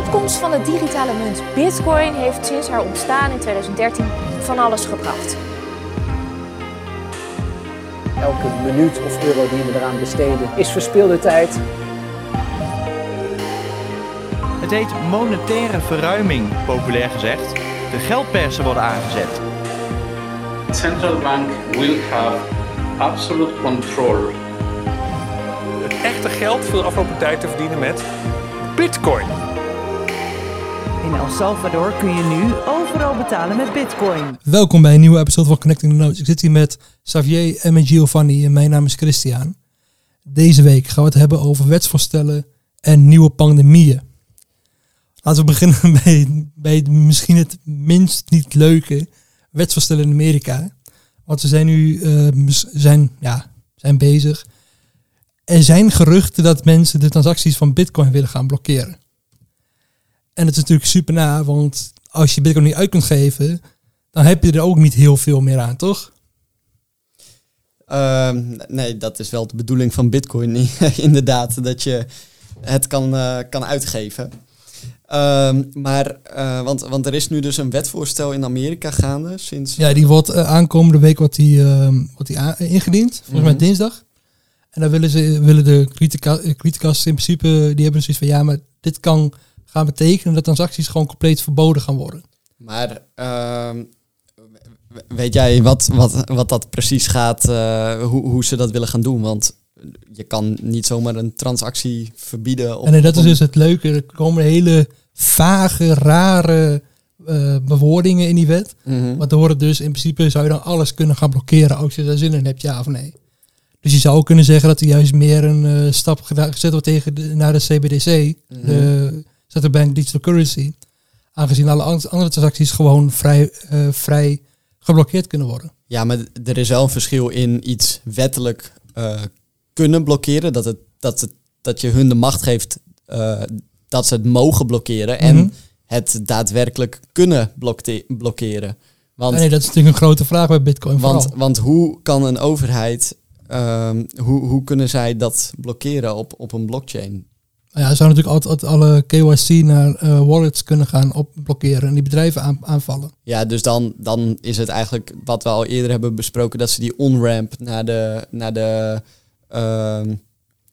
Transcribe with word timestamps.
opkomst 0.00 0.36
van 0.36 0.50
de 0.50 0.62
digitale 0.62 1.12
munt 1.12 1.42
Bitcoin 1.54 2.14
heeft 2.14 2.46
sinds 2.46 2.68
haar 2.68 2.82
ontstaan 2.82 3.30
in 3.30 3.38
2013 3.38 4.04
van 4.40 4.58
alles 4.58 4.84
gebracht. 4.84 5.36
Elke 8.20 8.46
minuut 8.64 9.00
of 9.06 9.24
euro 9.24 9.48
die 9.48 9.62
we 9.62 9.72
eraan 9.74 9.98
besteden 9.98 10.48
is 10.56 10.70
verspilde 10.70 11.18
tijd. 11.18 11.58
Het 14.60 14.70
heet 14.70 15.08
monetaire 15.10 15.80
verruiming, 15.80 16.48
populair 16.66 17.10
gezegd. 17.10 17.52
De 17.90 17.98
geldpersen 17.98 18.64
worden 18.64 18.82
aangezet. 18.82 19.40
central 20.70 21.18
bank 21.18 21.50
will 21.70 22.00
have 22.10 22.38
absolute 22.98 23.52
control 23.62 24.30
Het 25.82 26.02
echte 26.02 26.28
geld 26.28 26.64
viel 26.64 26.78
de 26.80 26.86
afgelopen 26.86 27.18
tijd 27.18 27.40
te 27.40 27.48
verdienen 27.48 27.78
met 27.78 28.04
bitcoin. 28.76 29.39
In 31.10 31.16
El 31.16 31.30
Salvador 31.30 31.92
kun 31.98 32.14
je 32.14 32.22
nu 32.22 32.54
overal 32.54 33.16
betalen 33.16 33.56
met 33.56 33.72
bitcoin. 33.72 34.38
Welkom 34.42 34.82
bij 34.82 34.94
een 34.94 35.00
nieuwe 35.00 35.18
episode 35.18 35.48
van 35.48 35.58
Connecting 35.58 35.92
the 35.92 35.98
Notes. 35.98 36.18
Ik 36.18 36.26
zit 36.26 36.40
hier 36.40 36.50
met 36.50 36.78
Xavier 37.02 37.56
en 37.56 37.72
met 37.72 37.86
Giovanni 37.86 38.44
en 38.44 38.52
mijn 38.52 38.70
naam 38.70 38.84
is 38.84 38.94
Christian. 38.94 39.54
Deze 40.22 40.62
week 40.62 40.86
gaan 40.86 41.04
we 41.04 41.10
het 41.10 41.18
hebben 41.18 41.40
over 41.40 41.68
wetsvoorstellen 41.68 42.46
en 42.80 43.08
nieuwe 43.08 43.30
pandemieën. 43.30 44.00
Laten 45.20 45.40
we 45.40 45.46
beginnen 45.46 45.92
bij, 46.04 46.46
bij 46.54 46.82
misschien 46.90 47.36
het 47.36 47.58
minst 47.64 48.30
niet 48.30 48.54
leuke 48.54 49.08
wetsvoorstellen 49.50 50.04
in 50.04 50.10
Amerika. 50.10 50.70
Want 51.24 51.40
ze 51.40 51.48
zijn 51.48 51.66
nu 51.66 52.00
eh, 52.02 52.32
mis- 52.32 52.66
zijn, 52.72 53.10
ja, 53.20 53.46
zijn 53.76 53.98
bezig. 53.98 54.46
Er 55.44 55.62
zijn 55.62 55.90
geruchten 55.90 56.44
dat 56.44 56.64
mensen 56.64 57.00
de 57.00 57.08
transacties 57.08 57.56
van 57.56 57.72
bitcoin 57.72 58.10
willen 58.10 58.28
gaan 58.28 58.46
blokkeren. 58.46 58.99
En 60.40 60.46
het 60.46 60.54
is 60.56 60.60
natuurlijk 60.62 60.88
super 60.88 61.14
na, 61.14 61.44
want 61.44 61.92
als 62.10 62.34
je 62.34 62.40
bitcoin 62.40 62.64
niet 62.64 62.74
uit 62.74 62.90
kunt 62.90 63.04
geven, 63.04 63.60
dan 64.10 64.24
heb 64.24 64.44
je 64.44 64.52
er 64.52 64.60
ook 64.60 64.76
niet 64.76 64.94
heel 64.94 65.16
veel 65.16 65.40
meer 65.40 65.58
aan, 65.58 65.76
toch? 65.76 66.12
Ehm, 67.86 68.56
nee, 68.68 68.96
dat 68.96 69.18
is 69.18 69.30
wel 69.30 69.46
de 69.46 69.56
bedoeling 69.56 69.94
van 69.94 70.10
Bitcoin, 70.10 70.68
inderdaad, 70.96 71.64
dat 71.64 71.82
je 71.82 72.06
het 72.60 72.86
kan, 72.86 73.16
eh, 73.16 73.38
kan 73.50 73.64
uitgeven. 73.64 74.32
Ehm, 75.06 75.62
maar, 75.72 76.06
eh, 76.22 76.62
want, 76.62 76.80
want 76.80 77.06
er 77.06 77.14
is 77.14 77.28
nu 77.28 77.40
dus 77.40 77.56
een 77.56 77.70
wetvoorstel 77.70 78.32
in 78.32 78.44
Amerika 78.44 78.90
gaande 78.90 79.38
sinds. 79.38 79.76
Ja, 79.76 79.92
die 79.92 80.06
wordt 80.06 80.28
eh, 80.28 80.46
aankomende 80.50 80.98
week 80.98 81.18
wordt 81.18 81.36
die, 81.36 81.60
ehm, 81.62 81.94
wordt 81.94 82.26
die 82.26 82.38
a- 82.38 82.58
ingediend, 82.58 83.14
volgens 83.24 83.42
mij 83.44 83.54
Mhm. 83.54 83.64
dinsdag. 83.64 84.04
En 84.70 84.80
dan 84.80 84.90
willen, 84.90 85.10
ze, 85.10 85.40
willen 85.42 85.64
de 85.64 85.86
critica, 85.94 86.38
eh, 86.38 86.54
criticas 86.54 87.06
in 87.06 87.14
principe, 87.14 87.72
die 87.74 87.84
hebben 87.84 88.02
zoiets 88.02 88.18
van, 88.18 88.26
ja, 88.36 88.42
maar 88.42 88.58
dit 88.80 89.00
kan 89.00 89.32
gaan 89.70 89.86
betekenen 89.86 90.34
dat 90.34 90.44
transacties 90.44 90.88
gewoon 90.88 91.06
compleet 91.06 91.42
verboden 91.42 91.82
gaan 91.82 91.96
worden. 91.96 92.22
Maar 92.56 93.02
ehm, 93.14 93.82
weet 95.08 95.34
jij 95.34 95.62
wat, 95.62 95.88
wat, 95.92 96.22
wat 96.24 96.48
dat 96.48 96.70
precies 96.70 97.06
gaat, 97.06 97.48
eh, 97.48 98.02
hoe, 98.02 98.28
hoe 98.28 98.44
ze 98.44 98.56
dat 98.56 98.70
willen 98.70 98.88
gaan 98.88 99.00
doen? 99.00 99.20
Want 99.20 99.56
je 100.12 100.22
kan 100.24 100.58
niet 100.62 100.86
zomaar 100.86 101.14
een 101.16 101.34
transactie 101.34 102.12
verbieden. 102.14 102.78
Op, 102.78 102.86
en 102.86 102.92
nee, 102.92 103.00
dat 103.00 103.16
is 103.16 103.22
dus 103.22 103.38
het 103.38 103.54
leuke, 103.54 103.88
er 103.88 104.02
komen 104.02 104.44
hele 104.44 104.88
vage, 105.12 105.94
rare 105.94 106.82
eh, 107.26 107.56
bewoordingen 107.62 108.28
in 108.28 108.34
die 108.34 108.46
wet. 108.46 108.74
Mhm. 108.84 109.16
Waardoor 109.16 109.48
het 109.48 109.60
dus 109.60 109.80
in 109.80 109.90
principe 109.90 110.30
zou 110.30 110.44
je 110.44 110.50
dan 110.50 110.62
alles 110.62 110.94
kunnen 110.94 111.16
gaan 111.16 111.30
blokkeren 111.30 111.76
als 111.76 111.94
je 111.94 112.04
daar 112.04 112.16
zin 112.16 112.32
in 112.34 112.44
hebt, 112.46 112.62
ja 112.62 112.80
of 112.80 112.86
nee. 112.86 113.14
Dus 113.80 113.92
je 113.92 113.98
zou 113.98 114.16
ook 114.16 114.26
kunnen 114.26 114.44
zeggen 114.44 114.68
dat 114.68 114.80
er 114.80 114.86
juist 114.86 115.12
meer 115.12 115.44
een 115.44 115.86
eh, 115.86 115.92
stap 115.92 116.20
gezet 116.22 116.70
wordt 116.70 116.84
tegen 116.86 117.14
de, 117.14 117.34
naar 117.34 117.52
de 117.52 117.58
CBDC, 117.58 118.06
Mhm. 118.48 118.66
de 118.66 119.24
Central 119.52 119.72
Bank 119.72 119.94
Digital 119.94 120.20
Currency. 120.20 120.72
Aangezien 121.32 121.68
alle 121.68 121.82
an- 121.82 122.08
andere 122.10 122.30
transacties 122.30 122.70
gewoon 122.70 123.10
vrij, 123.10 123.50
eh, 123.50 123.88
vrij 123.90 124.42
geblokkeerd 124.78 125.26
kunnen 125.26 125.46
worden. 125.48 125.72
Ja, 125.86 126.04
maar 126.04 126.18
er 126.44 126.58
is 126.58 126.68
wel 126.68 126.82
een 126.82 126.88
verschil 126.88 127.28
in 127.28 127.70
iets 127.70 128.00
wettelijk 128.04 128.72
eh, 128.94 129.22
kunnen 129.72 130.04
blokkeren. 130.04 130.52
Dat, 130.52 130.64
het, 130.64 130.76
dat, 130.98 131.20
het, 131.20 131.32
dat 131.60 131.80
je 131.80 131.88
hun 131.88 132.08
de 132.08 132.14
macht 132.14 132.42
geeft 132.42 132.78
eh, 133.06 133.42
dat 133.88 134.06
ze 134.06 134.14
het 134.14 134.24
mogen 134.24 134.66
blokkeren. 134.66 135.14
Mhm. 135.16 135.24
En 135.24 135.52
het 135.86 136.20
daadwerkelijk 136.22 137.00
kunnen 137.12 137.52
blokkeren. 138.08 138.76
Want, 139.14 139.36
nee, 139.36 139.48
dat 139.48 139.60
is 139.60 139.66
natuurlijk 139.66 139.94
een 139.96 140.02
grote 140.02 140.24
vraag 140.24 140.48
bij 140.48 140.62
Bitcoin. 140.62 140.98
want, 140.98 141.22
vooral. 141.22 141.38
want 141.38 141.58
hoe 141.58 142.02
kan 142.02 142.24
een 142.24 142.38
overheid, 142.38 143.16
ehm, 143.46 144.04
hoe, 144.16 144.46
hoe 144.46 144.64
kunnen 144.64 144.88
zij 144.88 145.16
dat 145.16 145.52
blokkeren 145.60 146.14
op, 146.14 146.34
op 146.36 146.52
een 146.52 146.66
blockchain? 146.66 147.26
Ja, 147.80 147.88
ze 147.88 147.94
zouden 147.94 148.16
natuurlijk 148.18 148.46
altijd, 148.46 148.72
alle 148.72 149.02
KYC 149.02 149.64
naar 149.64 149.94
eh, 149.94 150.26
wallets 150.26 150.62
kunnen 150.64 150.86
gaan 150.86 151.14
opblokkeren 151.14 151.88
en 151.88 151.94
die 151.94 152.02
bedrijven 152.02 152.42
aan, 152.42 152.58
aanvallen. 152.62 153.10
Ja, 153.22 153.44
dus 153.44 153.62
dan, 153.62 153.92
dan 153.96 154.38
is 154.40 154.56
het 154.56 154.68
eigenlijk 154.68 155.12
wat 155.24 155.42
we 155.42 155.48
al 155.48 155.64
eerder 155.66 155.90
hebben 155.90 156.14
besproken, 156.14 156.58
dat 156.58 156.70
ze 156.70 156.80
die 156.80 156.98
on-ramp 156.98 157.54
naar 157.58 157.84
de, 157.84 158.26
naar 158.30 158.52
de 158.52 159.02
ehm, 159.48 160.14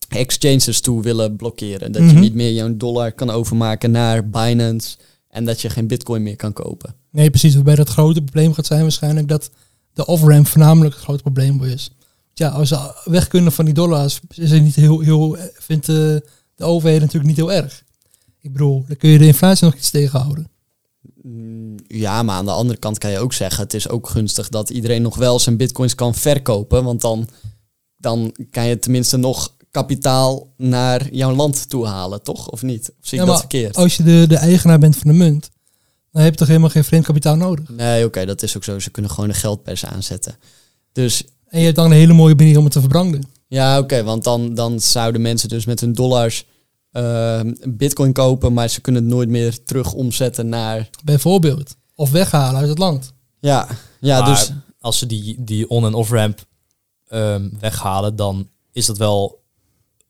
exchanges 0.09 0.81
toe 0.81 1.01
willen 1.01 1.35
blokkeren. 1.35 1.91
Dat 1.91 2.01
Mhm. 2.01 2.13
je 2.13 2.19
niet 2.19 2.34
meer 2.34 2.51
jouw 2.51 2.78
dollar 2.78 3.12
kan 3.12 3.29
overmaken 3.29 3.91
naar 3.91 4.29
Binance 4.29 4.97
en 5.29 5.45
dat 5.45 5.62
je 5.62 5.69
geen 5.69 5.88
bitcoin 5.88 6.24
meer 6.24 6.35
kan 6.35 6.53
kopen. 6.53 6.95
Nee, 7.12 7.29
precies. 7.29 7.53
Waarbij 7.56 7.75
dat 7.75 7.89
grote 7.89 8.22
probleem 8.22 8.53
gaat 8.53 8.66
zijn 8.66 8.81
waarschijnlijk 8.81 9.28
dat 9.28 9.50
de 9.94 10.06
off-ramp 10.06 10.47
voornamelijk 10.47 10.95
het 10.95 11.03
grote 11.03 11.22
probleem 11.22 11.63
is. 11.63 11.91
Ja, 12.34 12.50
als 12.50 12.69
ze 12.69 12.91
weg 13.06 13.28
kunnen 13.28 13.51
van 13.51 13.66
die 13.66 13.74
dollars, 13.74 14.19
is 14.35 14.51
het 14.51 14.63
niet 14.63 14.75
heel, 14.75 15.00
heel, 15.00 15.38
vindt 15.53 15.85
de, 15.85 16.24
de 16.57 16.63
overheid 16.63 17.00
natuurlijk 17.01 17.28
niet 17.28 17.35
heel 17.38 17.51
erg. 17.51 17.84
Ik 18.41 18.51
bedoel, 18.51 18.84
dan 18.88 18.97
kun 18.97 19.09
je 19.09 19.18
de 19.18 19.25
inflatie 19.25 19.66
nog 19.66 19.75
iets 19.75 19.90
tegenhouden. 19.90 20.47
Mm, 21.22 21.75
Ja, 21.88 22.23
maar 22.23 22.35
aan 22.35 22.45
de 22.45 22.51
andere 22.51 22.79
kant 22.79 22.97
kan 22.97 23.12
je 23.12 23.19
ook 23.19 23.34
zeggen, 23.34 23.63
het 23.63 23.73
is 23.73 23.90
ook 23.90 24.09
gunstig 24.09 24.50
dat 24.50 24.69
iedereen 24.69 25.01
nog 25.01 25.16
wel 25.16 25.40
zijn 25.40 25.57
bitcoins 25.57 25.95
kan 25.95 26.16
verkopen, 26.16 26.84
want 26.84 27.01
dan, 27.01 27.28
dan 27.97 28.35
kan 28.51 28.66
je 28.68 28.79
tenminste 28.79 29.18
nog 29.18 29.56
kapitaal 29.72 30.53
naar 30.57 31.13
jouw 31.13 31.35
land 31.35 31.69
toe 31.69 31.85
halen, 31.88 32.23
toch? 32.23 32.50
Of 32.50 32.62
niet? 32.62 32.89
Of 32.89 33.07
zie 33.07 33.19
ik 33.19 33.25
Ja, 33.25 33.31
dat 33.31 33.39
verkeerd? 33.39 33.75
Als 33.75 33.97
je 33.97 34.03
de, 34.03 34.25
de 34.28 34.38
eigenaar 34.38 34.79
bent 34.79 34.97
van 34.97 35.12
de 35.12 35.18
munt, 35.18 35.50
dan 36.12 36.22
heb 36.22 36.31
je 36.31 36.38
toch 36.39 36.47
helemaal 36.47 36.69
geen 36.69 36.84
vreemd 36.84 37.06
kapitaal 37.06 37.35
nodig. 37.35 37.69
Nee, 37.69 38.06
oké, 38.06 38.25
dat 38.25 38.44
is 38.44 38.57
ook 38.57 38.63
zo. 38.63 38.79
Ze 38.79 38.89
kunnen 38.89 39.12
gewoon 39.12 39.29
een 39.29 39.35
geldpers 39.35 39.85
aanzetten. 39.85 40.35
Dus 40.91 41.24
En 41.47 41.59
je 41.59 41.66
hebt 41.66 41.75
dan 41.78 41.85
een 41.85 41.91
hele 41.97 42.13
mooie 42.13 42.35
manier 42.35 42.57
om 42.57 42.63
het 42.63 42.74
te 42.74 42.79
verbranden. 42.79 43.24
Ja, 43.47 43.80
oké, 43.80 44.03
want 44.03 44.24
dan, 44.24 44.53
dan 44.53 44.80
zouden 44.80 45.22
mensen 45.22 45.50
dus 45.50 45.66
met 45.66 45.80
hun 45.80 45.94
dollars 45.94 46.46
eh, 46.91 47.41
bitcoin 47.69 48.13
kopen, 48.13 48.53
maar 48.53 48.69
ze 48.69 48.81
kunnen 48.81 49.03
het 49.03 49.12
nooit 49.12 49.30
meer 49.30 49.63
terug 49.63 49.94
omzetten 49.94 50.50
naar... 50.50 50.90
Bijvoorbeeld. 51.03 51.75
Of 51.96 52.12
weghalen 52.12 52.59
uit 52.59 52.69
het 52.69 52.78
land. 52.78 53.13
Ja, 53.40 53.68
ja 54.00 54.19
Maar 54.19 54.30
dus... 54.30 54.52
als 54.80 54.97
ze 54.97 55.06
die, 55.06 55.44
die 55.44 55.69
on- 55.69 55.86
en 55.86 55.94
off-ramp 55.94 56.46
ehm, 57.07 57.50
weghalen, 57.59 58.16
dan 58.16 58.50
is 58.72 58.86
dat 58.86 58.97
wel. 58.97 59.46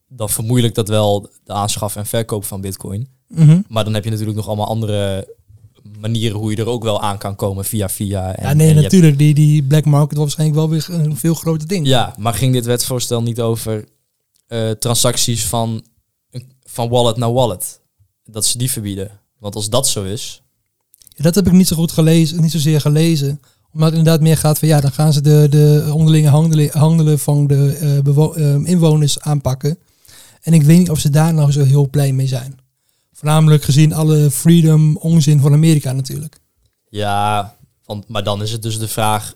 Dan 0.08 0.28
vermoeilijkt 0.30 0.76
dat 0.76 0.88
wel 0.88 1.30
de 1.44 1.52
aanschaf 1.52 1.96
en 1.96 2.06
verkoop 2.06 2.44
van 2.44 2.60
Bitcoin. 2.60 3.08
Mhm. 3.28 3.60
Maar 3.68 3.84
dan 3.84 3.94
heb 3.94 4.04
je 4.04 4.10
natuurlijk 4.10 4.36
nog 4.36 4.46
allemaal 4.46 4.66
andere 4.66 5.34
manieren 6.00 6.38
hoe 6.38 6.50
je 6.50 6.56
er 6.56 6.66
ook 6.66 6.82
wel 6.82 7.00
aan 7.02 7.18
kan 7.18 7.36
komen 7.36 7.64
via 7.64 7.88
via. 7.88 8.34
En, 8.34 8.48
ja, 8.48 8.52
nee, 8.52 8.68
en 8.68 8.74
je 8.74 8.80
hebt- 8.80 8.82
natuurlijk. 8.92 9.18
Die, 9.18 9.34
die 9.34 9.62
black 9.62 9.84
market 9.84 10.16
was 10.16 10.34
waarschijnlijk 10.34 10.58
wel 10.58 10.68
weer 10.68 10.86
een 10.90 11.16
veel 11.16 11.34
groter 11.34 11.68
ding. 11.68 11.86
ja, 11.86 12.14
maar 12.18 12.34
ging 12.34 12.52
dit 12.52 12.64
wetsvoorstel 12.64 13.22
niet 13.22 13.40
over 13.40 13.84
eh, 14.46 14.70
transacties 14.70 15.44
van, 15.44 15.84
van 16.64 16.88
wallet 16.88 17.16
naar 17.16 17.32
wallet? 17.32 17.80
Dat 18.24 18.46
ze 18.46 18.58
die 18.58 18.70
verbieden. 18.70 19.10
Want 19.38 19.54
als 19.54 19.68
dat 19.70 19.88
zo 19.88 20.04
is, 20.04 20.42
Ja, 21.16 21.22
dat 21.24 21.34
heb 21.34 21.46
ik 21.46 21.52
niet 21.52 21.68
zo 21.68 21.76
goed 21.76 21.92
gelezen, 21.92 22.40
niet 22.40 22.50
zozeer 22.50 22.80
gelezen. 22.80 23.40
Omdat 23.72 23.88
het 23.88 23.98
inderdaad 23.98 24.22
meer 24.22 24.36
gaat 24.36 24.58
van 24.58 24.68
ja, 24.68 24.80
dan 24.80 24.92
gaan 24.92 25.12
ze 25.12 25.20
de, 25.20 25.46
de 25.50 25.90
onderlinge 25.92 26.28
handelen, 26.28 26.70
handelen 26.72 27.18
van 27.18 27.46
de 27.46 27.76
eh, 27.80 28.54
eh, 28.54 28.64
inwoners 28.64 29.20
aanpakken. 29.20 29.78
En 30.42 30.52
ik 30.52 30.62
weet 30.62 30.78
niet 30.78 30.90
of 30.90 30.98
ze 30.98 31.10
daar 31.10 31.34
nou 31.34 31.52
zo 31.52 31.64
heel 31.64 31.88
blij 31.88 32.12
mee 32.12 32.26
zijn. 32.26 32.57
Voornamelijk 33.18 33.62
gezien 33.62 33.92
alle 33.92 34.30
freedom 34.30 34.96
onzin 34.96 35.40
van 35.40 35.52
Amerika 35.52 35.92
natuurlijk. 35.92 36.38
Ja, 36.88 37.56
want, 37.84 38.08
maar 38.08 38.22
dan 38.22 38.42
is 38.42 38.52
het 38.52 38.62
dus 38.62 38.78
de 38.78 38.88
vraag. 38.88 39.34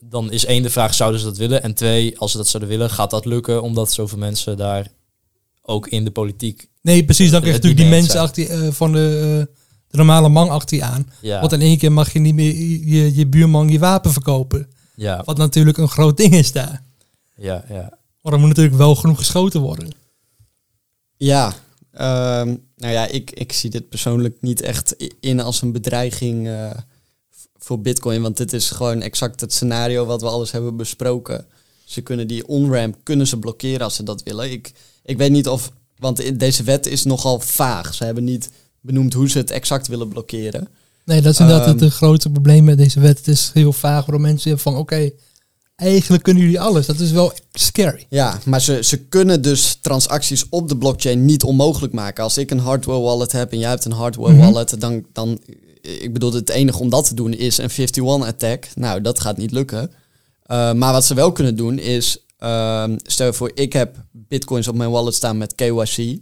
Dan 0.00 0.32
is 0.32 0.44
één 0.44 0.62
de 0.62 0.70
vraag, 0.70 0.94
zouden 0.94 1.20
ze 1.20 1.26
dat 1.26 1.36
willen? 1.36 1.62
En 1.62 1.74
twee, 1.74 2.18
als 2.18 2.30
ze 2.30 2.36
dat 2.36 2.48
zouden 2.48 2.72
willen, 2.72 2.90
gaat 2.90 3.10
dat 3.10 3.24
lukken? 3.24 3.62
Omdat 3.62 3.92
zoveel 3.92 4.18
mensen 4.18 4.56
daar 4.56 4.88
ook 5.62 5.88
in 5.88 6.04
de 6.04 6.10
politiek... 6.10 6.68
Nee, 6.82 7.04
precies. 7.04 7.30
Dan 7.30 7.40
krijg 7.40 7.56
je 7.56 7.62
natuurlijk 7.62 7.90
die 7.90 8.00
mensen 8.00 8.20
achter, 8.20 8.50
eh, 8.50 8.72
van 8.72 8.92
de, 8.92 9.18
eh, 9.48 9.54
de 9.88 9.96
normale 9.96 10.28
man 10.28 10.48
achter 10.48 10.76
je 10.76 10.82
aan. 10.84 11.10
Ja, 11.20 11.40
Want 11.40 11.52
in 11.52 11.60
één 11.60 11.78
keer 11.78 11.92
mag 11.92 12.12
je 12.12 12.18
niet 12.18 12.34
meer 12.34 12.54
je, 12.86 13.14
je 13.14 13.26
buurman 13.26 13.68
je 13.68 13.78
wapen 13.78 14.12
verkopen. 14.12 14.68
ja, 14.94 15.22
Wat 15.24 15.36
natuurlijk 15.36 15.78
een 15.78 15.88
groot 15.88 16.16
ding 16.16 16.34
is 16.34 16.52
daar. 16.52 16.82
ja, 17.36 17.64
ja. 17.68 17.98
Maar 18.22 18.32
er 18.32 18.38
moet 18.38 18.48
natuurlijk 18.48 18.76
wel 18.76 18.94
genoeg 18.94 19.18
geschoten 19.18 19.60
worden. 19.60 19.90
Ja, 21.16 21.54
ehm, 21.96 22.56
nou 22.76 22.92
ja, 22.92 23.06
ik, 23.06 23.30
ik 23.30 23.52
zie 23.52 23.70
dit 23.70 23.88
persoonlijk 23.88 24.36
niet 24.40 24.60
echt 24.60 24.96
in 25.20 25.40
als 25.40 25.62
een 25.62 25.72
bedreiging 25.72 26.48
eh, 26.48 26.70
voor 27.58 27.80
Bitcoin. 27.80 28.22
Want 28.22 28.36
dit 28.36 28.52
is 28.52 28.70
gewoon 28.70 29.02
exact 29.02 29.40
het 29.40 29.52
scenario 29.52 30.04
wat 30.04 30.20
we 30.20 30.28
alles 30.28 30.50
hebben 30.50 30.76
besproken. 30.76 31.46
Ze 31.84 32.00
kunnen 32.00 32.26
die 32.26 32.46
on-ramp 32.46 32.96
kunnen 33.02 33.26
ze 33.26 33.38
blokkeren 33.38 33.80
als 33.80 33.94
ze 33.94 34.02
dat 34.02 34.22
willen. 34.22 34.50
Ik, 34.50 34.72
ik 35.04 35.16
weet 35.16 35.30
niet 35.30 35.48
of 35.48 35.72
Want 35.98 36.40
deze 36.40 36.62
wet 36.62 36.86
is 36.86 37.04
nogal 37.04 37.40
vaag. 37.40 37.94
Ze 37.94 38.04
hebben 38.04 38.24
niet 38.24 38.50
benoemd 38.80 39.12
hoe 39.12 39.30
ze 39.30 39.38
het 39.38 39.50
exact 39.50 39.86
willen 39.86 40.08
blokkeren. 40.08 40.68
Nee, 41.04 41.20
dat 41.20 41.32
is 41.32 41.40
inderdaad 41.40 41.66
Ehm, 41.66 41.74
het 41.74 41.84
eh, 41.84 41.90
grootste 41.90 42.30
probleem 42.30 42.64
met 42.64 42.78
deze 42.78 43.00
wet. 43.00 43.18
Het 43.18 43.28
is 43.28 43.50
heel 43.54 43.72
vaag 43.72 44.06
waarom 44.06 44.22
mensen 44.22 44.58
van 44.58 44.76
oké, 44.76 45.10
eigenlijk 45.76 46.22
kunnen 46.22 46.42
jullie 46.42 46.60
alles. 46.60 46.86
Dat 46.86 46.98
is 46.98 47.10
wel 47.10 47.32
scary. 47.52 48.06
Ja, 48.08 48.38
maar 48.44 48.60
ze, 48.60 48.78
ze 48.82 48.96
kunnen 48.98 49.42
dus 49.42 49.78
transacties 49.80 50.44
op 50.48 50.68
de 50.68 50.76
blockchain 50.76 51.24
niet 51.24 51.42
onmogelijk 51.42 51.92
maken. 51.92 52.24
Als 52.24 52.38
ik 52.38 52.50
een 52.50 52.58
hardware 52.58 53.00
wallet 53.00 53.32
heb 53.32 53.52
en 53.52 53.58
jij 53.58 53.68
hebt 53.70 53.84
een 53.84 53.92
hardware 53.92 54.32
Mhm. 54.32 54.42
wallet, 54.44 54.80
dan, 54.80 55.04
dan, 55.12 55.40
ik 55.80 56.12
bedoel, 56.12 56.32
het 56.32 56.50
enige 56.50 56.78
om 56.78 56.88
dat 56.90 57.06
te 57.08 57.14
doen 57.14 57.32
is 57.32 57.58
een 57.58 57.70
51 57.70 58.26
attack. 58.26 58.68
Nou, 58.74 59.00
dat 59.00 59.20
gaat 59.20 59.36
niet 59.36 59.50
lukken. 59.50 59.90
Uh, 60.46 60.72
maar 60.72 60.92
wat 60.92 61.04
ze 61.04 61.14
wel 61.14 61.32
kunnen 61.32 61.56
doen 61.56 61.78
is, 61.78 62.18
um, 62.38 62.96
stel 63.02 63.26
je 63.26 63.32
voor, 63.32 63.50
ik 63.54 63.72
heb 63.72 63.96
bitcoins 64.12 64.68
op 64.68 64.74
mijn 64.74 64.90
wallet 64.90 65.14
staan 65.14 65.38
met 65.38 65.54
KYC 65.54 66.18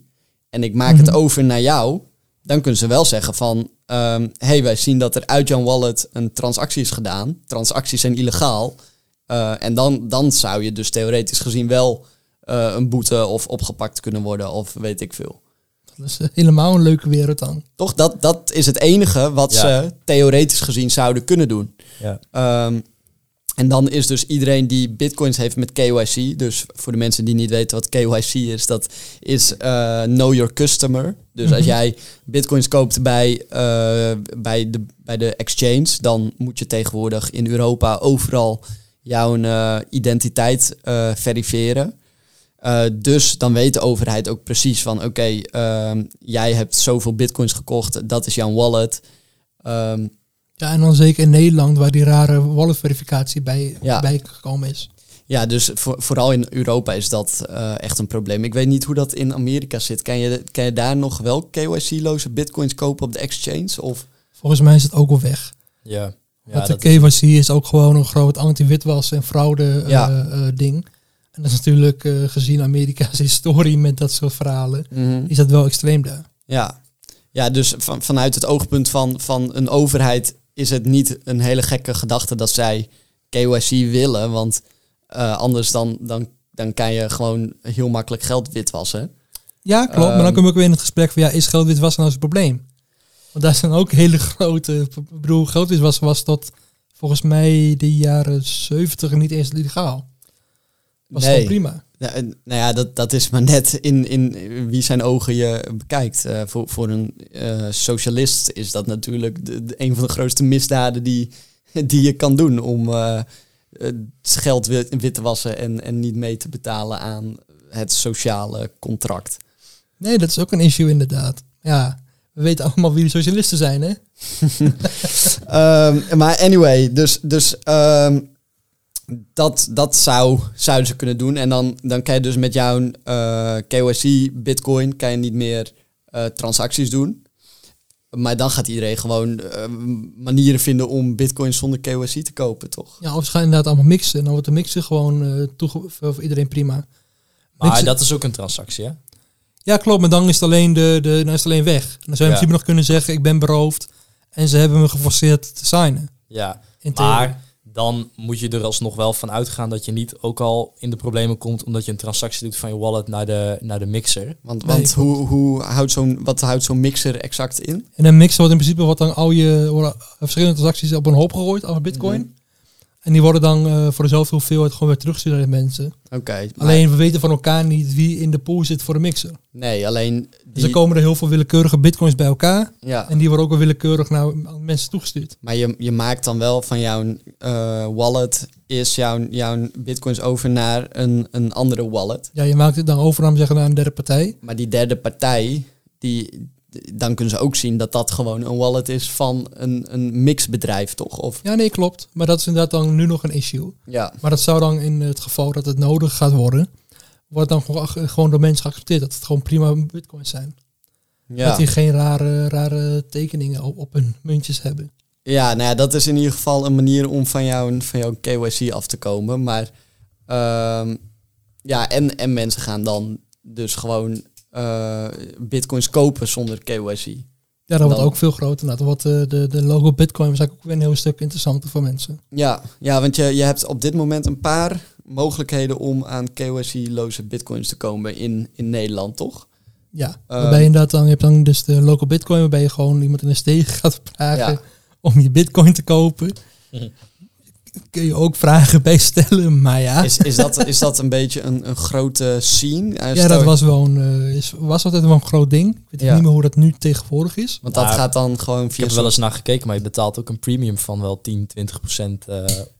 en 0.50 0.62
ik 0.62 0.74
maak 0.74 0.94
Mhm. 0.94 1.04
het 1.04 1.14
over 1.14 1.44
naar 1.44 1.60
jou. 1.60 2.00
Dan 2.42 2.60
kunnen 2.60 2.80
ze 2.80 2.86
wel 2.86 3.04
zeggen 3.04 3.34
van, 3.34 3.56
um, 3.86 4.32
hey, 4.36 4.62
wij 4.62 4.76
zien 4.76 4.98
dat 4.98 5.14
er 5.14 5.26
uit 5.26 5.48
jouw 5.48 5.62
wallet 5.62 6.08
een 6.12 6.32
transactie 6.32 6.82
is 6.82 6.90
gedaan. 6.90 7.38
Transacties 7.46 8.00
zijn 8.00 8.16
illegaal. 8.16 8.74
Uh, 9.26 9.62
en 9.62 9.74
dan, 9.74 10.08
dan 10.08 10.32
zou 10.32 10.62
je 10.62 10.72
dus 10.72 10.90
theoretisch 10.90 11.40
gezien 11.40 11.68
wel 11.68 12.06
uh, 12.44 12.72
een 12.76 12.88
boete 12.88 13.26
of 13.26 13.46
opgepakt 13.46 14.00
kunnen 14.00 14.22
worden 14.22 14.50
of 14.50 14.72
weet 14.72 15.00
ik 15.00 15.12
veel. 15.12 15.42
Dat 15.96 16.06
is 16.06 16.18
helemaal 16.32 16.74
een 16.74 16.82
leuke 16.82 17.08
wereld 17.08 17.38
dan. 17.38 17.62
Toch, 17.74 17.94
dat, 17.94 18.22
dat 18.22 18.52
is 18.52 18.66
het 18.66 18.80
enige 18.80 19.32
wat 19.32 19.52
ja. 19.52 19.60
ze 19.60 19.92
theoretisch 20.04 20.60
gezien 20.60 20.90
zouden 20.90 21.24
kunnen 21.24 21.48
doen. 21.48 21.74
Ja. 22.00 22.66
Um, 22.66 22.84
en 23.54 23.68
dan 23.68 23.88
is 23.88 24.06
dus 24.06 24.26
iedereen 24.26 24.66
die 24.66 24.90
bitcoins 24.90 25.36
heeft 25.36 25.56
met 25.56 25.72
KYC, 25.72 26.38
dus 26.38 26.64
voor 26.66 26.92
de 26.92 26.98
mensen 26.98 27.24
die 27.24 27.34
niet 27.34 27.50
weten 27.50 27.76
wat 27.76 27.88
KYC 27.88 28.34
is, 28.34 28.66
dat 28.66 28.92
is 29.20 29.54
uh, 29.64 30.02
know 30.02 30.34
your 30.34 30.52
customer. 30.52 31.16
Dus 31.32 31.52
als 31.52 31.64
jij 31.64 31.96
bitcoins 32.24 32.68
koopt 32.68 33.02
bij, 33.02 33.32
uh, 33.32 34.12
bij, 34.36 34.70
de, 34.70 34.84
bij 34.96 35.16
de 35.16 35.36
exchange, 35.36 35.86
dan 36.00 36.32
moet 36.36 36.58
je 36.58 36.66
tegenwoordig 36.66 37.30
in 37.30 37.46
Europa 37.46 37.96
overal 37.96 38.64
jouw 39.04 39.36
uh, 39.36 39.78
identiteit 39.90 40.76
uh, 40.84 41.10
verifiëren. 41.14 41.94
Uh, 42.60 42.82
dus 42.92 43.38
dan 43.38 43.52
weet 43.52 43.72
de 43.72 43.80
overheid 43.80 44.28
ook 44.28 44.42
precies 44.42 44.82
van 44.82 44.96
oké, 44.96 45.06
okay, 45.06 45.44
uh, 45.52 46.02
jij 46.18 46.52
hebt 46.52 46.76
zoveel 46.76 47.14
bitcoins 47.14 47.52
gekocht, 47.52 48.08
dat 48.08 48.26
is 48.26 48.34
jouw 48.34 48.52
wallet. 48.52 49.00
Um, 49.66 50.10
ja, 50.54 50.72
en 50.72 50.80
dan 50.80 50.94
zeker 50.94 51.22
in 51.22 51.30
Nederland, 51.30 51.78
waar 51.78 51.90
die 51.90 52.04
rare 52.04 52.46
wallet-verificatie 52.46 53.42
bij, 53.42 53.76
ja. 53.82 54.00
bij 54.00 54.20
gekomen 54.24 54.68
is. 54.68 54.90
Ja, 55.26 55.46
dus 55.46 55.70
voor, 55.74 55.94
vooral 55.98 56.32
in 56.32 56.46
Europa 56.48 56.92
is 56.92 57.08
dat 57.08 57.46
uh, 57.50 57.82
echt 57.82 57.98
een 57.98 58.06
probleem. 58.06 58.44
Ik 58.44 58.54
weet 58.54 58.66
niet 58.68 58.84
hoe 58.84 58.94
dat 58.94 59.14
in 59.14 59.34
Amerika 59.34 59.78
zit. 59.78 60.02
Kan 60.02 60.18
je, 60.18 60.42
kan 60.52 60.64
je 60.64 60.72
daar 60.72 60.96
nog 60.96 61.18
wel 61.18 61.42
KYC-loze 61.42 62.30
bitcoins 62.30 62.74
kopen 62.74 63.06
op 63.06 63.12
de 63.12 63.18
exchange? 63.18 63.82
Of? 63.82 64.06
Volgens 64.32 64.60
mij 64.60 64.74
is 64.74 64.82
het 64.82 64.92
ook 64.92 65.10
al 65.10 65.20
weg. 65.20 65.54
Ja. 65.82 66.14
Ja 66.44 66.52
Want 66.52 66.66
de 66.66 66.76
KYC 66.76 67.22
is... 67.22 67.50
ook 67.50 67.66
gewoon 67.66 67.96
een 67.96 68.04
groot 68.04 68.38
anti-witwas 68.38 69.12
en 69.12 69.22
fraude 69.22 69.84
ja. 69.86 70.10
uh, 70.10 70.40
uh, 70.40 70.48
ding. 70.54 70.86
En 71.30 71.42
dat 71.42 71.50
is 71.50 71.56
natuurlijk 71.56 72.04
uh, 72.04 72.28
gezien 72.28 72.62
Amerika's 72.62 73.18
historie 73.28 73.78
met 73.78 73.96
dat 73.96 74.12
soort 74.12 74.32
verhalen, 74.32 74.86
Mhm. 74.90 75.00
mm 75.00 75.10
-hmm. 75.12 75.24
is 75.28 75.36
dat 75.36 75.50
wel 75.50 75.64
extreem 75.64 76.02
daar. 76.02 76.30
Ja, 76.46 76.80
ja 77.30 77.50
dus 77.50 77.74
van, 77.78 78.02
vanuit 78.02 78.34
het 78.34 78.46
oogpunt 78.46 78.88
van, 78.88 79.20
van 79.20 79.50
een 79.54 79.68
overheid 79.68 80.34
is 80.54 80.70
het 80.70 80.86
niet 80.86 81.18
een 81.24 81.40
hele 81.40 81.62
gekke 81.62 81.94
gedachte 81.94 82.34
dat 82.36 82.50
zij 82.50 82.88
KYC 83.28 83.68
willen. 83.68 84.30
Want 84.30 84.60
uh, 85.16 85.36
anders 85.36 85.70
dan, 85.70 85.96
dan, 86.00 86.28
dan 86.50 86.74
kan 86.74 86.92
je 86.92 87.10
gewoon 87.10 87.52
heel 87.62 87.88
makkelijk 87.88 88.22
geld 88.22 88.52
witwassen. 88.52 89.10
Ja, 89.62 89.86
klopt. 89.86 90.08
Um, 90.08 90.14
maar 90.14 90.22
dan 90.22 90.32
kom 90.34 90.42
ik 90.42 90.48
ook 90.48 90.54
weer 90.54 90.64
in 90.64 90.70
het 90.70 90.80
gesprek 90.80 91.12
van 91.12 91.22
ja, 91.22 91.28
is 91.28 91.46
geld 91.46 91.66
witwassen 91.66 92.00
nou 92.00 92.12
het 92.12 92.20
probleem? 92.20 92.66
Want 93.34 93.46
daar 93.46 93.54
zijn 93.54 93.72
ook 93.72 93.92
hele 93.92 94.18
grote. 94.18 94.80
Ik 94.80 95.20
bedoel, 95.20 95.44
geld 95.46 95.68
witwassen 95.68 96.04
was 96.04 96.22
tot 96.22 96.50
volgens 96.92 97.22
mij 97.22 97.74
de 97.76 97.96
jaren 97.96 98.44
70 98.44 99.12
niet 99.12 99.30
eens 99.30 99.52
legaal. 99.52 100.08
Was 101.08 101.24
nee. 101.24 101.44
prima? 101.44 101.84
Ja, 101.98 102.10
nou 102.20 102.32
ja, 102.60 102.72
dat, 102.72 102.96
dat 102.96 103.12
is 103.12 103.30
maar 103.30 103.42
net 103.42 103.72
in, 103.72 104.08
in 104.08 104.36
wie 104.68 104.82
zijn 104.82 105.02
ogen 105.02 105.34
je 105.34 105.72
bekijkt. 105.76 106.26
Uh, 106.26 106.42
voor, 106.46 106.68
voor 106.68 106.88
een 106.88 107.14
uh, 107.32 107.66
socialist 107.70 108.50
is 108.50 108.72
dat 108.72 108.86
natuurlijk 108.86 109.46
de, 109.46 109.64
de, 109.64 109.74
een 109.76 109.94
van 109.94 110.06
de 110.06 110.12
grootste 110.12 110.44
misdaden 110.44 111.02
die, 111.02 111.30
die 111.86 112.02
je 112.02 112.12
kan 112.12 112.36
doen 112.36 112.58
om 112.58 112.88
uh, 112.88 113.20
geld 114.22 114.66
wit, 114.66 115.00
wit 115.00 115.14
te 115.14 115.22
wassen 115.22 115.58
en, 115.58 115.82
en 115.82 116.00
niet 116.00 116.16
mee 116.16 116.36
te 116.36 116.48
betalen 116.48 116.98
aan 116.98 117.36
het 117.68 117.92
sociale 117.92 118.70
contract. 118.78 119.36
Nee, 119.96 120.18
dat 120.18 120.28
is 120.28 120.38
ook 120.38 120.52
een 120.52 120.60
issue 120.60 120.90
inderdaad. 120.90 121.42
Ja, 121.60 122.03
we 122.34 122.42
weten 122.42 122.64
allemaal 122.64 122.94
wie 122.94 123.04
de 123.04 123.10
socialisten 123.10 123.58
zijn, 123.58 123.82
hè? 123.82 123.92
um, 125.88 126.04
maar 126.18 126.38
anyway, 126.38 126.92
dus, 126.92 127.18
dus 127.22 127.56
um, 127.68 128.32
dat, 129.32 129.68
dat 129.70 129.96
zou, 129.96 130.40
zouden 130.54 130.86
ze 130.86 130.96
kunnen 130.96 131.16
doen. 131.16 131.36
En 131.36 131.48
dan, 131.48 131.78
dan 131.82 132.02
kan 132.02 132.14
je 132.14 132.20
dus 132.20 132.36
met 132.36 132.52
jouw 132.52 132.80
uh, 133.04 133.56
KYC 133.68 134.30
Bitcoin 134.32 134.96
kan 134.96 135.10
je 135.10 135.16
niet 135.16 135.32
meer 135.32 135.72
uh, 136.10 136.24
transacties 136.24 136.90
doen. 136.90 137.22
Maar 138.10 138.36
dan 138.36 138.50
gaat 138.50 138.68
iedereen 138.68 138.96
gewoon 138.96 139.40
uh, 139.40 139.66
manieren 140.16 140.60
vinden 140.60 140.88
om 140.88 141.16
bitcoins 141.16 141.56
zonder 141.56 141.80
KYC 141.80 142.24
te 142.24 142.32
kopen, 142.32 142.70
toch? 142.70 142.96
Ja, 143.00 143.16
of 143.16 143.24
ze 143.24 143.30
gaan 143.30 143.42
inderdaad 143.42 143.66
allemaal 143.66 143.84
mixen. 143.84 144.22
Dan 144.22 144.32
wordt 144.32 144.46
de 144.46 144.52
mixen 144.52 144.82
gewoon 144.82 145.38
uh, 145.38 145.68
voor 145.86 146.22
iedereen 146.22 146.48
prima. 146.48 146.74
Maar 147.56 147.68
mixen. 147.68 147.84
dat 147.84 148.00
is 148.00 148.12
ook 148.12 148.24
een 148.24 148.30
transactie, 148.30 148.84
hè? 148.84 148.90
Ja, 149.64 149.76
klopt. 149.76 150.00
Maar 150.00 150.10
dan 150.10 150.28
is 150.28 150.34
het 150.34 150.42
alleen, 150.42 150.72
de, 150.72 150.98
de, 151.02 151.22
dan 151.24 151.34
is 151.34 151.44
het 151.44 151.52
alleen 151.52 151.64
weg. 151.64 151.82
Dan 151.84 152.16
zou 152.16 152.16
je 152.16 152.16
ja. 152.16 152.24
in 152.24 152.28
principe 152.30 152.52
nog 152.52 152.62
kunnen 152.62 152.84
zeggen, 152.84 153.14
ik 153.14 153.22
ben 153.22 153.38
beroofd. 153.38 153.88
En 154.30 154.48
ze 154.48 154.56
hebben 154.56 154.80
me 154.80 154.88
geforceerd 154.88 155.56
te 155.56 155.66
signen. 155.66 156.08
Ja, 156.26 156.60
maar 156.94 157.42
dan 157.62 158.10
moet 158.16 158.38
je 158.38 158.48
er 158.48 158.64
alsnog 158.64 158.94
wel 158.94 159.12
van 159.12 159.30
uitgaan 159.30 159.70
dat 159.70 159.84
je 159.84 159.92
niet 159.92 160.18
ook 160.20 160.40
al 160.40 160.74
in 160.78 160.90
de 160.90 160.96
problemen 160.96 161.38
komt 161.38 161.64
omdat 161.64 161.84
je 161.84 161.90
een 161.90 161.96
transactie 161.96 162.44
doet 162.44 162.56
van 162.56 162.68
je 162.68 162.76
wallet 162.76 163.08
naar 163.08 163.26
de, 163.26 163.58
naar 163.60 163.78
de 163.78 163.86
mixer. 163.86 164.36
Want, 164.42 164.64
want 164.64 164.92
hoe, 164.92 165.26
hoe 165.26 165.62
houdt 165.62 165.90
zo'n, 165.90 166.18
wat 166.24 166.40
houdt 166.40 166.62
zo'n 166.62 166.80
mixer 166.80 167.20
exact 167.20 167.60
in? 167.60 167.86
En 167.94 168.04
een 168.04 168.16
mixer 168.16 168.38
wordt 168.38 168.52
in 168.52 168.58
principe 168.58 168.84
wat 168.84 168.98
dan 168.98 169.14
al 169.14 169.30
je 169.30 169.68
worden 169.70 169.94
verschillende 170.18 170.54
transacties 170.54 170.92
op 170.92 171.06
een 171.06 171.14
hoop 171.14 171.32
gegooid, 171.32 171.64
over 171.64 171.80
bitcoin. 171.80 172.20
Mm. 172.20 172.34
En 173.04 173.12
die 173.12 173.22
worden 173.22 173.40
dan 173.40 173.66
uh, 173.66 173.90
voor 173.90 174.04
dezelfde 174.04 174.34
hoeveelheid 174.34 174.72
gewoon 174.72 174.88
weer 174.88 174.96
teruggestuurd 174.96 175.36
naar 175.36 175.44
de 175.44 175.50
mensen. 175.50 175.94
Oké. 176.04 176.16
Okay, 176.16 176.50
alleen 176.56 176.90
we 176.90 176.96
weten 176.96 177.20
van 177.20 177.30
elkaar 177.30 177.64
niet 177.64 177.94
wie 177.94 178.18
in 178.18 178.30
de 178.30 178.38
pool 178.38 178.64
zit 178.64 178.82
voor 178.82 178.94
de 178.94 179.00
mixer. 179.00 179.30
Nee, 179.50 179.86
alleen... 179.86 180.14
Die... 180.14 180.52
Dus 180.52 180.62
er 180.62 180.70
komen 180.70 180.96
er 180.96 181.02
heel 181.02 181.14
veel 181.14 181.28
willekeurige 181.28 181.78
bitcoins 181.78 182.14
bij 182.14 182.26
elkaar. 182.26 182.72
Ja. 182.80 183.08
En 183.08 183.18
die 183.18 183.26
worden 183.28 183.44
ook 183.44 183.50
wel 183.50 183.60
willekeurig 183.60 184.10
naar 184.10 184.32
mensen 184.60 184.90
toegestuurd. 184.90 185.36
Maar 185.40 185.56
je, 185.56 185.74
je 185.78 185.92
maakt 185.92 186.24
dan 186.24 186.38
wel 186.38 186.62
van 186.62 186.80
jouw 186.80 187.04
uh, 187.04 187.86
wallet, 187.94 188.48
is 188.66 188.94
jouw, 188.94 189.26
jouw 189.30 189.68
bitcoins 189.78 190.20
over 190.20 190.50
naar 190.50 190.86
een, 190.90 191.26
een 191.30 191.52
andere 191.52 191.90
wallet. 191.90 192.30
Ja, 192.32 192.42
je 192.42 192.56
maakt 192.56 192.76
het 192.76 192.86
dan 192.86 192.98
over 192.98 193.22
naar, 193.22 193.36
zeggen, 193.36 193.56
naar 193.56 193.64
een 193.64 193.74
derde 193.74 193.90
partij. 193.90 194.36
Maar 194.40 194.56
die 194.56 194.68
derde 194.68 194.96
partij, 194.96 195.64
die, 195.98 196.48
dan 196.92 197.14
kunnen 197.14 197.34
ze 197.34 197.40
ook 197.40 197.56
zien 197.56 197.76
dat 197.76 197.92
dat 197.92 198.10
gewoon 198.10 198.44
een 198.44 198.56
wallet 198.56 198.88
is 198.88 199.10
van 199.10 199.46
een, 199.50 199.86
een 199.88 200.22
mixbedrijf, 200.22 200.94
toch? 200.94 201.18
Of... 201.18 201.40
Ja, 201.42 201.54
nee, 201.54 201.70
klopt. 201.70 202.08
Maar 202.12 202.26
dat 202.26 202.38
is 202.38 202.46
inderdaad 202.46 202.70
dan 202.70 202.94
nu 202.94 203.06
nog 203.06 203.22
een 203.22 203.30
issue. 203.30 203.74
Ja. 203.84 204.14
Maar 204.20 204.30
dat 204.30 204.40
zou 204.40 204.60
dan 204.60 204.80
in 204.80 205.00
het 205.00 205.20
geval 205.20 205.52
dat 205.52 205.66
het 205.66 205.78
nodig 205.78 206.16
gaat 206.16 206.32
worden, 206.32 206.68
wordt 207.28 207.48
dan 207.48 207.62
gewoon 208.08 208.30
door 208.30 208.40
mensen 208.40 208.62
geaccepteerd 208.62 209.00
dat 209.00 209.14
het 209.14 209.24
gewoon 209.24 209.42
prima 209.42 209.74
bitcoins 209.74 210.30
zijn. 210.30 210.56
Ja. 211.26 211.48
Dat 211.48 211.56
die 211.56 211.66
geen 211.66 211.90
rare, 211.90 212.48
rare 212.48 213.06
tekeningen 213.06 213.62
op, 213.62 213.78
op 213.78 213.92
hun 213.92 214.14
muntjes 214.22 214.62
hebben. 214.62 214.90
Ja, 215.22 215.54
nou 215.54 215.68
ja, 215.68 215.74
dat 215.74 215.94
is 215.94 216.06
in 216.06 216.16
ieder 216.16 216.32
geval 216.32 216.66
een 216.66 216.74
manier 216.74 217.08
om 217.08 217.26
van 217.26 217.44
jouw, 217.44 217.80
van 217.80 218.00
jouw 218.00 218.16
KYC 218.20 218.70
af 218.72 218.86
te 218.86 218.96
komen. 218.96 219.42
Maar 219.42 219.70
uh, 220.26 220.94
ja, 221.62 221.88
en, 221.88 222.16
en 222.16 222.32
mensen 222.32 222.62
gaan 222.62 222.84
dan 222.84 223.18
dus 223.42 223.74
gewoon 223.74 224.24
uh, 224.56 225.06
bitcoins 225.38 225.90
kopen 225.90 226.28
zonder 226.28 226.58
KYC. 226.58 227.16
Ja, 227.66 227.78
dat 227.78 227.86
wordt 227.86 228.02
ook 228.02 228.16
veel 228.16 228.30
groter. 228.30 228.66
Nou, 228.66 228.78
dat 228.78 228.86
wordt 228.86 229.02
de, 229.02 229.24
de, 229.28 229.46
de 229.48 229.62
logo 229.62 229.92
bitcoin 229.92 230.30
was 230.30 230.38
eigenlijk 230.38 230.52
ook 230.52 230.64
weer 230.64 230.72
een 230.72 230.88
heel 230.88 230.96
stuk 230.96 231.20
interessanter 231.20 231.70
voor 231.70 231.82
mensen. 231.82 232.20
Ja, 232.28 232.62
ja 232.78 233.00
want 233.00 233.16
je, 233.16 233.22
je 233.22 233.42
hebt 233.42 233.66
op 233.66 233.80
dit 233.80 233.94
moment 233.94 234.26
een 234.26 234.40
paar 234.40 234.84
mogelijkheden 235.04 235.78
om 235.78 236.04
aan 236.04 236.32
KYC-loze 236.32 237.22
bitcoins 237.22 237.68
te 237.68 237.76
komen 237.76 238.16
in, 238.16 238.48
in 238.52 238.70
Nederland, 238.70 239.16
toch? 239.16 239.48
Ja, 239.90 240.08
uh, 240.08 240.14
waarbij 240.26 240.58
je 240.58 240.64
inderdaad 240.64 240.90
dan, 240.90 241.02
je 241.02 241.08
hebt 241.08 241.20
dan 241.20 241.42
dus 241.42 241.64
de 241.64 241.80
local 241.80 242.06
bitcoin, 242.06 242.40
waarbij 242.40 242.62
je 242.62 242.68
gewoon 242.68 243.02
iemand 243.02 243.22
in 243.22 243.28
een 243.28 243.36
steeg 243.36 243.74
gaat 243.80 244.00
vragen 244.04 244.52
ja. 244.52 244.60
om 245.00 245.20
je 245.20 245.30
bitcoin 245.30 245.72
te 245.72 245.82
kopen. 245.82 246.32
Kun 247.90 248.04
je 248.04 248.14
ook 248.14 248.36
vragen 248.36 248.82
bij 248.82 248.96
stellen, 248.96 249.62
maar 249.62 249.80
ja. 249.80 250.02
Is, 250.02 250.18
is, 250.18 250.36
dat, 250.36 250.66
is 250.66 250.78
dat 250.78 250.98
een 250.98 251.08
beetje 251.08 251.42
een, 251.42 251.68
een 251.68 251.76
grote 251.76 252.36
scene? 252.40 253.00
Uh, 253.00 253.14
ja, 253.14 253.28
dat 253.28 253.42
was 253.42 253.60
wel 253.60 253.84
een, 253.84 253.96
uh, 253.96 254.36
is, 254.36 254.52
was 254.58 254.84
altijd 254.84 255.02
wel 255.02 255.12
een 255.12 255.26
groot 255.26 255.50
ding. 255.50 255.74
Ik 255.74 255.80
weet 255.90 256.00
ja. 256.00 256.14
niet 256.14 256.22
meer 256.22 256.32
hoe 256.32 256.42
dat 256.42 256.56
nu 256.56 256.74
tegenwoordig 256.78 257.36
is. 257.36 257.58
Want 257.62 257.74
dat 257.74 257.84
nou, 257.84 257.96
gaat 257.96 258.12
dan 258.12 258.38
gewoon 258.38 258.70
via... 258.70 258.70
Ik 258.70 258.76
heb 258.76 258.88
er 258.88 258.94
wel 258.94 259.04
eens 259.04 259.16
naar 259.16 259.32
gekeken, 259.32 259.66
maar 259.66 259.76
je 259.76 259.82
betaalt 259.82 260.18
ook 260.18 260.28
een 260.28 260.38
premium 260.38 260.78
van 260.78 261.00
wel 261.00 261.20
10, 261.20 261.46
20 261.46 261.80
procent. 261.80 262.24
Uh... 262.28 262.36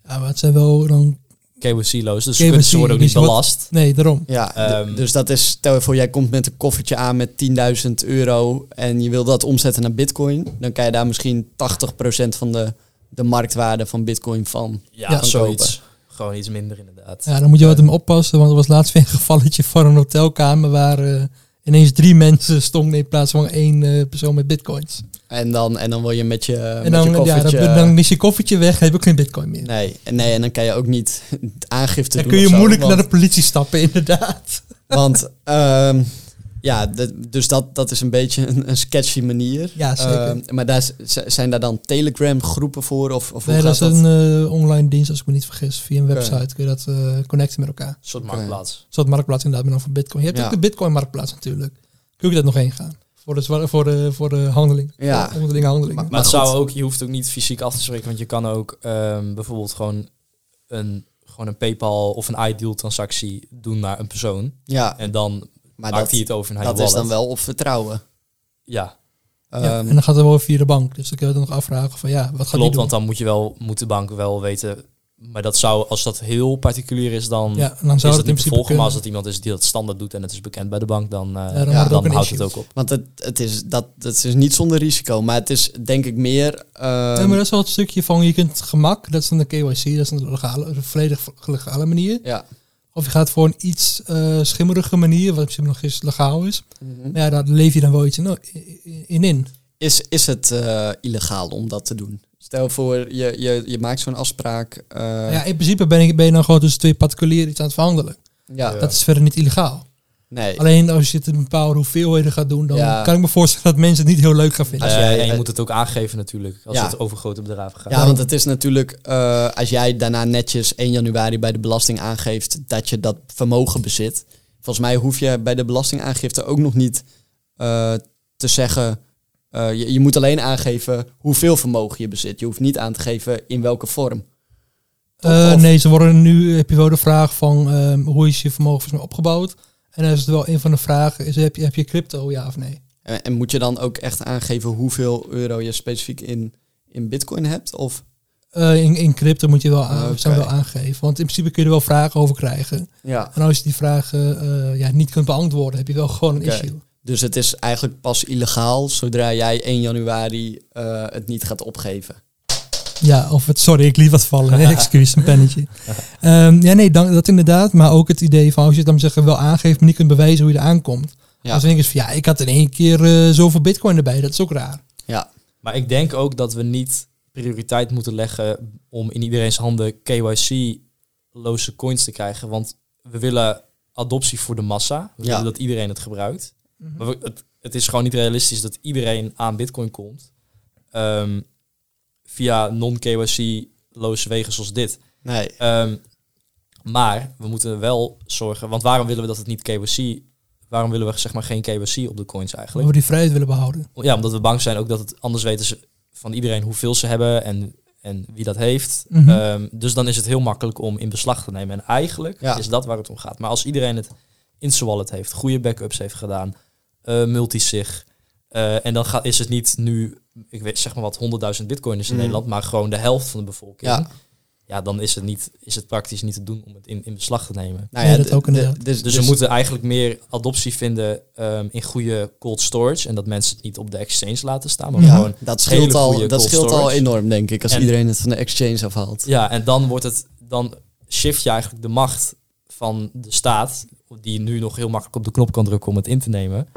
Ja, 0.08 0.18
maar 0.18 0.28
het 0.28 0.38
zijn 0.38 0.52
wel 0.52 0.86
dan 0.86 1.18
KYC-loos. 1.58 2.24
Dus 2.24 2.36
kunnen 2.36 2.64
ze 2.64 2.76
worden 2.76 2.96
ook 2.96 3.02
dus 3.02 3.14
niet 3.14 3.24
wordt- 3.24 3.30
belast. 3.30 3.66
Nee, 3.70 3.94
daarom. 3.94 4.22
Ja, 4.26 4.54
Ehm, 4.54 4.94
dus 4.94 5.12
dat 5.12 5.30
is, 5.30 5.46
stel 5.46 5.74
je 5.74 5.80
voor, 5.80 5.96
jij 5.96 6.08
komt 6.08 6.30
met 6.30 6.46
een 6.46 6.56
koffertje 6.56 6.96
aan 6.96 7.16
met 7.16 7.36
10.000 7.36 8.04
euro 8.06 8.66
en 8.68 9.02
je 9.02 9.10
wil 9.10 9.24
dat 9.24 9.44
omzetten 9.44 9.82
naar 9.82 9.94
bitcoin. 9.94 10.46
Dan 10.58 10.72
kan 10.72 10.84
je 10.84 10.90
daar 10.90 11.06
misschien 11.06 11.48
80% 11.56 12.36
van 12.36 12.52
de, 12.52 12.72
de 13.14 13.22
marktwaarde 13.22 13.86
van 13.86 14.04
bitcoin 14.04 14.46
van. 14.46 14.80
Ja, 14.90 15.10
Ja. 15.10 15.22
zoiets. 15.22 15.82
Gewoon 16.08 16.34
iets 16.34 16.48
minder 16.48 16.78
inderdaad. 16.78 17.24
Ja, 17.24 17.40
dan 17.40 17.48
moet 17.50 17.58
je 17.58 17.66
wat 17.66 17.76
hem 17.76 17.88
oppassen, 17.88 18.38
want 18.38 18.50
er 18.50 18.56
was 18.56 18.66
laatst 18.68 18.92
weer 18.92 19.02
een 19.02 19.08
gevalletje 19.18 19.62
voor 19.62 19.84
een 19.84 19.94
hotelkamer 19.94 20.70
waar 20.70 20.98
eh, 20.98 21.22
ineens 21.62 21.92
drie 21.92 22.14
mensen 22.14 22.62
stonden 22.62 22.98
in 22.98 23.08
plaats 23.08 23.30
van 23.30 23.48
één 23.48 23.82
eh, 23.82 24.02
persoon 24.08 24.34
met 24.34 24.46
bitcoins. 24.46 25.02
En 25.26 25.50
dan, 25.50 25.78
en 25.78 25.90
dan 25.90 26.02
wil 26.02 26.10
je 26.10 26.24
met 26.24 26.46
je, 26.46 26.56
en 26.56 26.82
met 26.82 26.92
dan, 26.92 27.04
je 27.04 27.10
ja, 27.10 27.16
koffertje... 27.16 27.58
dan, 27.58 27.74
dan 27.74 27.98
is 27.98 28.08
je 28.08 28.16
koffertje 28.16 28.56
weg, 28.58 28.78
heb 28.78 28.88
je 28.88 28.94
ook 28.94 29.02
geen 29.02 29.16
bitcoin 29.16 29.50
meer. 29.50 29.62
nee, 29.62 29.96
nee, 30.10 30.32
en 30.32 30.40
dan 30.40 30.50
kan 30.50 30.64
je 30.64 30.72
ook 30.72 30.86
niet 30.86 31.22
aangifte 31.68 32.16
dan 32.16 32.28
doen 32.28 32.32
kun 32.38 32.48
je 32.48 32.56
moeilijk 32.56 32.80
want- 32.82 32.94
naar 32.94 33.02
de 33.02 33.08
politie 33.08 33.42
stappen, 33.42 33.80
inderdaad. 33.92 34.62
Want 34.86 35.28
ehm, 35.44 36.02
ja, 36.64 36.86
de- 36.86 37.28
dus 37.28 37.48
dat, 37.48 37.74
dat 37.74 37.90
is 37.90 38.00
een 38.00 38.10
beetje 38.10 38.46
een, 38.46 38.68
een 38.68 38.76
sketchy 38.76 39.20
manier. 39.20 39.70
Ja, 39.74 39.96
zeker. 39.96 40.26
Ehm, 40.26 40.40
maar 40.54 40.66
daar, 40.66 40.90
zijn 41.26 41.50
daar 41.50 41.60
dan 41.60 41.80
Telegram 41.80 42.42
groepen 42.42 42.82
voor? 42.82 43.10
Of, 43.10 43.32
of 43.32 43.44
hoe 43.44 43.52
Nee, 43.54 43.62
dat 43.62 43.76
gaat 43.76 43.90
is 43.92 44.00
dat? 44.00 44.04
een 44.10 44.42
eh, 44.44 44.52
online 44.52 44.88
dienst, 44.88 45.10
als 45.10 45.20
ik 45.20 45.26
me 45.26 45.32
niet 45.32 45.44
vergis. 45.46 45.78
Via 45.80 46.00
een 46.00 46.06
website 46.06 46.54
kun 46.54 46.64
je 46.64 46.70
dat 46.70 46.84
eh, 46.88 47.18
connecten 47.26 47.60
met 47.60 47.68
elkaar. 47.68 47.88
Een 47.88 47.94
soort 48.00 48.24
marktplaats. 48.24 48.86
Zoals 48.88 49.08
marktplaats 49.08 49.44
inderdaad, 49.44 49.68
maar 49.68 49.78
dan 49.78 49.84
voor 49.86 49.94
bitcoin. 49.94 50.20
Je 50.22 50.28
hebt 50.28 50.40
Ja. 50.40 50.46
ook 50.46 50.52
de 50.52 50.58
bitcoin 50.68 50.92
marktplaats 50.92 51.32
natuurlijk. 51.32 51.74
Kun 52.16 52.28
je 52.28 52.34
dat 52.34 52.44
nog 52.44 52.54
heen 52.54 52.72
gaan? 52.72 52.92
Voor 53.14 53.34
de, 53.34 53.68
voor 53.68 53.84
de, 53.84 54.12
voor 54.12 54.28
de 54.28 54.36
handeling. 54.36 54.92
Ja. 54.96 55.30
Voor 55.30 55.40
onderlinge 55.40 55.66
handelingen. 55.66 55.94
Maar- 56.02 56.10
Maar 56.10 56.20
het 56.20 56.30
zou 56.30 56.56
ook, 56.56 56.70
je 56.70 56.82
hoeft 56.82 57.02
ook 57.02 57.08
niet 57.08 57.30
fysiek 57.30 57.60
af 57.60 57.74
te 57.76 57.82
spreken, 57.82 58.06
want 58.06 58.18
je 58.18 58.24
kan 58.24 58.46
ook 58.46 58.76
ehm, 58.80 59.34
bijvoorbeeld 59.34 59.72
gewoon 59.72 60.08
een, 60.68 61.06
gewoon 61.24 61.46
een 61.46 61.56
PayPal 61.56 62.10
of 62.12 62.28
een 62.28 62.48
iDeal 62.48 62.74
transactie 62.74 63.46
doen 63.50 63.78
naar 63.80 63.98
een 64.00 64.06
persoon. 64.06 64.52
ja, 64.64 64.98
En 64.98 65.10
dan 65.10 65.48
maar 65.76 65.90
maakt 65.90 66.02
dat, 66.02 66.10
hij 66.10 66.20
het 66.20 66.30
over 66.30 66.54
naar 66.54 66.64
dat 66.64 66.78
je 66.78 66.84
is 66.84 66.92
dan 66.92 67.08
wel 67.08 67.26
op 67.26 67.38
vertrouwen. 67.38 68.02
Ja, 68.62 68.96
Ja, 69.50 69.62
Ehm, 69.62 69.88
en 69.88 69.94
dan 69.94 70.02
gaat 70.02 70.14
het 70.16 70.24
wel 70.24 70.38
via 70.38 70.58
de 70.58 70.64
bank. 70.64 70.94
Dus 70.94 71.08
dan 71.08 71.18
kun 71.18 71.26
je 71.26 71.32
dan 71.32 71.42
nog 71.42 71.50
afvragen 71.50 71.98
van 71.98 72.10
ja, 72.10 72.22
wat 72.22 72.30
gaat 72.30 72.38
die 72.38 72.48
klopt, 72.50 72.64
doen? 72.64 72.76
want 72.76 72.90
dan 72.90 73.04
moet 73.04 73.18
je 73.18 73.24
wel, 73.24 73.56
moet 73.58 73.78
de 73.78 73.86
bank 73.86 74.10
wel 74.10 74.40
weten. 74.40 74.84
Maar 75.14 75.42
dat 75.42 75.56
zou, 75.56 75.88
als 75.88 76.02
dat 76.02 76.20
heel 76.20 76.56
particulier 76.56 77.12
is, 77.12 77.28
dan 77.28 77.52
ja, 77.56 77.68
dan 77.82 77.94
is 77.94 78.00
zou 78.00 78.12
dat 78.12 78.16
het 78.16 78.26
in 78.26 78.34
niet 78.34 78.54
volgen. 78.54 78.76
Maar 78.76 78.84
als 78.84 78.94
het 78.94 79.04
iemand 79.04 79.26
is 79.26 79.40
die 79.40 79.50
dat 79.50 79.62
standaard 79.64 79.98
doet 79.98 80.14
en 80.14 80.22
het 80.22 80.32
is 80.32 80.40
bekend 80.40 80.70
bij 80.70 80.78
de 80.78 80.84
bank, 80.84 81.10
dan, 81.10 81.36
eh, 81.36 81.54
dan 81.54 81.64
dan, 81.88 82.04
het 82.04 82.12
houdt 82.12 82.30
het 82.30 82.40
ook 82.42 82.56
op. 82.56 82.66
want 82.74 82.90
het, 82.90 83.06
het 83.14 83.40
is, 83.40 83.64
dat, 83.64 83.86
dat 83.96 84.24
is 84.24 84.34
niet 84.34 84.54
zonder 84.54 84.78
risico, 84.78 85.22
maar 85.22 85.34
het 85.34 85.50
is 85.50 85.70
denk 85.84 86.04
ik 86.04 86.16
meer... 86.16 86.64
ehm, 86.72 86.86
Ja, 86.88 87.26
maar 87.26 87.36
dat 87.36 87.44
is 87.44 87.50
wel 87.50 87.60
het 87.60 87.68
stukje 87.68 88.02
van 88.02 88.24
je 88.26 88.32
kunt 88.32 88.60
gemak, 88.60 89.10
dat 89.10 89.22
is 89.22 89.28
dan 89.28 89.38
de 89.38 89.44
KYC, 89.44 89.64
dat 89.84 89.84
is 89.84 90.10
een 90.10 90.30
legale, 90.30 90.64
een 90.64 90.82
volledig 90.82 91.28
legale 91.46 91.86
manier. 91.86 92.18
ja. 92.22 92.44
Of 92.96 93.04
je 93.04 93.10
gaat 93.10 93.30
voor 93.30 93.46
een 93.46 93.54
iets 93.58 94.02
eh 94.02 94.38
schimmerige 94.42 94.96
manier, 94.96 95.34
wat 95.34 95.42
principe 95.42 95.62
nog 95.62 95.82
eens 95.82 96.02
legaal 96.02 96.44
is. 96.44 96.62
Maar 97.12 97.22
ja, 97.22 97.30
daar 97.30 97.44
leef 97.46 97.74
je 97.74 97.80
dan 97.80 97.92
wel 97.92 98.06
iets 98.06 98.18
in, 98.18 98.38
in. 99.06 99.24
in. 99.24 99.46
Is, 99.78 100.04
is 100.08 100.26
het 100.26 100.50
eh, 100.50 100.90
illegaal 101.00 101.48
om 101.48 101.68
dat 101.68 101.84
te 101.84 101.94
doen? 101.94 102.20
Stel 102.38 102.68
voor, 102.68 102.96
je, 102.96 103.34
je, 103.38 103.62
je 103.66 103.78
maakt 103.78 104.00
zo'n 104.00 104.14
afspraak. 104.14 104.84
eh, 104.88 105.02
ja, 105.32 105.44
in 105.44 105.54
principe 105.56 105.86
ben, 105.86 106.00
ik, 106.00 106.16
ben 106.16 106.26
je 106.26 106.32
dan 106.32 106.44
gewoon 106.44 106.60
tussen 106.60 106.78
twee 106.78 106.94
particulieren 106.94 107.50
iets 107.50 107.60
aan 107.60 107.66
het 107.66 107.74
verhandelen. 107.74 108.16
ja, 108.54 108.72
Dat 108.78 108.92
is 108.92 109.02
verder 109.02 109.22
niet 109.22 109.36
illegaal. 109.36 109.86
Nee. 110.28 110.58
Alleen 110.60 110.90
als 110.90 111.10
je 111.10 111.18
het 111.18 111.26
in 111.26 111.42
bepaalde 111.42 111.74
hoeveelheden 111.74 112.32
gaat 112.32 112.48
doen, 112.48 112.66
dan 112.66 112.76
Ja. 112.76 113.02
kan 113.02 113.14
ik 113.14 113.20
me 113.20 113.28
voorstellen 113.28 113.66
dat 113.72 113.76
mensen 113.86 114.04
het 114.06 114.14
niet 114.14 114.24
heel 114.24 114.34
leuk 114.34 114.54
gaan 114.54 114.66
vinden. 114.66 114.88
Als 114.88 114.96
jij- 114.98 115.20
en 115.20 115.26
je 115.26 115.34
moet 115.34 115.46
het 115.46 115.60
ook 115.60 115.70
aangeven 115.70 116.18
natuurlijk, 116.18 116.60
als 116.64 116.76
Ja. 116.76 116.84
het 116.84 116.98
over 116.98 117.16
grote 117.16 117.42
bedrijven 117.42 117.80
gaat. 117.80 117.92
Ja, 117.92 118.06
want 118.06 118.18
het 118.18 118.32
is 118.32 118.44
natuurlijk, 118.44 118.98
eh, 119.02 119.48
als 119.50 119.68
jij 119.70 119.96
daarna 119.96 120.24
netjes 120.24 120.72
1 120.76 120.90
januari 120.90 121.38
bij 121.38 121.52
de 121.52 121.58
belasting 121.58 122.00
aangeeft 122.00 122.68
dat 122.68 122.88
je 122.88 123.00
dat 123.00 123.16
vermogen 123.26 123.80
bezit. 123.82 124.24
Volgens 124.60 124.86
mij 124.86 124.96
hoef 124.96 125.18
je 125.18 125.38
bij 125.38 125.54
de 125.54 125.64
belastingaangifte 125.64 126.44
ook 126.44 126.58
nog 126.58 126.74
niet 126.74 127.04
eh, 127.56 127.94
te 128.36 128.48
zeggen. 128.48 128.98
eh, 129.50 129.72
je, 129.74 129.92
je 129.92 130.00
moet 130.00 130.16
alleen 130.16 130.40
aangeven 130.40 131.06
hoeveel 131.18 131.56
vermogen 131.56 131.96
je 131.98 132.08
bezit. 132.08 132.40
Je 132.40 132.46
hoeft 132.46 132.60
niet 132.60 132.78
aan 132.78 132.92
te 132.92 133.00
geven 133.00 133.40
in 133.48 133.60
welke 133.62 133.86
vorm. 133.86 134.24
Eh, 135.16 135.50
Of- 135.54 135.60
nee, 135.60 135.76
ze 135.76 135.88
worden 135.88 136.22
nu, 136.22 136.56
heb 136.56 136.70
je 136.70 136.76
wel 136.76 136.88
de 136.88 136.96
vraag 136.96 137.34
van 137.36 137.70
ehm, 137.70 138.00
hoe 138.00 138.28
is 138.28 138.42
je 138.42 138.50
vermogen 138.50 138.80
volgens 138.80 138.92
mij 138.92 139.02
opgebouwd? 139.10 139.54
En 139.94 140.02
dan 140.02 140.12
is 140.12 140.18
het 140.18 140.28
wel 140.28 140.48
een 140.48 140.60
van 140.60 140.70
de 140.70 140.76
vragen, 140.76 141.26
is, 141.26 141.36
heb, 141.36 141.56
je, 141.56 141.62
heb 141.62 141.74
je 141.74 141.84
crypto, 141.84 142.30
ja 142.30 142.46
of 142.46 142.56
nee? 142.56 142.82
En, 143.02 143.22
en 143.22 143.32
moet 143.32 143.50
je 143.50 143.58
dan 143.58 143.78
ook 143.78 143.96
echt 143.96 144.24
aangeven 144.24 144.70
hoeveel 144.70 145.26
euro 145.30 145.60
je 145.60 145.72
specifiek 145.72 146.20
in, 146.20 146.54
in 146.88 147.08
bitcoin 147.08 147.44
hebt? 147.44 147.76
Of, 147.76 148.04
Eh, 148.50 148.82
in, 148.82 148.96
in 148.96 149.14
crypto 149.14 149.48
moet 149.48 149.62
je 149.62 149.70
wel, 149.70 149.84
aan, 149.84 150.18
zijn 150.18 150.36
wel 150.36 150.46
aangeven. 150.46 151.00
Want 151.00 151.18
in 151.18 151.24
principe 151.24 151.50
kun 151.50 151.62
je 151.62 151.68
er 151.68 151.74
wel 151.74 151.84
vragen 151.84 152.20
over 152.20 152.34
krijgen. 152.34 152.88
ja. 153.02 153.30
En 153.34 153.42
als 153.42 153.56
je 153.56 153.62
die 153.62 153.74
vragen 153.74 154.40
eh, 154.40 154.78
ja, 154.78 154.90
niet 154.92 155.10
kunt 155.10 155.26
beantwoorden, 155.26 155.78
heb 155.78 155.88
je 155.88 155.94
wel 155.94 156.08
gewoon 156.08 156.34
een 156.34 156.42
issue. 156.42 156.80
Dus 157.02 157.20
het 157.20 157.36
is 157.36 157.54
eigenlijk 157.54 158.00
pas 158.00 158.24
illegaal 158.24 158.88
zodra 158.88 159.32
jij 159.32 159.64
1 159.64 159.80
januari 159.80 160.58
eh, 160.70 161.04
het 161.08 161.26
niet 161.26 161.44
gaat 161.44 161.62
opgeven. 161.62 162.14
Ja, 163.00 163.30
of 163.30 163.46
het, 163.46 163.58
sorry, 163.58 163.84
ik 163.84 163.96
liet 163.96 164.10
wat 164.10 164.26
vallen. 164.26 164.58
Excuus, 164.76 165.16
een 165.16 165.22
pennetje. 165.22 165.66
Ehm, 166.20 166.62
ja, 166.62 166.72
nee, 166.72 166.90
dan, 166.90 167.12
dat 167.12 167.28
inderdaad. 167.28 167.72
Maar 167.72 167.90
ook 167.92 168.08
het 168.08 168.20
idee 168.20 168.52
van 168.52 168.62
als 168.64 168.72
je 168.72 168.78
het 168.78 168.88
dan 168.88 168.98
zeggen 169.00 169.24
wel 169.24 169.38
aangeeft, 169.38 169.78
maar 169.78 169.88
niet 169.88 169.96
kunt 169.96 170.08
bewijzen 170.08 170.44
hoe 170.44 170.52
je 170.52 170.58
eraan 170.58 170.80
komt. 170.82 171.14
Ja. 171.42 171.54
Als 171.54 171.62
denk 171.62 171.78
ik 171.78 171.84
van 171.84 172.00
ja, 172.00 172.10
ik 172.10 172.26
had 172.26 172.40
in 172.40 172.46
één 172.48 172.68
keer 172.70 173.04
eh, 173.04 173.30
zoveel 173.30 173.60
bitcoin 173.60 173.96
erbij. 173.96 174.20
Dat 174.20 174.30
is 174.30 174.40
ook 174.40 174.52
raar. 174.52 174.80
Ja, 175.06 175.30
Maar 175.60 175.76
ik 175.76 175.88
denk 175.88 176.14
ook 176.14 176.36
dat 176.36 176.54
we 176.54 176.62
niet 176.62 177.06
prioriteit 177.32 177.90
moeten 177.90 178.14
leggen 178.14 178.78
om 178.88 179.10
in 179.10 179.22
iedereen's 179.22 179.56
handen 179.56 180.02
KYC-loze 180.02 181.76
coins 181.76 182.04
te 182.04 182.12
krijgen. 182.12 182.48
Want 182.48 182.76
we 183.02 183.18
willen 183.18 183.60
adoptie 183.92 184.40
voor 184.40 184.54
de 184.54 184.62
massa. 184.62 185.12
We 185.16 185.22
Ja. 185.22 185.28
willen 185.28 185.44
dat 185.44 185.58
iedereen 185.58 185.88
het 185.88 185.98
gebruikt. 185.98 186.54
Mhm. 186.76 186.90
Maar 186.98 187.06
we- 187.06 187.18
het, 187.22 187.44
het 187.60 187.74
is 187.74 187.88
gewoon 187.88 188.04
niet 188.04 188.14
realistisch 188.14 188.60
dat 188.60 188.78
iedereen 188.80 189.32
aan 189.36 189.56
bitcoin 189.56 189.90
komt. 189.90 190.32
ehm, 190.90 191.40
via 192.24 192.68
non-KYC-loze 192.68 194.28
wegen 194.28 194.52
zoals 194.52 194.72
dit. 194.72 194.98
nee. 195.22 195.50
Ehm, 195.56 195.96
maar 196.82 197.34
we 197.38 197.48
moeten 197.48 197.78
wel 197.80 198.18
zorgen, 198.26 198.68
want 198.68 198.82
waarom 198.82 199.06
willen 199.06 199.22
we 199.22 199.28
dat 199.28 199.36
het 199.36 199.46
niet 199.46 199.62
KYC, 199.62 200.20
waarom 200.68 200.90
willen 200.90 201.06
we 201.06 201.18
zeg 201.18 201.32
maar 201.32 201.42
geen 201.42 201.62
KYC 201.62 202.08
op 202.10 202.16
de 202.16 202.24
coins 202.24 202.54
eigenlijk? 202.54 202.86
we 202.86 202.92
die 202.92 203.04
vrijheid 203.04 203.32
willen 203.32 203.46
behouden. 203.46 203.86
Ja, 203.94 204.14
omdat 204.14 204.32
we 204.32 204.40
bang 204.40 204.60
zijn 204.62 204.76
ook 204.76 204.88
dat 204.88 204.98
het 204.98 205.20
anders 205.20 205.42
weten 205.42 205.64
ze 205.64 205.88
van 206.12 206.32
iedereen 206.32 206.62
hoeveel 206.62 206.94
ze 206.94 207.06
hebben 207.06 207.44
en, 207.44 207.74
en 208.00 208.26
wie 208.34 208.44
dat 208.44 208.56
heeft. 208.56 209.04
Mhm. 209.08 209.28
Ehm, 209.28 209.68
dus 209.70 209.94
dan 209.94 210.08
is 210.08 210.16
het 210.16 210.26
heel 210.26 210.40
makkelijk 210.40 210.78
om 210.78 210.98
in 210.98 211.08
beslag 211.08 211.44
te 211.44 211.50
nemen. 211.50 211.78
En 211.80 211.84
eigenlijk 211.86 212.40
Ja. 212.40 212.56
is 212.56 212.68
dat 212.68 212.84
waar 212.84 212.96
het 212.96 213.10
om 213.10 213.16
gaat. 213.16 213.38
Maar 213.38 213.50
als 213.50 213.64
iedereen 213.64 213.96
het 213.96 214.10
in 214.58 214.72
zijn 214.72 214.88
wallet 214.90 215.10
heeft, 215.10 215.32
goede 215.32 215.60
backups 215.60 215.98
heeft 215.98 216.14
gedaan, 216.14 216.54
eh 217.02 217.24
multisig, 217.24 218.06
eh, 218.54 218.86
en 218.86 218.94
dan 218.94 219.04
gaat, 219.04 219.24
is 219.24 219.38
het 219.38 219.48
niet 219.48 219.74
nu, 219.78 220.18
ik 220.48 220.62
weet 220.62 220.78
zeg 220.78 220.94
maar 220.94 221.02
wat, 221.02 221.18
100.000 221.60 221.66
bitcoiners 221.66 222.08
in 222.08 222.14
Mhm. 222.14 222.24
Nederland, 222.24 222.50
maar 222.50 222.62
gewoon 222.62 222.90
de 222.90 222.96
helft 222.96 223.28
van 223.28 223.40
de 223.40 223.46
bevolking. 223.46 223.90
Ja. 223.90 224.08
Ja. 224.66 224.80
dan 224.82 225.00
is 225.00 225.14
het, 225.14 225.24
niet, 225.24 225.50
is 225.60 225.74
het 225.74 225.86
praktisch 225.86 226.22
niet 226.22 226.34
te 226.34 226.42
doen 226.42 226.62
om 226.66 226.74
het 226.74 226.86
in, 226.86 227.04
in 227.04 227.14
beslag 227.14 227.46
te 227.46 227.52
nemen. 227.52 227.88
Nou 227.90 228.06
Nee, 228.06 228.16
dat 228.16 228.32
ook 228.32 228.46
inderdaad. 228.46 228.84
Dus, 228.84 229.02
Dus, 229.02 229.16
we 229.16 229.22
moeten 229.22 229.48
eigenlijk 229.48 229.84
meer 229.84 230.18
adoptie 230.30 230.74
vinden 230.74 231.20
ehm, 231.34 231.68
in 231.70 231.82
goede 231.82 232.32
cold 232.38 232.60
storage. 232.60 233.08
En 233.08 233.14
dat 233.14 233.26
mensen 233.26 233.54
het 233.56 233.64
niet 233.64 233.78
op 233.78 233.90
de 233.90 233.96
exchange 233.96 234.38
laten 234.42 234.70
staan. 234.70 234.92
Maar 234.92 235.02
Ja. 235.02 235.14
gewoon, 235.14 235.34
dat 235.38 235.60
scheelt, 235.60 235.80
hele 235.80 235.98
al, 235.98 236.10
goede 236.12 236.26
dat 236.26 236.38
cold 236.38 236.50
scheelt 236.50 236.70
al 236.70 236.90
enorm, 236.90 237.28
denk 237.28 237.50
ik, 237.50 237.62
als 237.62 237.72
En- 237.72 237.80
iedereen 237.80 238.06
het 238.08 238.18
van 238.20 238.30
de 238.30 238.36
exchange 238.36 238.84
afhaalt. 238.84 239.24
ja, 239.26 239.50
en 239.50 239.64
dan 239.64 239.86
wordt 239.86 240.04
het, 240.04 240.26
dan 240.38 240.74
shift 241.08 241.42
je 241.42 241.50
eigenlijk 241.50 241.82
de 241.82 241.88
macht 241.88 242.34
van 242.66 243.10
de 243.12 243.32
staat, 243.32 243.86
die 244.20 244.40
nu 244.40 244.58
nog 244.58 244.76
heel 244.76 244.88
makkelijk 244.88 245.16
op 245.16 245.24
de 245.24 245.30
knop 245.30 245.52
kan 245.52 245.64
drukken 245.64 245.90
om 245.90 245.96
het 245.96 246.08
in 246.08 246.18
te 246.18 246.28
nemen. 246.28 246.68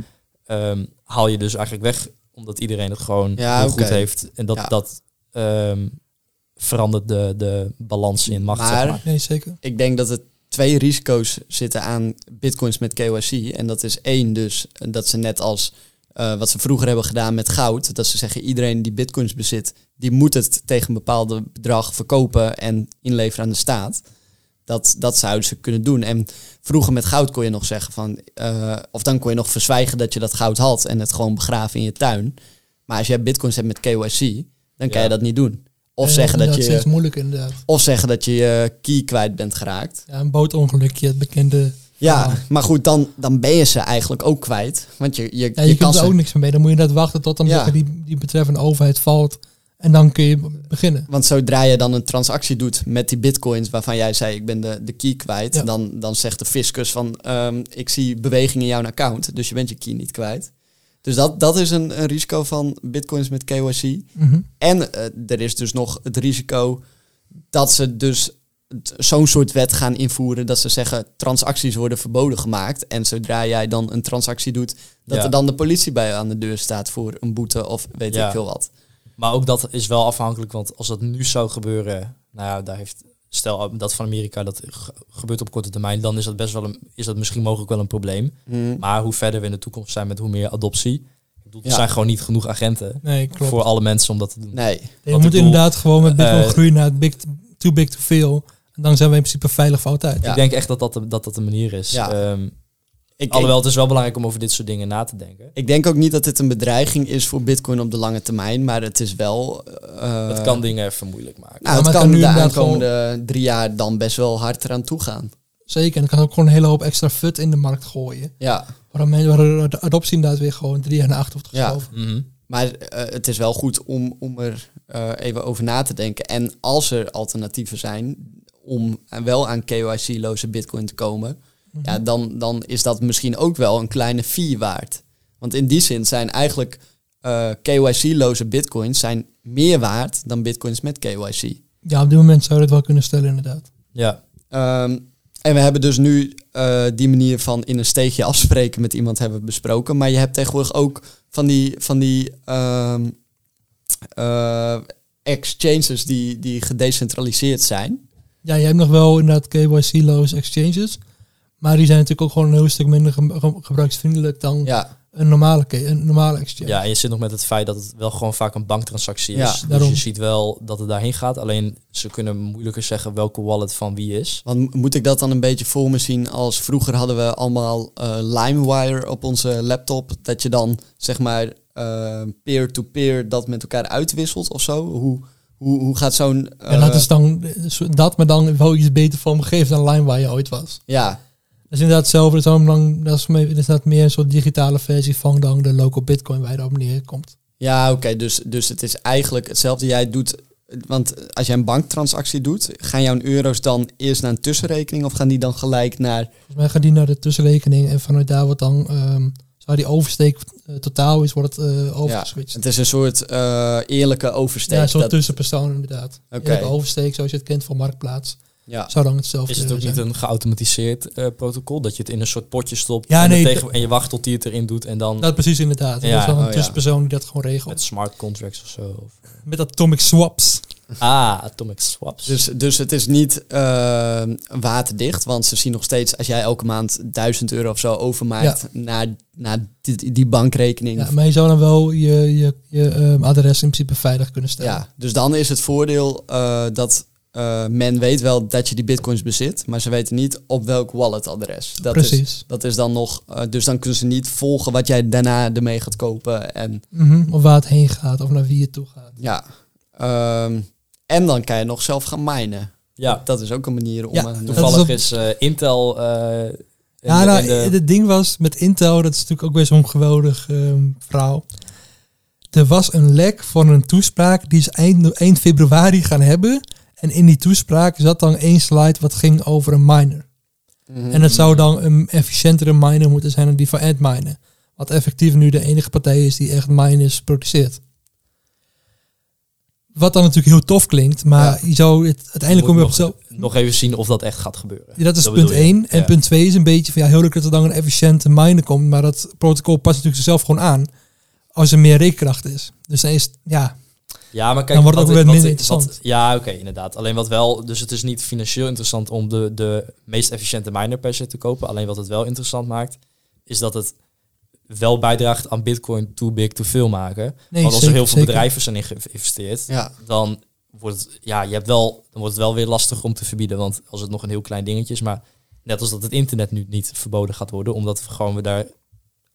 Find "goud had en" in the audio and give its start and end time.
30.33-30.99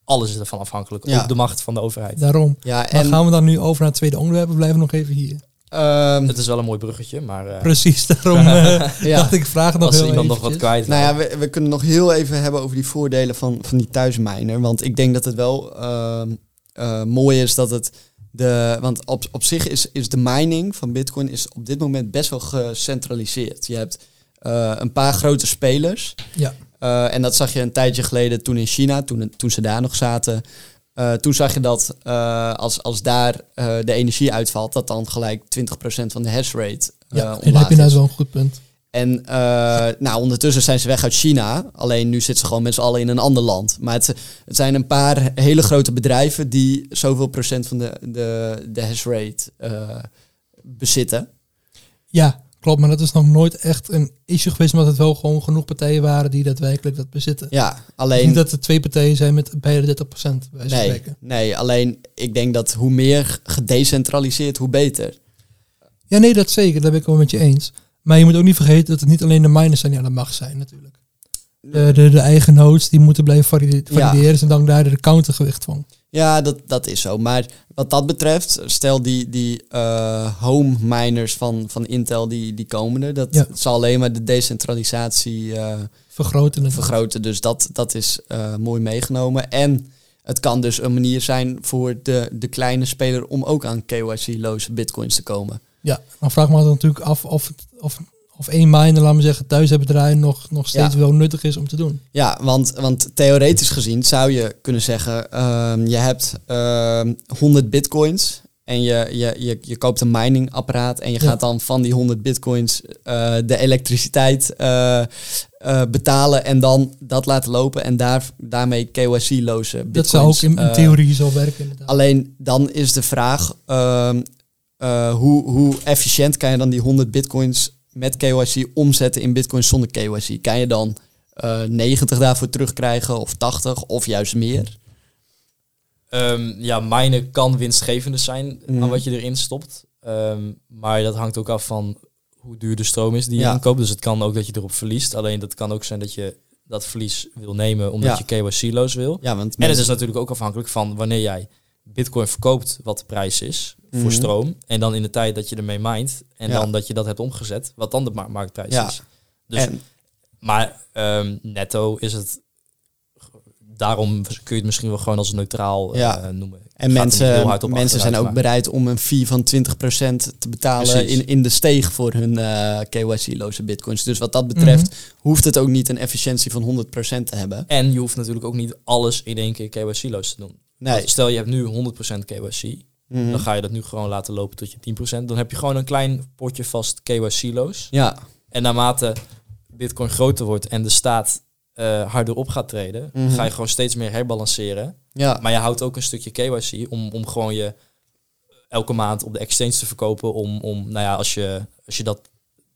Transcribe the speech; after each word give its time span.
alles 0.04 0.30
is 0.30 0.38
ervan 0.38 0.58
afhankelijk. 0.58 1.06
Ja. 1.06 1.20
Ook 1.22 1.28
de 1.28 1.34
macht 1.34 1.62
van 1.62 1.74
de 1.74 1.80
overheid. 1.80 2.18
ja 2.18 2.24
daarom. 2.24 2.56
Maar 2.64 2.84
en 2.84 3.06
gaan 3.06 3.24
we 3.24 3.30
dan 3.30 3.44
nu 3.44 3.58
over 3.60 3.80
naar 3.80 3.88
het 3.88 3.96
tweede 3.98 4.18
onderwerp? 4.18 4.48
We 4.48 4.54
blijven 4.54 4.78
nog 4.78 4.92
even 4.92 5.14
hier. 5.14 5.36
ehm, 5.68 6.26
Het 6.26 6.38
is 6.38 6.46
wel 6.46 6.58
een 6.58 6.64
mooi 6.64 6.78
bruggetje, 6.78 7.20
maar 7.20 7.46
eh, 7.46 7.60
Precies, 7.62 8.06
daarom 8.06 8.38
eh, 8.46 8.90
ja. 9.00 9.16
dacht 9.16 9.32
ik, 9.32 9.46
vraag 9.46 9.72
het 9.72 9.80
nog 9.80 9.88
als 9.90 9.98
heel 9.98 10.06
iemand 10.08 10.28
nog 10.28 10.40
wat 10.40 10.56
kwijt 10.56 10.86
Nou 10.86 11.00
ja, 11.02 11.16
we, 11.16 11.36
we 11.38 11.48
kunnen 11.48 11.70
nog 11.70 11.82
heel 11.82 12.12
even 12.12 12.42
hebben 12.42 12.60
over 12.62 12.74
die 12.76 12.86
voordelen 12.86 13.34
van, 13.34 13.58
van 13.62 13.78
die 13.78 13.88
thuisminer. 13.88 14.60
Want 14.60 14.84
ik 14.84 14.96
denk 14.96 15.14
dat 15.14 15.24
het 15.24 15.34
wel 15.34 15.76
ehm, 15.76 16.30
eh, 16.72 17.02
mooi 17.02 17.42
is 17.42 17.54
dat 17.54 17.70
het 17.70 17.90
De, 18.34 18.78
want 18.80 19.06
op, 19.06 19.24
op 19.30 19.44
zich 19.44 19.68
is, 19.68 19.86
is 19.92 20.08
de 20.08 20.16
mining 20.16 20.76
van 20.76 20.92
Bitcoin 20.92 21.28
is 21.28 21.48
op 21.48 21.66
dit 21.66 21.78
moment 21.78 22.10
best 22.10 22.30
wel 22.30 22.40
gecentraliseerd. 22.40 23.66
Je 23.66 23.76
hebt 23.76 23.98
eh, 24.38 24.72
een 24.78 24.92
paar 24.92 25.12
grote 25.12 25.46
spelers. 25.46 26.14
Ja. 26.34 26.54
Eh, 26.82 27.14
en 27.14 27.22
dat 27.22 27.36
zag 27.36 27.52
je 27.52 27.60
een 27.60 27.72
tijdje 27.72 28.02
geleden 28.02 28.42
toen 28.42 28.56
in 28.56 28.66
China, 28.66 29.02
toen, 29.02 29.32
toen 29.36 29.50
ze 29.50 29.60
daar 29.60 29.80
nog 29.80 29.94
zaten. 29.94 30.42
Eh, 30.94 31.12
toen 31.12 31.34
zag 31.34 31.54
je 31.54 31.60
dat 31.60 31.96
eh, 32.02 32.54
als, 32.54 32.82
als 32.82 33.02
daar 33.02 33.40
de 33.54 33.92
energie 33.92 34.32
uitvalt, 34.32 34.72
dat 34.72 34.86
dan 34.86 35.08
gelijk 35.08 35.42
20% 35.42 36.06
van 36.06 36.22
de 36.22 36.30
hash 36.30 36.54
rate 36.54 36.90
Ja, 37.08 37.38
en 37.40 37.56
heb 37.56 37.68
je 37.68 37.76
nou 37.76 37.90
zo'n 37.90 38.08
goed 38.08 38.30
punt. 38.30 38.60
En 38.90 39.22
nou, 39.98 40.20
ondertussen 40.20 40.62
zijn 40.62 40.80
ze 40.80 40.88
weg 40.88 41.02
uit 41.02 41.14
China. 41.14 41.64
Alleen 41.72 42.08
nu 42.08 42.20
zitten 42.20 42.36
ze 42.36 42.46
gewoon 42.46 42.62
met 42.62 42.74
z'n 42.74 42.80
allen 42.80 43.00
in 43.00 43.08
een 43.08 43.18
ander 43.18 43.42
land. 43.42 43.76
Maar 43.80 43.94
het, 43.94 44.06
het 44.44 44.56
zijn 44.56 44.74
een 44.74 44.86
paar 44.86 45.32
hele 45.34 45.62
grote 45.62 45.92
bedrijven 45.92 46.48
die 46.48 46.86
zoveel 46.88 47.26
procent 47.26 47.68
van 47.68 47.78
de, 47.78 47.92
de, 48.00 48.56
de 48.68 48.82
hash 48.82 49.04
rate 49.04 49.52
bezitten. 50.62 51.28
Ja, 52.06 52.42
klopt. 52.62 52.80
Maar 52.80 52.88
dat 52.88 53.00
is 53.00 53.12
nog 53.12 53.26
nooit 53.26 53.54
echt 53.56 53.92
een 53.92 54.10
issue 54.24 54.52
geweest, 54.52 54.72
omdat 54.72 54.88
het 54.88 54.96
wel 54.98 55.14
gewoon 55.14 55.42
genoeg 55.42 55.64
partijen 55.64 56.02
waren 56.02 56.30
die 56.30 56.42
daadwerkelijk 56.42 56.96
dat 56.96 57.10
bezitten. 57.10 57.46
Ja, 57.50 57.84
alleen. 57.96 58.32
dat 58.32 58.52
er 58.52 58.60
twee 58.60 58.80
partijen 58.80 59.16
zijn 59.16 59.34
met 59.34 59.50
beide 59.60 59.86
30 59.86 60.08
procent. 60.08 60.48
Bij 60.52 60.66
Nee, 60.66 60.84
spreken. 60.84 61.16
nee, 61.20 61.56
alleen 61.56 61.98
ik 62.14 62.34
denk 62.34 62.54
dat 62.54 62.72
hoe 62.72 62.90
meer 62.90 63.40
gedecentraliseerd, 63.42 64.56
hoe 64.56 64.68
beter. 64.68 65.18
Ja, 66.06 66.18
nee, 66.18 66.34
dat 66.34 66.50
zeker. 66.50 66.80
Daar 66.80 66.90
ben 66.90 67.00
ik 67.00 67.06
wel 67.06 67.16
met 67.16 67.30
je 67.30 67.38
eens. 67.38 67.72
Maar 68.02 68.18
je 68.18 68.24
moet 68.24 68.36
ook 68.36 68.42
niet 68.44 68.56
vergeten 68.56 68.86
dat 68.86 69.00
het 69.00 69.08
niet 69.08 69.22
alleen 69.22 69.42
de 69.42 69.48
miners 69.48 69.80
zijn 69.80 69.92
die 69.92 70.00
aan 70.00 70.06
de 70.08 70.14
macht 70.14 70.34
zijn, 70.34 70.58
natuurlijk. 70.58 70.94
De, 71.60 71.90
de, 71.94 72.08
de 72.08 72.18
eigen 72.20 72.54
nodes 72.54 72.88
die 72.88 73.00
moeten 73.00 73.24
blijven 73.24 73.58
Ja. 73.68 73.84
valideren 74.10 74.40
en 74.40 74.48
dan 74.48 74.66
daar 74.66 74.84
de 74.84 75.00
countergewicht 75.00 75.64
van. 75.64 75.86
Ja, 76.14 76.40
dat, 76.40 76.58
dat 76.66 76.86
is 76.86 77.00
zo. 77.00 77.18
Maar 77.18 77.46
wat 77.74 77.90
dat 77.90 78.06
betreft, 78.06 78.60
stel 78.64 79.02
die, 79.02 79.28
die 79.28 79.62
eh, 79.68 80.34
home 80.42 80.76
miners 80.80 81.34
van, 81.36 81.64
van 81.68 81.86
Intel, 81.86 82.28
die, 82.28 82.54
die 82.54 82.66
komen 82.66 83.02
er. 83.02 83.14
Dat 83.14 83.28
Ja. 83.34 83.46
zal 83.54 83.74
alleen 83.74 84.00
maar 84.00 84.12
de 84.12 84.24
decentralisatie 84.24 85.54
eh, 85.56 85.78
Vergroten. 86.08 86.64
het. 86.64 86.72
vergroten. 86.72 87.22
Dus 87.22 87.40
dat, 87.40 87.68
dat 87.72 87.94
is 87.94 88.18
eh, 88.28 88.56
mooi 88.56 88.80
meegenomen. 88.80 89.50
En 89.50 89.86
het 90.22 90.40
kan 90.40 90.60
dus 90.60 90.82
een 90.82 90.94
manier 90.94 91.20
zijn 91.20 91.58
voor 91.60 91.94
de, 92.02 92.28
de 92.32 92.48
kleine 92.48 92.84
speler 92.84 93.26
om 93.26 93.42
ook 93.44 93.64
aan 93.64 93.84
KYC-loze 93.84 94.72
bitcoins 94.72 95.14
te 95.14 95.22
komen. 95.22 95.60
Ja, 95.80 96.00
dan 96.20 96.30
vraag 96.30 96.48
me 96.48 96.64
natuurlijk 96.64 97.04
af 97.04 97.24
of, 97.24 97.46
het- 97.48 97.66
of, 97.80 97.98
of 98.48 98.54
één 98.54 98.70
miner, 98.70 99.02
laat 99.02 99.14
me 99.14 99.22
zeggen, 99.22 99.46
thuis 99.46 99.70
hebben 99.70 99.88
draaien 99.88 100.18
nog, 100.18 100.50
nog 100.50 100.68
steeds 100.68 100.92
Ja. 100.94 100.98
wel 101.00 101.12
nuttig 101.14 101.42
is 101.42 101.56
om 101.56 101.68
te 101.68 101.76
doen. 101.76 102.00
Ja, 102.10 102.38
want, 102.42 102.72
want 102.80 103.10
theoretisch 103.14 103.70
gezien 103.70 104.02
zou 104.02 104.30
je 104.32 104.56
kunnen 104.62 104.82
zeggen, 104.82 105.30
ehm, 105.32 105.86
je 105.86 105.96
hebt 105.96 106.34
ehm 106.46 107.12
100 107.38 107.70
bitcoins 107.70 108.40
en 108.64 108.82
je, 108.82 109.08
je, 109.10 109.34
je, 109.38 109.58
je 109.60 109.76
koopt 109.76 110.00
een 110.00 110.10
miningapparaat 110.10 111.00
en 111.00 111.12
je 111.12 111.18
Ja. 111.22 111.28
gaat 111.28 111.40
dan 111.40 111.60
van 111.60 111.82
die 111.82 111.92
100 111.94 112.22
bitcoins 112.22 112.82
eh, 113.02 113.34
de 113.44 113.56
elektriciteit 113.58 114.54
eh, 114.56 115.00
eh, 115.00 115.06
betalen 115.90 116.44
en 116.44 116.60
dan 116.60 116.94
dat 117.00 117.26
laten 117.26 117.50
lopen 117.50 117.84
en 117.84 117.96
daar, 117.96 118.30
daarmee 118.36 118.84
KYC-loze 118.84 119.76
bitcoins. 119.76 119.92
dat 119.92 120.06
zou 120.08 120.26
ook 120.26 120.42
in, 120.42 120.56
in 120.66 120.72
theorie 120.72 121.14
zo 121.14 121.32
werken 121.32 121.62
inderdaad. 121.62 121.88
Alleen 121.88 122.34
dan 122.38 122.70
is 122.70 122.92
de 122.92 123.02
vraag, 123.02 123.54
ehm, 123.66 124.20
eh, 124.76 125.14
hoe, 125.14 125.50
hoe 125.50 125.74
efficiënt 125.84 126.36
kan 126.36 126.50
je 126.50 126.56
dan 126.56 126.70
die 126.70 126.80
100 126.80 127.10
bitcoins 127.10 127.80
met 127.92 128.16
KYC 128.16 128.66
omzetten 128.74 129.22
in 129.22 129.32
bitcoins 129.32 129.68
zonder 129.68 129.90
KYC? 129.90 130.42
Kan 130.42 130.58
je 130.58 130.66
dan 130.66 130.96
eh 131.32 131.62
90 131.62 132.18
daarvoor 132.18 132.48
terugkrijgen 132.50 133.18
of 133.18 133.34
80 133.34 133.82
of 133.82 134.06
juist 134.06 134.34
meer? 134.34 134.78
Ehm, 136.08 136.52
ja, 136.58 136.80
minen 136.80 137.30
kan 137.30 137.56
winstgevender 137.56 138.20
zijn 138.20 138.62
Mhm. 138.66 138.82
aan 138.82 138.88
wat 138.88 139.04
je 139.04 139.10
erin 139.10 139.36
stopt. 139.36 139.84
Ehm, 140.00 140.52
maar 140.66 141.02
dat 141.02 141.14
hangt 141.14 141.36
ook 141.38 141.48
af 141.48 141.66
van 141.66 141.96
hoe 142.38 142.56
duur 142.56 142.76
de 142.76 142.84
stroom 142.84 143.14
is 143.14 143.26
die 143.26 143.36
je 143.38 143.40
Ja. 143.44 143.52
inkoopt. 143.52 143.78
Dus 143.78 143.88
het 143.88 144.00
kan 144.00 144.22
ook 144.22 144.34
dat 144.34 144.46
je 144.46 144.52
erop 144.56 144.72
verliest. 144.72 145.14
Alleen 145.14 145.40
dat 145.40 145.54
kan 145.54 145.72
ook 145.72 145.84
zijn 145.84 146.00
dat 146.00 146.14
je 146.14 146.36
dat 146.64 146.84
verlies 146.86 147.28
wil 147.34 147.54
nemen 147.54 147.92
omdat 147.92 148.10
Ja. 148.10 148.18
je 148.18 148.24
KYC-loos 148.50 148.94
wil. 148.94 149.18
Ja, 149.20 149.36
want 149.36 149.56
En 149.56 149.68
het 149.68 149.78
is 149.78 149.86
natuurlijk 149.86 150.18
ook 150.18 150.30
afhankelijk 150.30 150.68
van 150.68 150.94
wanneer 150.96 151.20
jij 151.20 151.48
bitcoin 151.82 152.26
verkoopt 152.26 152.78
wat 152.82 152.98
de 152.98 153.04
prijs 153.04 153.40
is 153.40 153.76
Mhm. 153.90 154.02
voor 154.02 154.12
stroom. 154.12 154.56
En 154.66 154.80
dan 154.80 154.94
in 154.94 155.02
de 155.02 155.10
tijd 155.10 155.34
dat 155.34 155.48
je 155.48 155.56
ermee 155.56 155.78
mindt. 155.78 156.22
En 156.36 156.48
Ja. 156.48 156.58
dan 156.60 156.72
dat 156.72 156.86
je 156.86 156.94
dat 156.94 157.06
hebt 157.06 157.20
omgezet, 157.20 157.72
wat 157.76 157.90
dan 157.90 158.04
de 158.04 158.10
ma- 158.10 158.28
marktprijs 158.28 158.72
Ja. 158.74 158.86
is. 158.88 159.02
Dus, 159.46 159.58
en, 159.66 159.80
maar 160.38 160.80
ehm, 160.92 161.36
netto 161.42 161.96
is 161.96 162.12
het... 162.12 162.40
Daarom 163.76 164.22
kun 164.22 164.32
je 164.44 164.54
het 164.54 164.64
misschien 164.64 164.88
wel 164.88 164.98
gewoon 164.98 165.18
als 165.18 165.32
neutraal 165.32 165.92
eh, 165.94 166.00
Ja. 166.00 166.30
noemen. 166.30 166.58
Ik 166.58 166.70
en 166.74 166.92
mensen, 166.92 167.46
mensen 167.70 168.00
zijn 168.00 168.16
ook 168.16 168.24
maar- 168.24 168.32
bereid 168.32 168.68
om 168.68 168.88
een 168.88 168.98
fee 168.98 169.26
van 169.26 169.42
20% 169.42 170.32
te 170.38 170.48
betalen 170.48 170.88
Precies. 170.90 171.18
in, 171.18 171.26
in 171.26 171.42
de 171.42 171.48
steeg 171.48 171.92
voor 171.92 172.12
hun 172.12 172.38
eh, 172.38 172.80
KYC-loze 172.88 173.62
bitcoins. 173.62 174.02
Dus 174.02 174.18
wat 174.18 174.32
dat 174.32 174.46
betreft 174.48 174.90
Mhm. 174.90 174.94
hoeft 175.18 175.44
het 175.44 175.58
ook 175.58 175.68
niet 175.68 175.88
een 175.88 175.98
efficiëntie 175.98 176.50
van 176.50 176.62
100% 176.62 177.26
te 177.26 177.36
hebben. 177.36 177.64
En 177.68 177.92
je 177.92 177.98
hoeft 177.98 178.16
natuurlijk 178.16 178.44
ook 178.44 178.54
niet 178.54 178.76
alles 178.84 179.22
in 179.22 179.38
één 179.38 179.52
keer 179.52 179.68
KYC-loos 179.68 180.30
te 180.34 180.36
doen. 180.40 180.58
Nee. 180.82 180.94
Want 180.96 181.10
Stel 181.10 181.28
je 181.28 181.36
hebt 181.36 181.48
nu 181.48 181.64
100% 181.64 182.24
KYC. 182.24 182.82
Mhm. 183.08 183.30
Dan 183.30 183.40
ga 183.40 183.52
je 183.52 183.60
dat 183.62 183.70
nu 183.70 183.82
gewoon 183.82 184.08
laten 184.08 184.34
lopen 184.34 184.56
tot 184.56 184.70
je 184.72 184.78
10%. 184.80 185.28
Dan 185.28 185.36
heb 185.36 185.50
je 185.50 185.56
gewoon 185.56 185.76
een 185.76 185.84
klein 185.84 186.32
potje 186.36 186.64
vast 186.64 187.02
KYC-loos. 187.02 187.88
Ja, 187.90 188.16
En 188.48 188.62
naarmate 188.62 189.14
Bitcoin 189.66 190.10
groter 190.10 190.44
wordt 190.44 190.66
en 190.68 190.82
de 190.82 190.88
staat 190.88 191.42
eh, 191.72 192.12
harder 192.12 192.34
op 192.34 192.48
gaat 192.48 192.68
treden, 192.68 193.10
Mhm. 193.12 193.30
ga 193.30 193.44
je 193.44 193.50
gewoon 193.50 193.68
steeds 193.68 193.94
meer 193.94 194.10
herbalanceren. 194.10 194.96
ja. 195.12 195.38
Maar 195.42 195.52
je 195.52 195.58
houdt 195.58 195.82
ook 195.82 195.96
een 195.96 196.02
stukje 196.02 196.30
KYC 196.30 196.86
om, 196.90 197.10
om 197.12 197.26
gewoon 197.26 197.54
je 197.54 197.74
elke 198.68 198.92
maand 198.92 199.22
op 199.22 199.32
de 199.32 199.38
exchange 199.38 199.70
te 199.70 199.86
verkopen. 199.86 200.34
Om, 200.34 200.60
om 200.60 200.78
nou 200.78 201.04
ja, 201.04 201.14
als 201.14 201.34
je, 201.34 201.66
als 201.86 201.96
je 201.96 202.02
dat 202.02 202.20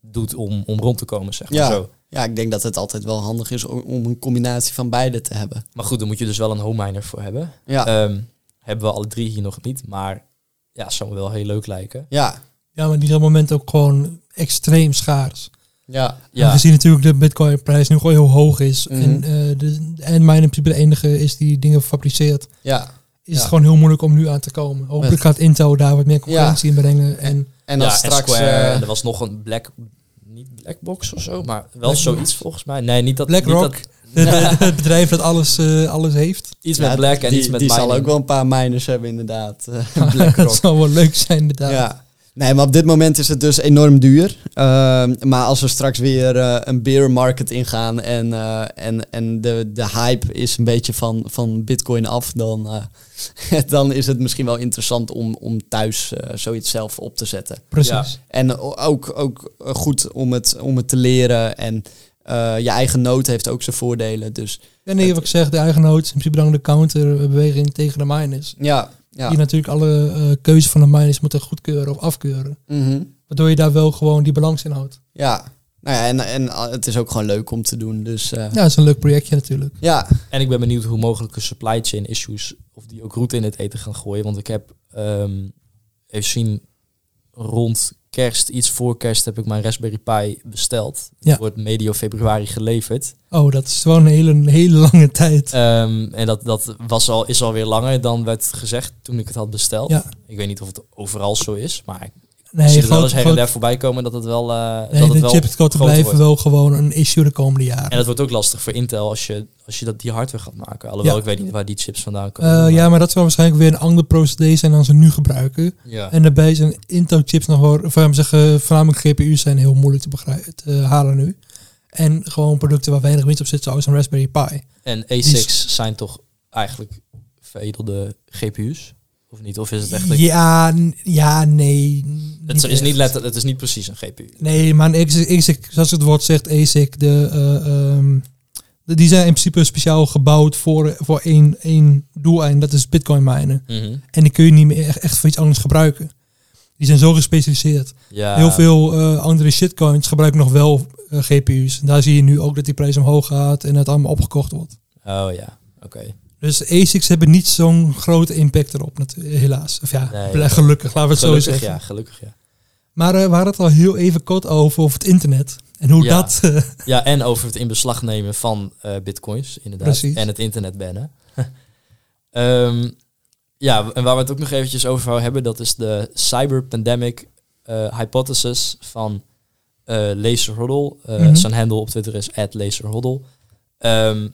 doet 0.01 0.33
om, 0.35 0.63
om 0.65 0.79
rond 0.79 0.97
te 0.97 1.05
komen, 1.05 1.33
zeg 1.33 1.49
maar 1.49 1.59
Ja. 1.59 1.71
zo. 1.71 1.89
Ja, 2.09 2.23
ik 2.23 2.35
denk 2.35 2.51
dat 2.51 2.63
het 2.63 2.77
altijd 2.77 3.03
wel 3.03 3.21
handig 3.21 3.51
is 3.51 3.63
om, 3.65 3.79
om 3.79 4.05
een 4.05 4.19
combinatie 4.19 4.73
van 4.73 4.89
beide 4.89 5.21
te 5.21 5.33
hebben. 5.33 5.65
Maar 5.73 5.85
goed, 5.85 5.99
daar 5.99 6.07
moet 6.07 6.17
je 6.19 6.25
dus 6.25 6.37
wel 6.37 6.51
een 6.51 6.57
home 6.59 6.83
miner 6.85 7.03
voor 7.03 7.21
hebben. 7.21 7.51
Ja, 7.65 7.85
Ehm, 7.85 8.19
hebben 8.59 8.85
we 8.87 8.93
alle 8.93 9.07
drie 9.07 9.29
hier 9.29 9.41
nog 9.41 9.61
niet, 9.61 9.87
maar 9.87 10.23
ja, 10.71 10.89
zou 10.89 11.09
me 11.09 11.15
wel 11.15 11.31
heel 11.31 11.45
leuk 11.45 11.67
lijken. 11.67 12.05
ja, 12.09 12.41
Ja, 12.71 12.87
maar 12.87 12.99
die 12.99 13.09
is 13.09 13.15
op 13.15 13.21
het 13.21 13.29
moment 13.29 13.51
ook 13.51 13.69
gewoon 13.69 14.19
extreem 14.33 14.93
schaars. 14.93 15.49
ja. 15.85 16.17
Ja, 16.31 16.47
Aangezien 16.47 16.71
natuurlijk 16.71 17.03
de 17.03 17.13
bitcoin 17.13 17.63
prijs 17.63 17.87
nu 17.87 17.97
gewoon 17.97 18.11
heel 18.11 18.29
hoog 18.29 18.59
is. 18.59 18.87
Mhm. 18.87 19.01
En 19.01 19.23
eh, 19.23 19.29
de, 19.29 19.93
de 19.93 20.03
endminer 20.03 20.43
in 20.43 20.49
principe 20.49 20.69
de 20.69 20.75
enige 20.75 21.19
is 21.19 21.37
die 21.37 21.59
dingen 21.59 21.81
fabriceert. 21.81 22.47
ja. 22.61 22.95
Is 23.23 23.33
Ja. 23.33 23.39
het 23.39 23.47
gewoon 23.47 23.63
heel 23.63 23.75
moeilijk 23.75 24.01
om 24.01 24.13
nu 24.13 24.27
aan 24.27 24.39
te 24.39 24.51
komen. 24.51 24.87
Hopelijk 24.87 25.21
gaat 25.21 25.37
Intel 25.37 25.77
daar 25.77 25.95
wat 25.95 26.05
meer 26.05 26.19
concurrentie 26.19 26.69
in 26.69 26.75
brengen. 26.75 27.19
En 27.19 27.47
En 27.65 27.79
dan 27.79 27.87
ja, 27.87 27.93
straks... 27.93 28.31
Square, 28.31 28.45
eh, 28.49 28.73
en 28.73 28.81
er 28.81 28.87
was 28.87 29.03
nog 29.03 29.19
een 29.21 29.41
black, 29.43 29.71
niet 30.37 30.61
blackbox 30.61 31.13
of 31.13 31.21
zo, 31.21 31.43
maar 31.43 31.65
wel 31.71 31.79
Black 31.79 31.95
zoiets 31.95 32.21
Box. 32.21 32.35
volgens 32.35 32.63
mij. 32.63 32.81
Nee, 32.81 33.01
niet 33.01 33.17
dat. 33.17 33.27
BlackRock, 33.27 33.75
het 34.13 34.75
bedrijf 34.75 35.09
dat 35.09 35.19
alles, 35.19 35.57
eh, 35.57 35.91
alles 35.91 36.13
heeft. 36.13 36.55
iets 36.61 36.77
ja, 36.77 36.87
met 36.87 36.97
black 36.97 37.21
en 37.21 37.29
die, 37.29 37.39
iets 37.39 37.47
met 37.49 37.59
Die 37.59 37.71
zal 37.71 37.93
ook 37.93 38.05
wel 38.05 38.15
een 38.15 38.25
paar 38.25 38.47
miners 38.47 38.85
hebben 38.85 39.09
inderdaad. 39.09 39.67
dat 40.35 40.55
zou 40.55 40.77
wel 40.77 40.89
leuk 40.89 41.15
zijn 41.15 41.39
inderdaad. 41.39 41.71
ja. 41.71 42.05
Nee, 42.37 42.53
maar 42.53 42.65
op 42.65 42.73
dit 42.73 42.85
moment 42.85 43.17
is 43.17 43.27
het 43.27 43.39
dus 43.39 43.57
enorm 43.57 43.99
duur. 43.99 44.37
Ehm, 44.53 45.15
maar 45.19 45.45
als 45.45 45.61
we 45.61 45.67
straks 45.67 45.99
weer 45.99 46.37
eh, 46.37 46.57
een 46.63 46.83
bear 46.83 47.11
market 47.11 47.51
ingaan 47.51 48.01
en, 48.01 48.33
eh, 48.33 48.65
en, 48.75 49.11
en 49.11 49.41
de, 49.41 49.71
de 49.73 49.89
hype 49.89 50.33
is 50.33 50.57
een 50.57 50.63
beetje 50.63 50.93
van, 50.93 51.23
van 51.25 51.63
bitcoin 51.63 52.05
af, 52.05 52.31
dan, 52.31 52.67
eh, 53.49 53.61
dan 53.67 53.91
is 53.91 54.07
het 54.07 54.19
misschien 54.19 54.45
wel 54.45 54.57
interessant 54.57 55.11
om, 55.11 55.35
om 55.39 55.67
thuis 55.69 56.13
zoiets 56.33 56.69
zelf 56.69 56.99
op 56.99 57.15
te 57.15 57.25
zetten. 57.25 57.57
Precies. 57.69 57.91
Ja. 57.91 58.05
En 58.27 58.57
ook, 58.59 59.11
ook 59.15 59.51
goed 59.59 60.11
om 60.11 60.33
het, 60.33 60.57
om 60.59 60.77
het 60.77 60.87
te 60.87 60.95
leren. 60.95 61.57
En 61.57 61.83
eh, 62.27 62.59
je 62.59 62.69
eigen 62.69 63.01
nood 63.01 63.27
heeft 63.27 63.47
ook 63.47 63.63
zijn 63.63 63.75
voordelen. 63.75 64.33
Dus 64.33 64.59
En 64.83 64.95
nee, 64.95 65.13
wat 65.13 65.23
ik 65.23 65.29
zeg, 65.29 65.49
de 65.49 65.57
eigen 65.57 65.81
nood 65.81 66.03
is 66.03 66.11
in 66.11 66.19
principe 66.19 66.37
dan 66.37 66.51
de 66.51 66.61
counterbeweging 66.61 67.73
tegen 67.73 67.97
de 67.97 68.05
miners. 68.05 68.55
ja, 68.59 68.91
ja. 69.17 69.29
Die 69.29 69.37
natuurlijk 69.37 69.73
alle 69.73 70.11
eh 70.11 70.35
keuzes 70.41 70.71
van 70.71 70.81
de 70.81 70.87
miners 70.87 71.19
moeten 71.19 71.41
goedkeuren 71.41 71.95
of 71.95 71.97
afkeuren. 71.97 72.57
Mhm. 72.67 73.03
Waardoor 73.27 73.49
je 73.49 73.55
daar 73.55 73.71
wel 73.71 73.91
gewoon 73.91 74.23
die 74.23 74.33
balans 74.33 74.63
in 74.63 74.71
houdt. 74.71 75.01
ja. 75.11 75.55
Nou 75.81 75.97
ja, 75.99 76.07
en, 76.07 76.19
en 76.19 76.49
eh, 76.49 76.69
het 76.69 76.87
is 76.87 76.97
ook 76.97 77.11
gewoon 77.11 77.25
leuk 77.25 77.51
om 77.51 77.61
te 77.61 77.77
doen. 77.77 78.03
Dus 78.03 78.31
eh, 78.31 78.43
Ja, 78.43 78.49
dat 78.49 78.65
is 78.65 78.75
een 78.75 78.83
leuk 78.83 78.99
projectje 78.99 79.35
natuurlijk. 79.35 79.75
ja. 79.79 80.07
En 80.29 80.41
ik 80.41 80.49
ben 80.49 80.59
benieuwd 80.59 80.83
hoe 80.83 80.97
mogelijke 80.97 81.39
supply 81.39 81.79
chain 81.81 82.05
issues, 82.05 82.53
of 82.73 82.85
die 82.85 83.03
ook 83.03 83.13
route 83.13 83.35
in 83.35 83.43
het 83.43 83.59
eten 83.59 83.79
gaan 83.79 83.95
gooien. 83.95 84.23
Want 84.23 84.37
ik 84.37 84.47
heb 84.47 84.75
ehm, 84.91 85.47
even 86.07 86.29
zien 86.29 86.61
rond 87.31 87.93
kerst, 88.09 88.49
iets 88.49 88.69
voor 88.69 88.97
kerst, 88.97 89.25
heb 89.25 89.37
ik 89.37 89.45
mijn 89.45 89.63
Raspberry 89.63 89.97
Pi 89.97 90.39
besteld. 90.43 91.09
Die 91.19 91.31
Ja. 91.31 91.37
wordt 91.37 91.57
medio 91.57 91.93
februari 91.93 92.45
geleverd. 92.45 93.15
Oh, 93.29 93.51
dat 93.51 93.65
is 93.67 93.81
gewoon 93.81 94.01
een 94.05 94.11
hele, 94.11 94.31
een 94.31 94.47
hele 94.47 94.77
lange 94.91 95.11
tijd. 95.11 95.53
Ehm, 95.53 96.07
en 96.13 96.25
dat, 96.25 96.43
dat 96.43 96.75
was 96.87 97.09
al, 97.09 97.25
is 97.25 97.41
alweer 97.41 97.65
langer 97.65 98.01
dan 98.01 98.23
werd 98.23 98.45
gezegd 98.53 98.93
toen 99.01 99.19
ik 99.19 99.27
het 99.27 99.35
had 99.35 99.49
besteld. 99.49 99.89
Ja. 99.89 100.05
Ik 100.27 100.37
weet 100.37 100.47
niet 100.47 100.61
of 100.61 100.67
het 100.67 100.81
overal 100.93 101.35
zo 101.35 101.53
is, 101.53 101.81
maar 101.85 102.09
Nee, 102.51 102.65
je 102.67 102.73
ziet 102.73 102.87
wel 102.87 103.03
eens 103.03 103.13
her 103.13 103.25
en 103.25 103.35
der 103.35 103.47
voorbij 103.49 103.77
komen 103.77 104.03
dat 104.03 104.13
het 104.13 104.23
wel, 104.23 104.51
eh 104.51 104.57
Nee, 104.91 104.99
dat 105.01 105.13
het 105.13 105.71
de 105.71 105.77
blijven 105.77 106.03
wordt. 106.03 106.17
wel 106.17 106.35
gewoon 106.35 106.73
een 106.73 106.91
issue 106.91 107.23
de 107.23 107.31
komende 107.31 107.65
jaren. 107.65 107.89
En 107.89 107.97
dat 107.97 108.05
wordt 108.05 108.21
ook 108.21 108.29
lastig 108.29 108.61
voor 108.61 108.73
Intel 108.73 109.09
als 109.09 109.27
je, 109.27 109.45
als 109.65 109.79
je 109.79 109.85
dat, 109.85 109.99
die 109.99 110.11
hardware 110.11 110.43
gaat 110.43 110.53
maken. 110.55 110.89
Alhoewel, 110.89 111.13
Ja. 111.13 111.19
ik 111.19 111.25
weet 111.25 111.39
niet 111.39 111.51
waar 111.51 111.65
die 111.65 111.77
chips 111.77 112.03
vandaan 112.03 112.31
komen. 112.31 112.51
Eh, 112.51 112.57
maar- 112.61 112.71
ja, 112.71 112.89
maar 112.89 112.99
dat 112.99 113.11
zal 113.11 113.21
waarschijnlijk 113.21 113.59
weer 113.59 113.71
een 113.73 113.79
ander 113.79 114.03
procedé 114.03 114.55
zijn 114.55 114.71
dan 114.71 114.85
ze 114.85 114.93
nu 114.93 115.11
gebruiken. 115.11 115.73
Ja. 115.83 116.11
En 116.11 116.21
daarbij 116.21 116.55
zijn 116.55 116.75
Intel-chips 116.85 117.45
nog 117.45 117.59
wel, 117.59 117.73
of 117.73 117.81
laten 117.95 118.07
we 118.07 118.13
zeggen, 118.13 118.61
voornamelijk 118.61 118.99
GPU's 119.01 119.41
zijn 119.41 119.57
heel 119.57 119.73
moeilijk 119.73 120.03
te, 120.03 120.09
begrijpen, 120.09 120.55
te 120.55 120.71
halen 120.71 121.15
nu. 121.17 121.37
En 121.89 122.21
gewoon 122.23 122.57
producten 122.57 122.91
waar 122.91 123.01
weinig 123.01 123.25
winst 123.25 123.39
op 123.41 123.47
zit, 123.47 123.63
zoals 123.63 123.85
een 123.85 123.93
Raspberry 123.93 124.27
Pi. 124.27 124.61
En 124.83 125.03
Die 125.07 125.23
A6 125.23 125.65
zijn 125.67 125.95
toch 125.95 126.19
eigenlijk 126.49 126.91
veredelde 127.41 128.15
GPU's? 128.25 128.93
Of 129.29 129.41
niet? 129.41 129.59
Of 129.59 129.71
is 129.71 129.81
het 129.81 129.91
echt... 129.91 130.17
Ja, 130.17 130.73
ja, 131.03 131.45
nee. 131.45 132.05
het, 132.45 132.55
is 132.55 132.63
echt. 132.63 132.81
niet 132.81 132.95
letter, 132.95 133.23
het 133.23 133.35
is 133.35 133.43
niet 133.43 133.57
precies 133.57 133.87
een 133.87 133.95
GPU. 133.95 134.29
Nee, 134.37 134.73
maar 134.73 134.93
een 134.93 135.07
ASIC, 135.37 135.67
zoals 135.69 135.91
het 135.91 136.01
woord 136.01 136.23
zegt, 136.23 136.49
ASIC, 136.51 136.99
de, 136.99 137.29
eh, 137.31 137.55
ehm, 137.55 138.19
de, 138.83 138.95
die 138.95 139.07
zijn 139.07 139.25
in 139.25 139.31
principe 139.31 139.63
speciaal 139.63 140.05
gebouwd 140.05 140.55
voor, 140.55 140.95
voor 140.99 141.19
één, 141.19 141.59
één 141.61 142.07
doeleind, 142.13 142.61
dat 142.61 142.73
is 142.73 142.89
bitcoin 142.89 143.23
minen. 143.23 143.63
Mhm. 143.67 143.95
En 144.11 144.23
die 144.23 144.31
kun 144.31 144.45
je 144.45 144.51
niet 144.51 144.65
meer 144.65 144.87
echt, 144.87 144.99
echt 144.99 145.17
voor 145.17 145.29
iets 145.29 145.37
anders 145.37 145.59
gebruiken. 145.59 146.11
Die 146.77 146.87
zijn 146.87 146.99
zo 146.99 147.13
gespecialiseerd. 147.13 147.93
Ja. 148.09 148.35
Heel 148.35 148.51
veel 148.51 148.93
eh, 148.93 149.19
andere 149.19 149.51
shitcoins 149.51 150.07
gebruiken 150.07 150.39
nog 150.39 150.51
wel 150.51 150.87
eh, 151.09 151.19
GPU's. 151.21 151.79
En 151.79 151.85
daar 151.87 152.03
zie 152.03 152.15
je 152.15 152.21
nu 152.21 152.39
ook 152.39 152.55
dat 152.55 152.65
die 152.65 152.73
prijs 152.73 152.97
omhoog 152.97 153.27
gaat 153.27 153.63
en 153.63 153.75
het 153.75 153.89
allemaal 153.89 154.11
opgekocht 154.11 154.51
wordt. 154.51 154.77
Oh 155.03 155.29
ja, 155.33 155.57
oké. 155.81 156.15
Dus 156.39 156.61
ASICs 156.71 157.07
hebben 157.07 157.29
niet 157.29 157.47
zo'n 157.47 157.93
grote 157.93 158.33
impact 158.35 158.73
erop, 158.73 158.97
helaas. 159.21 159.79
Of 159.83 159.91
ja, 159.91 160.09
Nee, 160.33 160.49
gelukkig, 160.49 160.93
laten 160.93 161.07
we 161.07 161.09
het 161.13 161.19
Gelukkig, 161.19 161.43
zo 161.43 161.49
zeggen. 161.51 161.67
ja, 161.67 161.77
gelukkig 161.77 162.19
ja. 162.21 162.35
Maar 162.93 163.15
eh, 163.15 163.21
we 163.25 163.29
hadden 163.35 163.51
het 163.51 163.59
al 163.59 163.67
heel 163.67 163.97
even 163.97 164.23
kort 164.23 164.45
over, 164.47 164.83
over 164.83 164.99
het 164.99 165.07
internet. 165.07 165.55
En 165.79 165.89
hoe 165.89 166.03
Ja. 166.03 166.21
dat... 166.21 166.39
eh, 166.41 166.61
Ja, 166.85 167.03
en 167.05 167.23
over 167.23 167.45
het 167.45 167.55
in 167.55 167.67
beslag 167.67 168.01
nemen 168.01 168.33
van 168.33 168.73
eh, 168.81 168.95
bitcoins, 169.03 169.57
inderdaad. 169.57 169.87
Precies. 169.87 170.15
En 170.15 170.27
het 170.27 170.39
internet 170.39 170.77
bannen. 170.77 171.11
Ehm, 172.31 172.89
ja, 173.57 173.91
en 173.93 174.03
waar 174.03 174.15
we 174.15 174.21
het 174.21 174.31
ook 174.31 174.39
nog 174.39 174.51
eventjes 174.51 174.85
over 174.85 175.21
hebben, 175.21 175.43
dat 175.43 175.59
is 175.59 175.75
de 175.75 176.09
cyber 176.13 176.63
pandemic 176.63 177.27
eh, 177.63 177.97
hypothesis 177.99 178.77
van 178.79 179.23
Laser 180.15 180.53
Hoddle. 180.55 180.95
Mhm. 181.05 181.35
Zijn 181.35 181.53
handle 181.53 181.77
op 181.77 181.89
Twitter 181.89 182.15
is 182.15 182.29
@laserhoddle. 182.51 183.21
Ehm 183.77 184.27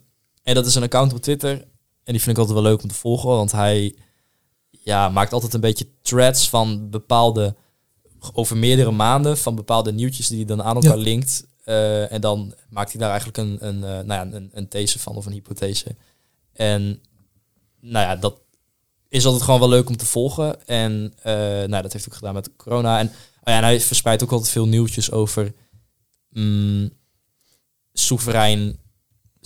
en 0.44 0.56
dat 0.56 0.66
is 0.66 0.76
een 0.76 0.84
account 0.84 1.14
op 1.14 1.22
Twitter. 1.22 1.64
En 2.04 2.14
die 2.14 2.22
vind 2.22 2.38
ik 2.38 2.38
altijd 2.38 2.60
wel 2.62 2.72
leuk 2.72 2.82
om 2.82 2.90
te 2.90 2.96
volgen, 2.96 3.30
want 3.30 3.52
hij 3.52 3.96
ja, 4.70 5.10
maakt 5.10 5.34
altijd 5.34 5.54
een 5.54 5.60
beetje 5.60 5.88
threads 6.02 6.50
van 6.50 6.90
bepaalde, 6.90 7.56
over 8.34 8.58
meerdere 8.58 8.92
maanden, 8.92 9.38
van 9.38 9.56
bepaalde 9.56 9.94
nieuwtjes 9.94 10.28
die 10.28 10.38
hij 10.38 10.46
dan 10.46 10.64
aan 10.64 10.76
elkaar 10.76 10.98
Ja. 10.98 11.04
linkt. 11.04 11.46
Eh, 11.64 12.12
en 12.12 12.22
dan 12.22 12.54
maakt 12.70 12.92
hij 12.92 13.00
daar 13.00 13.10
eigenlijk 13.10 13.38
een, 13.38 13.68
een, 13.68 13.84
eh, 13.84 14.06
nou 14.06 14.06
ja, 14.06 14.36
een, 14.36 14.50
een 14.54 14.68
these 14.68 15.00
van 15.00 15.16
of 15.16 15.26
een 15.26 15.32
hypothese. 15.32 15.96
En 16.54 17.02
nou 17.80 18.06
ja, 18.06 18.16
dat 18.16 18.42
is 19.10 19.26
altijd 19.26 19.44
gewoon 19.44 19.60
wel 19.60 19.70
leuk 19.70 19.90
om 19.90 19.98
te 19.98 20.06
volgen. 20.06 20.66
En 20.68 21.14
eh, 21.22 21.34
nou, 21.68 21.82
dat 21.82 21.94
heeft 21.94 22.08
ook 22.08 22.16
gedaan 22.16 22.34
met 22.34 22.56
corona. 22.56 23.00
En, 23.00 23.08
oh 23.08 23.14
ja, 23.44 23.58
en 23.58 23.64
hij 23.64 23.82
verspreidt 23.82 24.24
ook 24.24 24.32
altijd 24.32 24.52
veel 24.52 24.68
nieuwtjes 24.68 25.12
over 25.12 25.54
mm, 26.30 26.90
soeverein, 27.94 28.80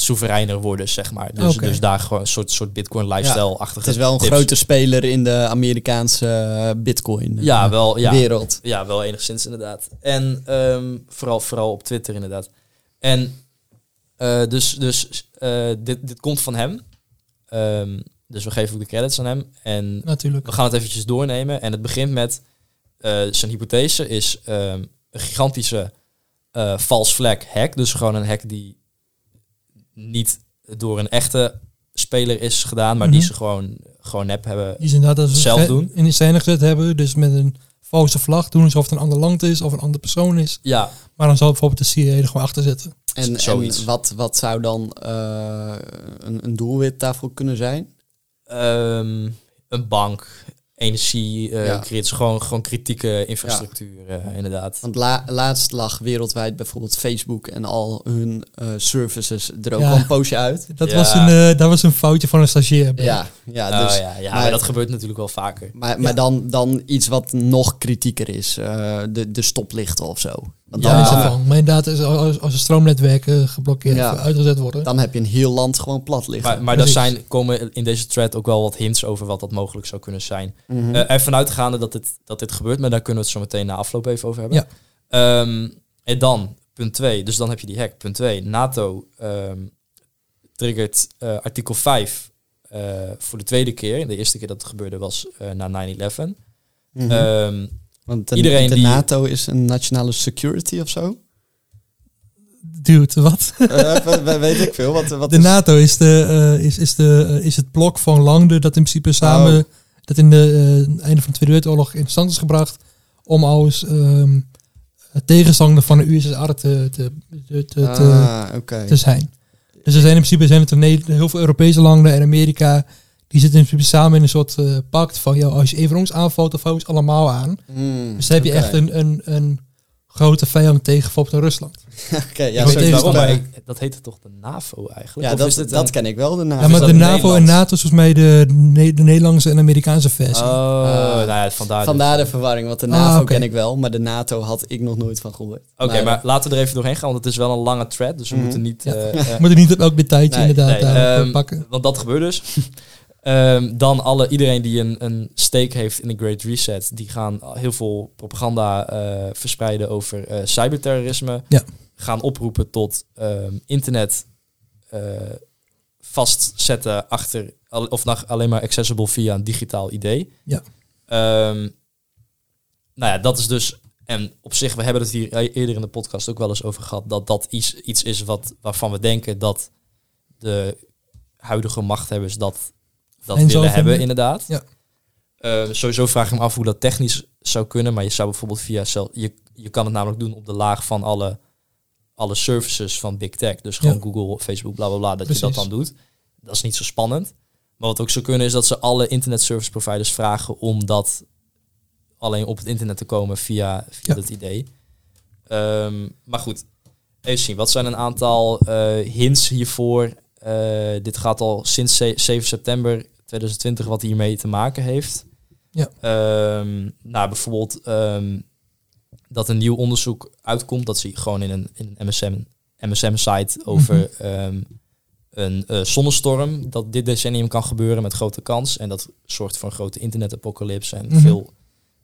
soevereiner 0.01 0.61
worden, 0.61 0.89
zeg 0.89 1.11
maar. 1.11 1.33
Dus, 1.33 1.57
dus 1.57 1.79
daar 1.79 1.99
gewoon 1.99 2.19
een 2.19 2.27
soort, 2.27 2.51
soort 2.51 2.73
bitcoin 2.73 3.07
lifestyle-achtige 3.07 3.79
Het 3.79 3.87
is 3.87 3.95
wel 3.95 4.11
een 4.13 4.17
tips. 4.17 4.31
grote 4.31 4.55
speler 4.55 5.03
in 5.03 5.23
de 5.23 5.47
Amerikaanse 5.49 6.27
eh, 6.27 6.81
bitcoin 6.81 7.37
Ja, 7.41 7.63
eh, 7.63 7.69
wel. 7.69 7.97
Ja. 7.97 8.11
wereld. 8.11 8.59
Ja, 8.61 8.85
wel 8.85 9.03
enigszins 9.03 9.45
inderdaad. 9.45 9.89
En 9.99 10.41
ehm, 10.45 10.97
vooral, 11.07 11.39
vooral 11.39 11.71
op 11.71 11.83
Twitter 11.83 12.13
inderdaad. 12.13 12.49
En 12.99 13.45
eh, 14.15 14.47
dus, 14.47 14.73
dus 14.73 15.29
dit, 15.79 16.07
dit 16.07 16.19
komt 16.19 16.41
van 16.41 16.55
hem. 16.55 16.81
Ehm, 17.45 17.99
dus 18.27 18.43
we 18.43 18.51
geven 18.51 18.73
ook 18.73 18.79
de 18.81 18.87
credits 18.87 19.19
aan 19.19 19.25
hem. 19.25 19.51
En 19.63 20.01
Natuurlijk. 20.03 20.45
we 20.45 20.51
gaan 20.51 20.65
het 20.65 20.73
eventjes 20.73 21.05
doornemen. 21.05 21.61
En 21.61 21.71
het 21.71 21.81
begint 21.81 22.11
met 22.11 22.41
zijn 23.31 23.51
hypothese 23.51 24.07
is 24.07 24.39
ehm, 24.45 24.83
een 25.11 25.19
gigantische 25.19 25.93
false 26.79 27.13
flag 27.13 27.37
hack. 27.53 27.75
Dus 27.75 27.93
gewoon 27.93 28.15
een 28.15 28.27
hack 28.27 28.49
die 28.49 28.77
niet 29.97 30.39
door 30.77 30.99
een 30.99 31.09
echte 31.09 31.59
speler 31.93 32.41
is 32.41 32.63
gedaan, 32.63 32.97
maar 32.97 33.07
die 33.11 33.17
Mhm. 33.19 33.27
ze 33.27 33.33
gewoon, 33.33 33.77
gewoon 33.99 34.25
nep 34.25 34.43
hebben 34.45 34.75
Die 34.79 34.87
ze 34.87 34.95
inderdaad 34.95 35.27
dat 35.27 35.35
zelf 35.37 35.65
doen. 35.65 35.91
in 35.93 36.03
de 36.03 36.11
scène 36.11 36.37
gezet 36.37 36.61
hebben. 36.61 36.97
Dus 36.97 37.15
met 37.15 37.31
een 37.33 37.55
valse 37.81 38.19
vlag 38.19 38.49
doen 38.49 38.63
alsof 38.63 38.83
het 38.83 38.91
een 38.91 38.97
ander 38.97 39.19
land 39.19 39.43
is 39.43 39.61
of 39.61 39.71
een 39.71 39.79
andere 39.79 39.99
persoon 39.99 40.37
is. 40.39 40.59
Ja. 40.61 40.89
Maar 41.15 41.27
dan 41.27 41.37
zal 41.37 41.47
bijvoorbeeld 41.51 41.79
de 41.79 41.85
CIA 41.85 42.13
er 42.13 42.27
gewoon 42.27 42.41
achter 42.43 42.63
zitten. 42.63 42.93
En, 43.13 43.37
en 43.37 43.85
wat, 43.85 44.13
wat 44.15 44.37
zou 44.37 44.61
dan 44.61 44.91
eh, 44.93 45.75
een, 46.17 46.45
een 46.45 46.55
doelwit 46.55 46.99
daarvoor 46.99 47.33
kunnen 47.33 47.57
zijn? 47.57 47.87
Ehm, 48.43 49.29
een 49.69 49.87
bank, 49.87 50.27
energie, 50.77 51.51
eh 51.51 51.65
Ja. 51.65 51.79
creëert 51.79 52.11
gewoon, 52.11 52.41
gewoon 52.41 52.61
kritieke 52.61 53.25
infrastructuur, 53.25 54.07
eh, 54.07 54.35
inderdaad. 54.35 54.77
Want 54.81 54.95
la- 54.95 55.23
laatst 55.27 55.71
lag 55.71 55.97
wereldwijd 55.99 56.55
bijvoorbeeld 56.55 56.97
Facebook 56.97 57.47
en 57.47 57.65
al 57.65 58.01
hun 58.03 58.43
eh, 58.53 58.67
services 58.77 59.51
er 59.61 59.73
ook 59.73 59.79
Ja. 59.81 59.89
al 59.91 59.95
een 59.97 60.05
poosje 60.07 60.37
uit. 60.37 60.67
Dat, 60.75 60.93
was 60.93 61.13
een, 61.13 61.27
eh, 61.27 61.57
dat 61.57 61.69
was 61.69 61.83
een 61.83 61.91
foutje 61.91 62.27
van 62.27 62.39
een 62.41 62.47
stagiair. 62.47 62.91
Ja, 62.95 63.27
ja, 63.51 63.69
Oh, 63.81 63.87
dus, 63.87 63.97
ja, 63.97 64.17
ja, 64.17 64.33
maar 64.33 64.51
dat 64.51 64.63
gebeurt 64.63 64.89
natuurlijk 64.89 65.17
wel 65.17 65.27
vaker. 65.27 65.69
Maar, 65.73 66.01
maar 66.01 66.15
dan, 66.15 66.49
dan 66.49 66.81
iets 66.85 67.07
wat 67.07 67.31
nog 67.31 67.77
kritieker 67.77 68.29
is, 68.29 68.57
eh, 68.57 68.99
de, 69.09 69.31
de 69.31 69.41
stoplichten 69.41 70.05
of 70.05 70.19
zo. 70.19 70.33
Want 70.69 70.83
Dan 70.83 71.01
is 71.01 71.09
het 71.09 71.21
van. 71.21 71.47
Maar 71.47 71.57
inderdaad, 71.57 71.87
als, 71.87 72.01
als 72.01 72.39
als 72.39 72.51
de 72.51 72.59
stroomnetwerken 72.59 73.47
geblokkeerd 73.47 73.95
Ja. 73.95 74.13
of 74.13 74.19
uitgezet 74.19 74.57
worden. 74.59 74.83
dan 74.83 74.99
heb 74.99 75.13
je 75.13 75.19
een 75.19 75.25
heel 75.25 75.51
land 75.51 75.79
gewoon 75.79 76.03
plat 76.03 76.27
liggen. 76.27 76.49
Maar, 76.51 76.63
maar 76.63 76.79
er 76.79 76.87
zijn, 76.87 77.27
komen 77.27 77.73
in 77.73 77.83
deze 77.83 78.05
thread 78.05 78.35
ook 78.35 78.45
wel 78.45 78.61
wat 78.61 78.75
hints 78.75 79.05
over 79.05 79.25
wat 79.25 79.39
dat 79.39 79.51
mogelijk 79.51 79.87
zou 79.87 80.01
kunnen 80.01 80.21
zijn. 80.21 80.55
Mhm. 80.67 80.95
Eh, 80.95 81.11
ervan 81.11 81.35
uitgaande 81.35 81.77
dat 81.77 81.91
dit, 81.91 82.07
dat 82.23 82.39
dit 82.39 82.51
gebeurt, 82.51 82.79
maar 82.79 82.89
daar 82.89 83.01
kunnen 83.01 83.23
we 83.23 83.29
het 83.29 83.37
zo 83.37 83.43
meteen 83.43 83.65
na 83.65 83.75
afloop 83.75 84.05
even 84.05 84.27
over 84.27 84.41
hebben. 84.41 84.57
Ja. 84.59 84.67
Ehm, 85.41 85.69
en 86.03 86.19
dan, 86.19 86.55
punt 86.73 86.93
2, 86.93 87.23
dus 87.23 87.35
dan 87.35 87.49
heb 87.49 87.59
je 87.59 87.67
die 87.67 87.79
hack. 87.79 87.97
Punt 87.97 88.15
2, 88.15 88.43
NATO 88.43 89.07
ehm, 89.17 89.59
triggert 90.55 91.07
eh, 91.17 91.37
artikel 91.37 91.73
5 91.73 92.31
eh, 92.61 92.81
voor 93.17 93.37
de 93.37 93.43
tweede 93.45 93.71
keer. 93.71 94.07
De 94.07 94.17
eerste 94.17 94.37
keer 94.37 94.47
dat 94.47 94.61
het 94.61 94.69
gebeurde 94.69 94.97
was 94.97 95.27
eh, 95.37 95.51
na 95.51 95.67
9-11. 95.67 96.35
Mhm. 96.91 97.11
Ehm, 97.11 97.67
Want 98.07 98.27
de, 98.29 98.35
iedereen 98.35 98.67
de 98.69 98.73
die... 98.75 98.83
NATO 98.83 99.23
is 99.23 99.47
een 99.47 99.65
nationale 99.65 100.11
security 100.11 100.79
of 100.79 100.89
zo? 100.89 101.17
Dude, 102.81 103.21
wat? 103.21 103.53
Eh, 103.57 103.95
we- 104.23 104.37
weet 104.39 104.59
ik 104.67 104.73
veel. 104.73 104.93
Wat, 104.93 105.07
wat 105.07 105.29
de 105.29 105.37
is- 105.37 105.43
NATO 105.43 105.75
is, 105.75 105.97
de, 105.97 106.25
eh, 106.59 106.65
is, 106.65 106.77
is, 106.77 106.95
de, 106.95 107.25
eh, 107.39 107.45
is 107.45 107.55
het 107.55 107.71
blok 107.71 107.99
van 107.99 108.19
landen 108.21 108.61
dat 108.61 108.75
in 108.75 108.83
principe 108.83 109.11
samen, 109.11 109.57
Oh. 109.57 109.63
dat 110.03 110.17
in 110.17 110.29
de 110.29 110.83
einde 111.01 111.21
van 111.21 111.31
de 111.31 111.37
Tweede 111.37 111.45
Wereldoorlog 111.55 111.93
in 111.93 112.07
stand 112.07 112.29
is 112.31 112.37
gebracht 112.37 112.83
om 113.23 113.43
als 113.43 113.85
ehm, 113.85 114.39
tegenstander 115.25 115.83
van 115.83 115.97
de 115.97 116.15
USSR 116.15 116.51
te, 116.51 116.89
te, 116.91 117.11
te, 117.47 117.65
te, 117.65 117.87
Ah, 117.87 118.55
te 118.87 118.95
zijn. 118.95 119.31
Dus 119.83 119.95
er 119.95 120.01
zijn 120.01 120.15
in 120.15 120.21
principe 120.23 120.47
zijn 120.47 120.61
het 120.61 121.07
heel 121.07 121.29
veel 121.29 121.39
Europese 121.39 121.81
landen 121.81 122.13
en 122.13 122.21
Amerika, 122.21 122.85
die 123.27 123.39
zitten 123.39 123.59
in 123.59 123.65
principe 123.65 123.89
samen 123.89 124.15
in 124.17 124.21
een 124.23 124.29
soort 124.29 124.55
eh, 124.57 124.77
pact 124.89 125.17
van, 125.17 125.35
joh, 125.37 125.53
als 125.53 125.69
je 125.69 125.81
een 125.81 125.87
van 125.87 125.97
ons 125.97 126.13
aanvalt, 126.13 126.51
dan 126.51 126.59
vallen 126.59 126.77
we 126.77 126.83
ons 126.87 126.93
allemaal 126.97 127.29
aan. 127.31 127.57
Hmm, 127.73 128.15
dus 128.15 128.27
dan 128.27 128.37
heb 128.37 128.45
je 128.45 128.51
echt 128.51 128.73
een, 128.73 128.97
een, 128.99 129.21
een 129.23 129.59
grote 130.07 130.45
vijand 130.45 130.83
tegen 130.83 131.01
bijvoorbeeld 131.01 131.43
Rusland. 131.43 131.77
Oké, 132.31 132.43
ja. 132.43 132.65
Maar 133.13 133.29
ik- 133.29 133.61
dat 133.65 133.79
heet 133.79 134.03
toch 134.03 134.17
de 134.19 134.29
NAVO 134.41 134.87
eigenlijk? 134.87 135.27
Ja, 135.39 135.45
Of 135.45 135.53
dat, 135.53 135.69
dat 135.69 135.85
een- 135.85 135.91
ken 135.91 136.05
ik 136.05 136.15
wel, 136.15 136.35
de 136.35 136.43
NAVO. 136.43 136.61
Ja, 136.61 136.67
maar 136.67 136.87
de 136.87 136.93
NAVO 136.93 137.35
en? 137.35 137.43
NATO 137.43 137.73
is 137.75 137.81
volgens 137.81 138.01
mij 138.01 138.13
de, 138.13 138.45
Ne- 138.53 138.93
de 138.93 139.03
Nederlandse 139.03 139.49
en 139.49 139.57
Amerikaanse 139.57 140.09
versie. 140.09 140.43
Oh, 140.43 140.49
Ah. 140.83 141.15
nou 141.15 141.27
ja, 141.27 141.51
vandaar. 141.51 141.77
dus. 141.77 141.87
Vandaar 141.87 142.17
de 142.17 142.25
verwarring, 142.25 142.67
want 142.67 142.79
de 142.79 142.85
Ah, 142.85 142.91
NAVO 142.91 143.23
ken 143.23 143.43
ik 143.43 143.51
wel, 143.51 143.77
maar 143.77 143.91
de 143.91 143.99
NATO 143.99 144.41
had 144.41 144.63
ik 144.67 144.81
nog 144.81 144.97
nooit 144.97 145.19
van 145.19 145.33
gehoord. 145.35 145.61
Oké, 145.77 146.03
maar, 146.03 146.19
laten 146.23 146.49
we 146.49 146.55
er 146.55 146.61
even 146.61 146.73
doorheen 146.75 146.95
gaan, 146.95 147.11
want 147.11 147.23
het 147.23 147.33
is 147.33 147.39
wel 147.39 147.51
een 147.51 147.59
lange 147.63 147.87
thread, 147.87 148.17
dus 148.17 148.29
we 148.29 148.35
Mhm. 148.35 148.43
moeten 148.43 148.61
niet... 148.61 148.83
Ja. 148.83 148.93
eh, 148.93 149.11
We 149.27 149.31
eh, 149.33 149.39
moeten 149.39 149.57
niet 149.57 149.71
op 149.73 149.79
elk 149.79 149.97
detailtje 149.97 150.39
Nee, 150.39 150.49
inderdaad 150.49 150.73
nee, 150.81 150.81
daarop, 150.93 151.17
ehm, 151.19 151.25
eh, 151.27 151.31
pakken. 151.31 151.65
Want 151.69 151.83
dat 151.83 151.97
gebeurt 151.97 152.21
dus. 152.21 152.41
Ehm, 153.27 153.77
dan 153.77 153.99
alle, 154.03 154.27
iedereen 154.29 154.61
die 154.61 154.79
een, 154.79 155.03
een 155.05 155.31
stake 155.33 155.77
heeft 155.77 155.99
in 155.99 156.07
de 156.07 156.15
Great 156.15 156.41
Reset, 156.41 156.97
die 156.97 157.09
gaan 157.09 157.39
heel 157.57 157.71
veel 157.71 158.13
propaganda 158.15 158.89
eh, 158.89 159.29
verspreiden 159.33 159.89
over 159.89 160.27
eh, 160.27 160.45
cyberterrorisme. 160.45 161.43
Ja. 161.47 161.63
Gaan 161.95 162.21
oproepen 162.21 162.69
tot 162.69 163.05
ehm, 163.13 163.57
internet 163.65 164.27
eh, 164.89 165.01
vastzetten 165.99 167.09
achter, 167.09 167.53
of 167.69 168.05
nog 168.05 168.27
alleen 168.27 168.49
maar 168.49 168.61
accessible 168.61 169.07
via 169.07 169.33
een 169.33 169.43
digitaal 169.43 169.91
idee. 169.91 170.33
Ja. 170.43 170.61
Ehm, 171.05 171.69
nou 172.93 173.11
ja, 173.11 173.17
dat 173.17 173.37
is 173.37 173.47
dus. 173.47 173.79
En 174.05 174.33
op 174.41 174.53
zich, 174.53 174.75
we 174.75 174.83
hebben 174.83 175.01
het 175.01 175.11
hier 175.11 175.37
e- 175.37 175.51
eerder 175.53 175.75
in 175.75 175.81
de 175.81 175.87
podcast 175.87 176.29
ook 176.29 176.37
wel 176.37 176.49
eens 176.49 176.63
over 176.63 176.83
gehad, 176.83 177.09
dat 177.09 177.27
dat 177.27 177.47
iets, 177.49 177.73
iets 177.73 178.03
is 178.03 178.23
wat, 178.23 178.55
waarvan 178.61 178.91
we 178.91 178.99
denken 178.99 179.39
dat 179.39 179.71
de 180.37 180.77
huidige 181.37 181.81
machthebbers 181.81 182.37
dat, 182.37 182.75
dat 183.27 183.37
En 183.37 183.47
willen 183.47 183.71
hebben, 183.71 183.99
inderdaad. 183.99 184.45
Ja. 184.47 184.63
Eh, 185.37 185.63
sowieso 185.71 186.05
vraag 186.05 186.27
ik 186.31 186.37
me 186.37 186.43
af 186.43 186.55
hoe 186.55 186.63
dat 186.65 186.79
technisch 186.79 187.23
zou 187.39 187.65
kunnen, 187.65 187.93
maar 187.93 188.03
je 188.03 188.09
zou 188.09 188.29
bijvoorbeeld 188.29 188.59
via 188.61 188.83
je, 189.13 189.33
je 189.53 189.69
kan 189.69 189.85
het 189.85 189.93
namelijk 189.93 190.19
doen 190.19 190.33
op 190.33 190.45
de 190.45 190.53
laag 190.53 190.85
van 190.85 191.03
alle, 191.03 191.39
alle 192.15 192.35
services 192.35 192.99
van 192.99 193.17
Big 193.17 193.29
Tech. 193.29 193.61
Dus 193.61 193.77
gewoon 193.77 193.95
Ja. 193.95 194.01
Google, 194.01 194.39
Facebook, 194.43 194.75
bla 194.75 194.87
bla 194.87 194.97
bla, 194.97 195.15
dat 195.15 195.27
je 195.27 195.39
dat 195.39 195.53
dan 195.53 195.69
doet. 195.69 195.93
Dat 196.41 196.55
is 196.55 196.61
niet 196.61 196.75
zo 196.75 196.83
spannend. 196.83 197.33
Maar 197.77 197.89
wat 197.89 197.99
ook 198.01 198.09
zou 198.09 198.25
kunnen 198.25 198.47
is 198.47 198.53
dat 198.53 198.65
ze 198.65 198.79
alle 198.79 199.07
internet 199.07 199.41
service 199.41 199.69
providers 199.71 200.11
vragen 200.11 200.59
om 200.59 200.85
dat 200.85 201.23
alleen 202.17 202.45
op 202.45 202.57
het 202.57 202.65
internet 202.67 202.97
te 202.97 203.05
komen 203.05 203.37
via, 203.37 203.85
via 203.89 204.01
Ja. 204.01 204.13
dat 204.21 204.29
idee. 204.29 204.65
Ehm, 205.43 206.07
maar 206.23 206.39
goed, 206.39 206.65
even 207.21 207.43
zien. 207.43 207.55
Wat 207.55 207.71
zijn 207.71 207.85
een 207.85 207.95
aantal 207.95 208.59
eh, 208.59 209.11
hints 209.11 209.47
hiervoor? 209.49 210.13
Eh, 210.33 210.53
dit 211.01 211.17
gaat 211.17 211.41
al 211.41 211.65
sinds 211.65 211.95
ze- 211.95 212.13
7 212.15 212.47
september 212.47 213.05
2020 213.27 213.85
wat 213.85 214.01
hiermee 214.01 214.37
te 214.37 214.47
maken 214.47 214.83
heeft. 214.83 215.25
Ja. 215.71 215.89
Ehm, 216.01 216.89
nou, 217.03 217.27
bijvoorbeeld 217.27 217.81
ehm, 217.81 218.39
dat 219.29 219.49
een 219.49 219.57
nieuw 219.57 219.75
onderzoek 219.75 220.31
uitkomt. 220.41 220.85
Dat 220.85 220.97
zie 220.97 221.09
je 221.09 221.17
gewoon 221.17 221.41
in 221.41 221.49
een, 221.49 221.69
in 221.73 221.95
een 221.97 222.07
MSM, 222.07 222.35
MSM-site 222.79 223.59
over 223.65 224.09
ehm, 224.17 224.61
een 225.29 225.65
eh, 225.67 225.83
zonnestorm. 225.83 226.69
Dat 226.69 226.91
dit 226.93 227.05
decennium 227.05 227.47
kan 227.47 227.63
gebeuren 227.63 228.03
met 228.03 228.13
grote 228.13 228.41
kans. 228.41 228.77
En 228.77 228.89
dat 228.89 229.09
zorgt 229.25 229.57
voor 229.57 229.69
een 229.69 229.75
grote 229.75 229.99
internetapocalypse 229.99 230.95
en 230.95 231.05
Mhm. 231.05 231.19
veel, 231.19 231.53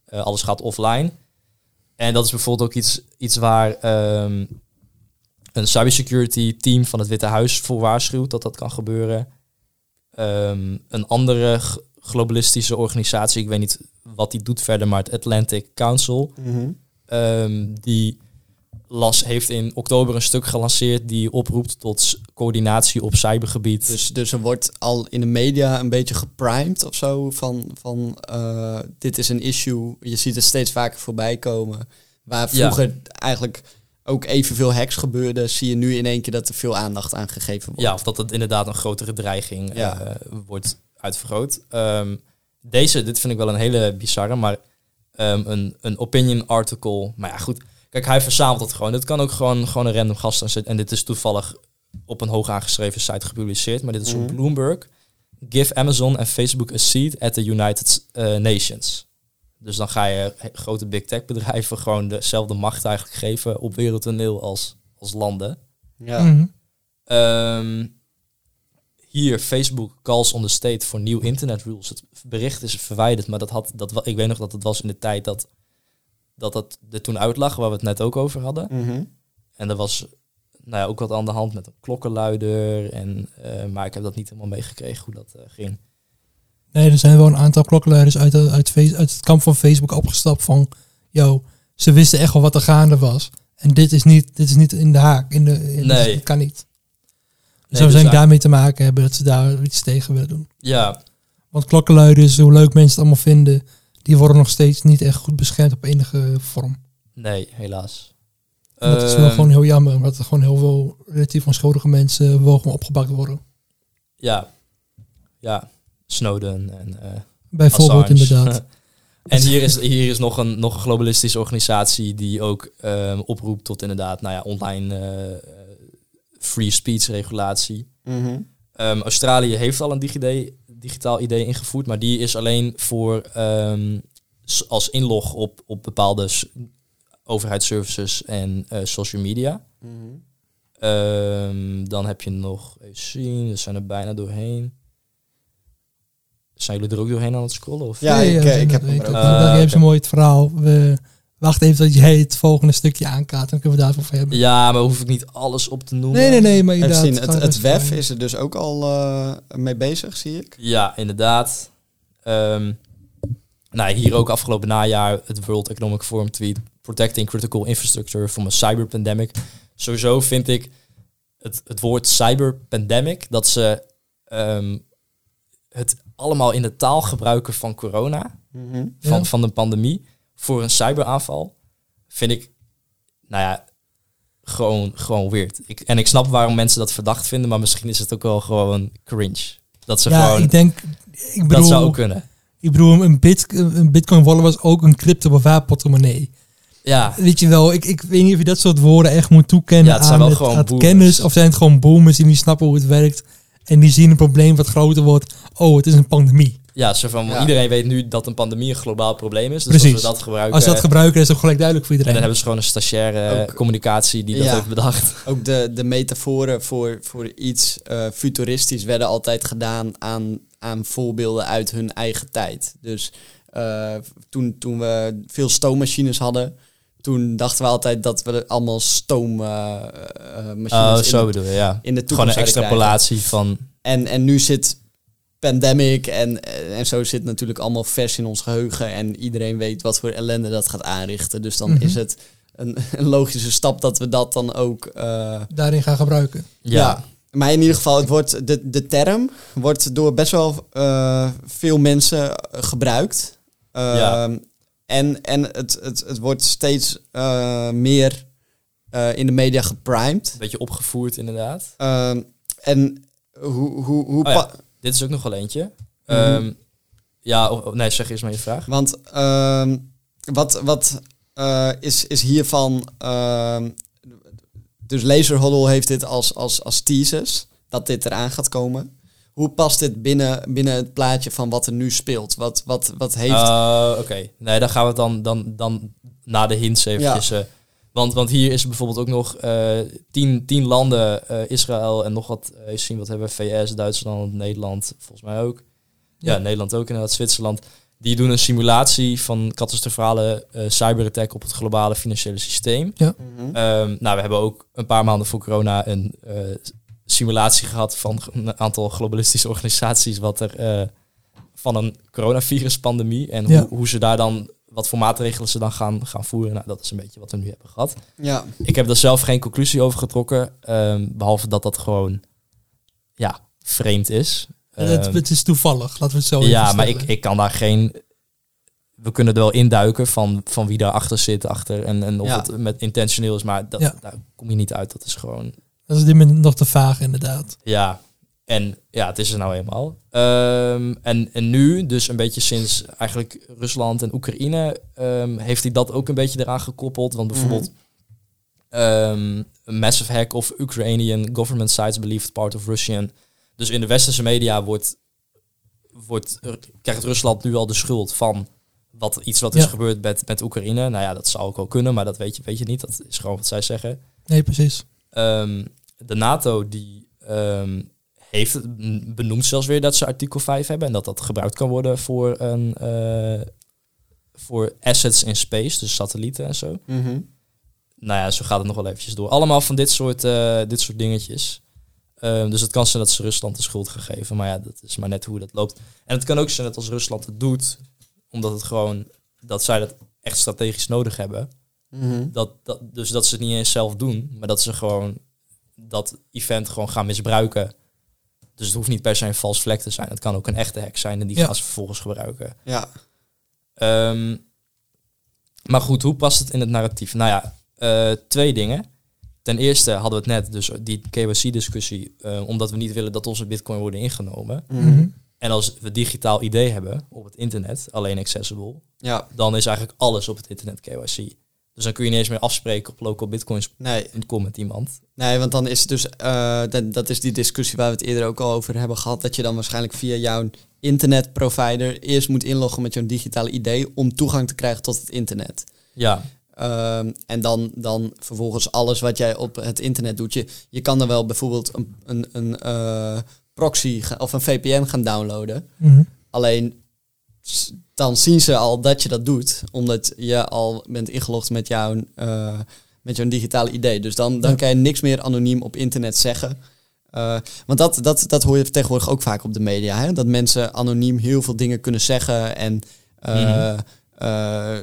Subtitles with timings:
[0.05, 1.12] eh, alles gaat offline.
[1.95, 3.77] En dat is bijvoorbeeld ook iets, iets waar
[5.53, 9.27] een cybersecurity team van het Witte Huis voor waarschuwt dat dat kan gebeuren.
[10.15, 11.60] Ehm, een andere
[11.99, 13.80] globalistische organisatie, ik weet niet
[14.15, 16.69] wat die doet verder, maar het Atlantic Council, Mhm.
[17.06, 18.17] ehm, die
[18.88, 23.88] las, heeft in oktober een stuk gelanceerd die oproept tot coördinatie op cybergebied.
[23.88, 28.17] Dus, dus er wordt al in de media een beetje geprimed of zo van, van
[28.19, 29.95] eh, dit is een issue.
[29.99, 31.80] Je ziet het steeds vaker voorbij komen.
[32.23, 32.65] Waar Ja.
[32.73, 33.62] vroeger eigenlijk
[34.03, 37.27] ook evenveel hacks gebeurde, zie je nu in één keer dat er veel aandacht aan
[37.29, 37.81] gegeven wordt.
[37.81, 39.99] Ja, of dat het inderdaad een grotere dreiging Ja.
[39.99, 41.59] eh, wordt uitvergroot.
[41.69, 42.15] Ehm,
[42.61, 44.57] deze, dit vind ik wel een hele bizarre, maar
[45.15, 47.13] ehm, een, een opinion article.
[47.15, 47.61] Maar ja, goed.
[47.89, 48.93] Kijk, hij verzamelt het gewoon.
[48.93, 50.65] Het kan ook gewoon, gewoon een random gast zitten.
[50.65, 51.55] En dit is toevallig
[52.05, 53.83] op een hoog aangeschreven site gepubliceerd.
[53.83, 54.35] Maar dit is op Mhm.
[54.35, 54.87] Bloomberg.
[55.49, 59.07] Give Amazon en Facebook a seat at the United eh, Nations.
[59.63, 64.41] Dus dan ga je grote big tech bedrijven gewoon dezelfde macht eigenlijk geven op wereldtoneel
[64.41, 65.58] als, als landen.
[65.97, 66.23] Ja.
[66.23, 66.45] Mhm.
[67.04, 67.88] Ehm,
[68.95, 71.89] hier, Facebook calls on the state voor nieuw internet rules.
[71.89, 74.88] Het bericht is verwijderd, maar dat had, dat, ik weet nog dat het was in
[74.88, 75.47] de tijd dat
[76.36, 78.67] dat, dat er toen uitlag, waar we het net ook over hadden.
[78.69, 79.04] Mhm.
[79.56, 80.08] En er was
[80.63, 82.91] nou ja, ook wat aan de hand met een klokkenluider.
[82.91, 85.80] En, eh, maar ik heb dat niet helemaal meegekregen hoe dat eh, ging.
[86.73, 90.43] Nee, er zijn wel een aantal klokkenluiders uit, uit, uit het kamp van Facebook opgestapt
[90.43, 90.67] van...
[91.09, 91.43] Yo,
[91.75, 93.29] ze wisten echt wel wat er gaande was.
[93.55, 95.31] En dit is niet, dit is niet in de haak.
[95.33, 96.13] In de, in Nee.
[96.13, 96.57] Dat kan niet.
[96.57, 96.65] Het
[97.69, 100.29] Nee, zou dus zijn daar- daarmee te maken hebben dat ze daar iets tegen willen
[100.29, 100.47] doen.
[100.57, 101.01] Ja,
[101.49, 103.62] Want klokkenluiders, hoe leuk mensen het allemaal vinden...
[104.01, 106.75] die worden nog steeds niet echt goed beschermd op enige vorm.
[107.13, 108.13] nee, helaas.
[108.77, 109.95] En dat is wel Ehm, gewoon heel jammer.
[109.95, 113.39] Omdat er gewoon heel veel relatief onschuldige mensen gewoon opgepakt worden.
[114.15, 114.47] Ja,
[115.39, 115.69] ja.
[116.13, 117.12] Snowden en eh,
[117.49, 118.19] Bijvoorbeeld Assange.
[118.21, 118.63] inderdaad.
[119.23, 123.63] en hier is, hier is nog, een, nog een globalistische organisatie die ook ehm, oproept
[123.63, 125.39] tot inderdaad, nou ja, online eh, eh,
[126.39, 127.88] free speech regulatie.
[128.04, 128.39] Mhm.
[128.73, 133.99] Ehm, Australië heeft al een digidee, digitaal idee ingevoerd, maar die is alleen voor ehm,
[134.67, 136.45] als inlog op, op bepaalde s-
[137.23, 139.65] overheidsservices en eh, social media.
[139.80, 139.91] Mhm.
[140.80, 144.73] Ehm, dan heb je nog, even zien, we zijn er bijna doorheen.
[146.63, 147.88] Zijn jullie er ook doorheen aan het scrollen?
[147.88, 147.99] Of?
[147.99, 149.08] Ja, ik, we eh, ik dat heb hem ook.
[149.08, 149.52] Oké.
[149.52, 150.52] heeft zo mooi het verhaal.
[150.56, 150.97] We,
[151.38, 153.49] wacht even dat jij het volgende stukje aankaart.
[153.49, 154.38] Dan kunnen we daarvoor over hebben.
[154.38, 156.19] Ja, maar hoef ik niet alles op te noemen.
[156.19, 156.63] Nee, nee, nee.
[156.63, 160.38] Maar inderdaad, zien, het, het WEF is er dus ook al eh, mee bezig, zie
[160.38, 160.56] ik.
[160.58, 161.71] Ja, inderdaad.
[162.23, 162.71] Ehm,
[163.71, 166.60] nou, hier ook afgelopen najaar het World Economic Forum tweet.
[166.82, 169.32] Protecting critical infrastructure from a cyber pandemic.
[169.76, 170.69] Sowieso vind ik
[171.39, 173.84] het, het woord cyber pandemic, dat ze
[174.26, 174.78] ehm,
[175.69, 178.86] het allemaal in de taal gebruiken van corona, Mhm.
[178.99, 179.23] van, Ja.
[179.23, 181.56] van de pandemie, voor een cyberaanval,
[182.08, 182.52] vind ik,
[183.28, 183.63] nou ja,
[184.43, 185.60] gewoon, gewoon weird.
[185.65, 188.41] Ik, en ik snap waarom mensen dat verdacht vinden, maar misschien is het ook wel
[188.41, 189.43] gewoon cringe.
[189.86, 190.41] Dat ze Ja, gewoon...
[190.43, 190.82] ik denk...
[191.12, 192.23] Ik bedoel, Dat zou ook kunnen.
[192.60, 196.30] ik bedoel een, bit, een bitcoin wallet was ook een crypto bewaard portemonnee.
[196.84, 199.47] Ja, Weet je wel, ik, ik weet niet of je dat soort woorden echt moet
[199.47, 200.88] toekennen Ja, het zijn aan, wel het, gewoon aan het boomers.
[200.89, 201.19] kennis.
[201.19, 203.23] Of zijn het gewoon boomers die niet snappen hoe het werkt.
[203.63, 205.34] En die zien een probleem wat groter wordt.
[205.55, 206.61] Oh, het is een pandemie.
[206.73, 207.39] ja, zo van, Ja.
[207.41, 209.63] iedereen weet nu dat een pandemie een globaal probleem is.
[209.63, 209.93] Dus Precies.
[209.93, 210.53] als we dat gebruiken...
[210.55, 212.21] Als ze dat gebruiken, is het ook gelijk duidelijk voor en iedereen.
[212.21, 214.53] dan hebben ze gewoon een stagiaire Ook- communicatie die dat Ja.
[214.53, 215.13] heeft bedacht.
[215.25, 221.45] Ook de, de metaforen voor, voor iets eh, futuristisch werden altijd gedaan aan, aan voorbeelden
[221.45, 222.75] uit hun eigen tijd.
[222.81, 223.11] Dus
[223.49, 223.93] eh,
[224.29, 226.55] toen, toen we veel stoommachines hadden,
[227.01, 231.79] toen dachten we altijd dat we allemaal stoommachines Oh, in, zo de- bedoel je, ja.
[231.81, 233.58] in de toekomst Gewoon een extrapolatie van...
[233.81, 234.77] En, en nu zit
[235.50, 236.41] pandemic en,
[236.77, 238.94] en zo zit natuurlijk allemaal vers in ons geheugen.
[238.94, 241.41] En iedereen weet wat voor ellende dat gaat aanrichten.
[241.41, 241.81] Dus dan Mhm.
[241.83, 242.17] is het
[242.56, 244.85] een, een logische stap dat we dat dan ook...
[244.85, 246.46] eh, Daarin gaan gebruiken.
[246.62, 251.29] Ja, maar in ieder geval, het wordt, de, de term wordt door best wel eh,
[251.46, 253.39] veel mensen gebruikt.
[253.71, 254.23] Ja.
[254.23, 254.37] Ehm,
[254.85, 258.25] en en het, het, het wordt steeds eh, meer
[258.89, 260.29] eh, in de media geprimed.
[260.33, 261.73] Een beetje opgevoerd inderdaad.
[261.77, 262.21] Ehm,
[262.62, 263.04] en
[263.39, 263.83] hoe...
[263.83, 264.50] hoe, hoe Oh ja,
[264.84, 265.71] dit is ook nog wel eentje.
[266.06, 266.17] Mhm.
[266.17, 266.52] Ehm,
[267.21, 268.65] ja, of- of- nee, zeg eerst maar je vraag.
[268.65, 269.77] Want ehm,
[270.34, 271.00] wat, wat
[271.34, 272.88] eh, is, is hiervan...
[272.98, 273.69] ehm,
[274.88, 278.98] dus Laserhuddle heeft dit als, als, als thesis, dat dit eraan gaat komen.
[279.34, 282.36] Hoe past dit binnen, binnen het plaatje van wat er nu speelt?
[282.36, 283.31] Wat, wat, wat heeft...
[283.34, 287.31] Uh, Oké, nee, dan gaan we het dan, dan, dan na de hints eventjes...
[287.31, 287.40] eh,
[287.94, 289.79] want, want hier is er bijvoorbeeld ook nog eh,
[290.12, 293.71] tien, tien landen, eh, Israël en nog wat, eh, even zien wat hebben we, VS,
[293.75, 295.63] Duitsland, Nederland, volgens mij ook.
[296.17, 296.37] Ja, Ja.
[296.39, 297.62] Nederland ook inderdaad, Zwitserland.
[297.98, 302.91] Die doen een simulatie van catastrofale eh, cyberattack op het globale financiële systeem.
[302.96, 303.15] Ja.
[303.17, 303.56] Mhm.
[303.56, 306.35] Ehm, nou, we hebben ook een paar maanden voor corona een eh,
[307.06, 310.87] simulatie gehad van een aantal globalistische organisaties wat er eh,
[311.56, 313.60] van een coronaviruspandemie en Ja.
[313.60, 316.54] hoe, hoe ze daar dan wat voor maatregelen ze dan gaan, gaan voeren.
[316.54, 317.94] Nou, dat is een beetje wat we nu hebben gehad.
[318.15, 318.44] ja.
[318.58, 322.21] Ik heb er zelf geen conclusie over getrokken, ehm, behalve dat dat gewoon
[323.13, 324.48] ja, vreemd is.
[324.71, 327.38] het, Ehm, het is toevallig, laten we het zo even ja, maar ik, ik kan
[327.38, 327.96] daar geen.
[328.96, 332.38] We kunnen er wel induiken van, van wie daarachter zit achter en, en of Ja.
[332.38, 333.94] het met intentioneel is, maar dat, Ja.
[334.02, 334.92] daar kom je niet uit.
[334.92, 335.54] Dat is gewoon
[335.86, 337.58] Dat is dit moment nog te vaag inderdaad.
[337.63, 338.00] ja.
[338.46, 339.98] En ja, het is er nou eenmaal.
[340.10, 345.71] Ehm, en, en nu, dus een beetje sinds eigenlijk Rusland en Oekraïne, ehm, heeft hij
[345.71, 347.13] dat ook een beetje eraan gekoppeld.
[347.13, 347.71] Want bijvoorbeeld
[348.69, 353.12] ehm, a massive hack of Ukrainian government sites believed part of Russian.
[353.56, 354.98] Dus in de westerse media wordt,
[355.91, 356.39] wordt,
[356.81, 358.48] krijgt Rusland nu al de schuld van
[358.91, 360.89] wat, iets wat is gebeurd met, met Oekraïne.
[360.89, 362.79] Nou ja, dat zou ook wel kunnen, maar dat weet je, weet je niet.
[362.81, 364.02] Dat is gewoon wat zij zeggen.
[364.25, 364.85] Nee, precies.
[365.98, 367.08] De NATO die
[368.40, 368.75] heeft
[369.15, 372.40] benoemd zelfs weer dat ze artikel 5 hebben en dat dat gebruikt kan worden voor
[372.40, 373.42] een eh,
[374.34, 376.77] voor assets in space, dus satellieten en zo.
[376.86, 377.19] Mhm.
[377.96, 379.29] Nou ja, zo gaat het nog wel eventjes door.
[379.29, 381.62] Allemaal van dit soort, eh, dit soort dingetjes.
[382.15, 384.79] Ehm, dus het kan zijn dat ze Rusland de schuld gaan geven, maar ja, dat
[384.81, 385.79] is maar net hoe dat loopt.
[386.06, 387.77] En het kan ook zijn dat als Rusland het doet,
[388.29, 389.08] omdat het gewoon
[389.40, 391.50] dat zij dat echt strategisch nodig hebben,
[391.90, 392.31] Mhm.
[392.31, 395.17] dat, dat, dus dat ze het niet eens zelf doen, maar dat ze gewoon
[395.75, 397.73] dat event gewoon gaan misbruiken.
[398.56, 400.08] Dus het hoeft niet per se een vals vlek te zijn.
[400.10, 401.45] Het kan ook een echte hack zijn en die Ja.
[401.45, 402.54] gaan ze vervolgens gebruiken.
[402.63, 402.89] Ja.
[403.73, 404.37] Ehm,
[405.69, 407.13] maar goed, hoe past het in het narratief?
[407.13, 408.85] Nou ja, eh, twee dingen.
[409.41, 413.27] Ten eerste hadden we het net, dus die KYC-discussie, eh, omdat we niet willen dat
[413.27, 414.63] onze bitcoin worden ingenomen.
[414.67, 415.08] Mhm.
[415.37, 419.27] En als we digitaal ID hebben op het internet, alleen accessible, Ja.
[419.35, 421.33] dan is eigenlijk alles op het internet KYC.
[421.74, 424.44] Dus dan kun je niet eens meer afspreken op localbitcoins.com Nee.
[424.44, 425.00] met iemand.
[425.15, 428.04] Nee, want dan is het dus, eh, dat, dat is die discussie waar we het
[428.06, 430.50] eerder ook al over hebben gehad, dat je dan waarschijnlijk via jouw
[430.80, 435.63] internetprovider eerst moet inloggen met jouw digitale ID om toegang te krijgen tot het internet.
[435.94, 440.34] Ja, Ehm, en dan, dan vervolgens alles wat jij op het internet doet.
[440.34, 443.17] Je, je kan dan wel bijvoorbeeld een, een, een eh,
[443.54, 445.67] proxy of een VPN gaan downloaden.
[445.78, 446.04] Mhm.
[446.30, 446.83] Alleen
[447.94, 451.96] dan zien ze al dat je dat doet, omdat je al bent ingelogd met jouw,
[452.15, 452.60] eh,
[453.02, 454.04] met jouw digitale ID.
[454.04, 454.56] Dus dan, dan Ja.
[454.58, 456.58] kan je niks meer anoniem op internet zeggen.
[457.10, 459.98] Eh, want dat, dat, dat hoor je tegenwoordig ook vaak op de media.
[460.00, 460.13] Hè?
[460.13, 462.81] Dat mensen anoniem heel veel dingen kunnen zeggen en
[463.19, 463.77] eh,
[464.17, 464.81] Mhm.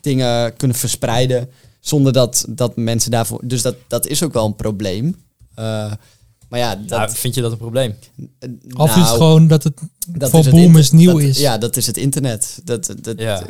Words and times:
dingen 0.00 0.56
kunnen 0.56 0.76
verspreiden. 0.76 1.48
Zonder 1.80 2.12
dat, 2.12 2.44
dat 2.48 2.76
mensen 2.76 3.10
daarvoor. 3.10 3.40
Dus 3.44 3.62
dat, 3.62 3.76
dat 3.88 4.06
is 4.06 4.22
ook 4.22 4.32
wel 4.32 4.44
een 4.46 4.56
probleem. 4.56 5.16
Eh, 6.48 6.50
maar 6.50 6.60
ja, 6.60 6.76
dat, 6.76 6.98
Nou, 6.98 7.10
vind 7.14 7.34
je 7.34 7.40
dat 7.40 7.52
een 7.52 7.58
probleem? 7.58 7.94
eh, 8.38 8.48
Of 8.76 8.88
is 8.88 8.94
het 8.94 9.04
nou, 9.04 9.16
gewoon 9.16 9.46
dat 9.46 9.64
het 9.64 9.74
dat 10.08 10.30
voor 10.30 10.40
is 10.40 10.48
boomers 10.48 10.90
nieuw 10.90 11.12
dat- 11.12 11.20
is? 11.20 11.38
Ja, 11.38 11.58
dat 11.58 11.76
is 11.76 11.86
het 11.86 11.96
internet. 11.96 12.60
Dat, 12.64 12.94
dat, 13.00 13.20
Ja. 13.20 13.42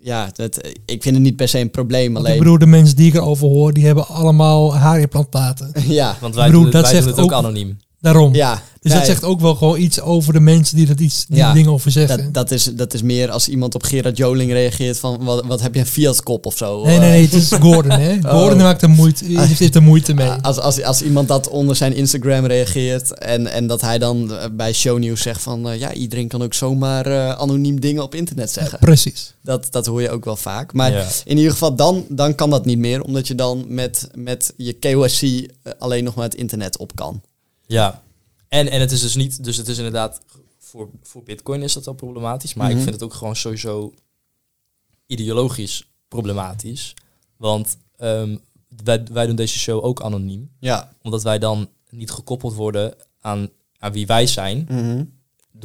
ja, 0.00 0.30
dat, 0.34 0.56
ik 0.86 1.02
vind 1.02 1.14
het 1.14 1.24
niet 1.24 1.36
per 1.36 1.48
se 1.48 1.58
een 1.58 1.70
probleem. 1.70 2.12
Want 2.12 2.24
Alleen, 2.24 2.36
ik 2.38 2.42
bedoel, 2.42 2.58
de 2.58 2.66
mensen 2.66 2.96
die 2.96 3.06
ik 3.06 3.14
erover 3.14 3.46
hoor, 3.48 3.72
die 3.72 3.86
hebben 3.86 4.06
allemaal 4.06 4.76
haarimplantaten. 4.76 5.72
ja, 5.92 6.16
Want 6.20 6.34
wij, 6.34 6.46
bedoel, 6.46 6.62
doen, 6.62 6.70
dat 6.70 6.82
wij 6.82 6.92
doen 6.92 7.02
zegt 7.02 7.16
het 7.16 7.24
ook, 7.24 7.32
ook- 7.32 7.38
anoniem. 7.38 7.76
Daarom. 8.00 8.34
ja. 8.34 8.62
Dus 8.82 8.92
dat 8.92 9.06
zegt 9.06 9.24
ook 9.24 9.40
wel 9.40 9.54
gewoon 9.54 9.78
iets 9.80 10.00
over 10.00 10.32
de 10.32 10.40
mensen 10.40 10.76
die, 10.76 10.86
dat 10.86 11.00
iets, 11.00 11.26
die 11.26 11.36
Ja, 11.36 11.52
dingen 11.52 11.70
over 11.70 11.90
zeggen. 11.90 12.16
dat, 12.24 12.34
dat, 12.34 12.50
is, 12.50 12.64
dat 12.64 12.94
is 12.94 13.02
meer 13.02 13.30
als 13.30 13.48
iemand 13.48 13.74
op 13.74 13.82
Gerard 13.82 14.16
Joling 14.16 14.52
reageert 14.52 14.98
van 14.98 15.24
wat, 15.24 15.44
wat 15.46 15.60
heb 15.60 15.74
je 15.74 15.80
een 15.80 15.86
Fiat-kop 15.86 16.46
of 16.46 16.56
zo. 16.56 16.84
nee, 16.84 16.98
nee, 16.98 17.06
Eh, 17.08 17.12
nee, 17.12 17.22
het 17.22 17.32
is 17.32 17.52
Gordon, 17.60 17.90
hè. 17.98 18.18
Gordon 18.22 18.58
maakt 18.58 18.82
er 18.82 18.90
moeite, 18.90 19.24
heeft 19.40 19.74
er 19.74 19.82
moeite 19.82 20.14
mee. 20.14 20.28
Als, 20.30 20.58
als, 20.58 20.82
als 20.82 21.02
iemand 21.02 21.28
dat 21.28 21.48
onder 21.48 21.76
zijn 21.76 21.94
Instagram 21.94 22.44
reageert 22.46 23.18
en, 23.18 23.46
en 23.46 23.66
dat 23.66 23.80
hij 23.80 23.98
dan 23.98 24.34
eh, 24.34 24.44
bij 24.52 24.72
shownieuws 24.72 25.22
zegt 25.22 25.42
van 25.42 25.68
eh, 25.68 25.78
ja, 25.78 25.92
iedereen 25.92 26.28
kan 26.28 26.42
ook 26.42 26.54
zomaar 26.54 27.06
eh, 27.06 27.30
anoniem 27.38 27.80
dingen 27.80 28.02
op 28.02 28.14
internet 28.14 28.50
zeggen. 28.52 28.78
Precies. 28.78 29.34
Dat, 29.42 29.66
dat 29.70 29.86
hoor 29.86 30.02
je 30.02 30.10
ook 30.10 30.24
wel 30.24 30.36
vaak. 30.36 30.72
Maar 30.72 30.92
Ja. 30.92 31.06
in 31.24 31.36
ieder 31.36 31.52
geval, 31.52 31.74
dan, 31.76 32.04
dan 32.08 32.34
kan 32.34 32.50
dat 32.50 32.64
niet 32.64 32.78
meer, 32.78 33.02
omdat 33.02 33.28
je 33.28 33.34
dan 33.34 33.64
met, 33.68 34.08
met 34.14 34.52
je 34.56 34.72
KYC 34.72 35.20
eh, 35.62 35.72
alleen 35.78 36.04
nog 36.04 36.14
maar 36.14 36.24
het 36.24 36.34
internet 36.34 36.76
op 36.78 36.94
kan. 36.96 37.20
Ja. 37.66 38.02
En, 38.50 38.68
en 38.70 38.80
het 38.80 38.92
is 38.92 39.00
dus 39.00 39.14
niet, 39.14 39.44
dus 39.44 39.56
het 39.56 39.68
is 39.68 39.76
inderdaad, 39.76 40.20
voor, 40.58 40.88
voor 41.02 41.22
Bitcoin 41.22 41.62
is 41.62 41.72
dat 41.72 41.84
wel 41.84 41.94
problematisch, 41.94 42.54
maar 42.54 42.66
Mhm. 42.68 42.76
ik 42.76 42.82
vind 42.82 42.94
het 42.94 43.04
ook 43.04 43.14
gewoon 43.14 43.36
sowieso 43.36 43.94
ideologisch 45.06 45.90
problematisch. 46.08 46.94
Want 47.36 47.76
ehm, 47.96 48.36
wij, 48.84 49.04
wij 49.12 49.26
doen 49.26 49.36
deze 49.36 49.58
show 49.58 49.84
ook 49.84 50.02
anoniem, 50.02 50.50
Ja. 50.58 50.92
omdat 51.02 51.22
wij 51.22 51.38
dan 51.38 51.68
niet 51.90 52.10
gekoppeld 52.10 52.54
worden 52.54 52.94
aan, 53.20 53.48
aan 53.78 53.92
wie 53.92 54.06
wij 54.06 54.26
zijn. 54.26 54.66
Mhm. 54.68 55.04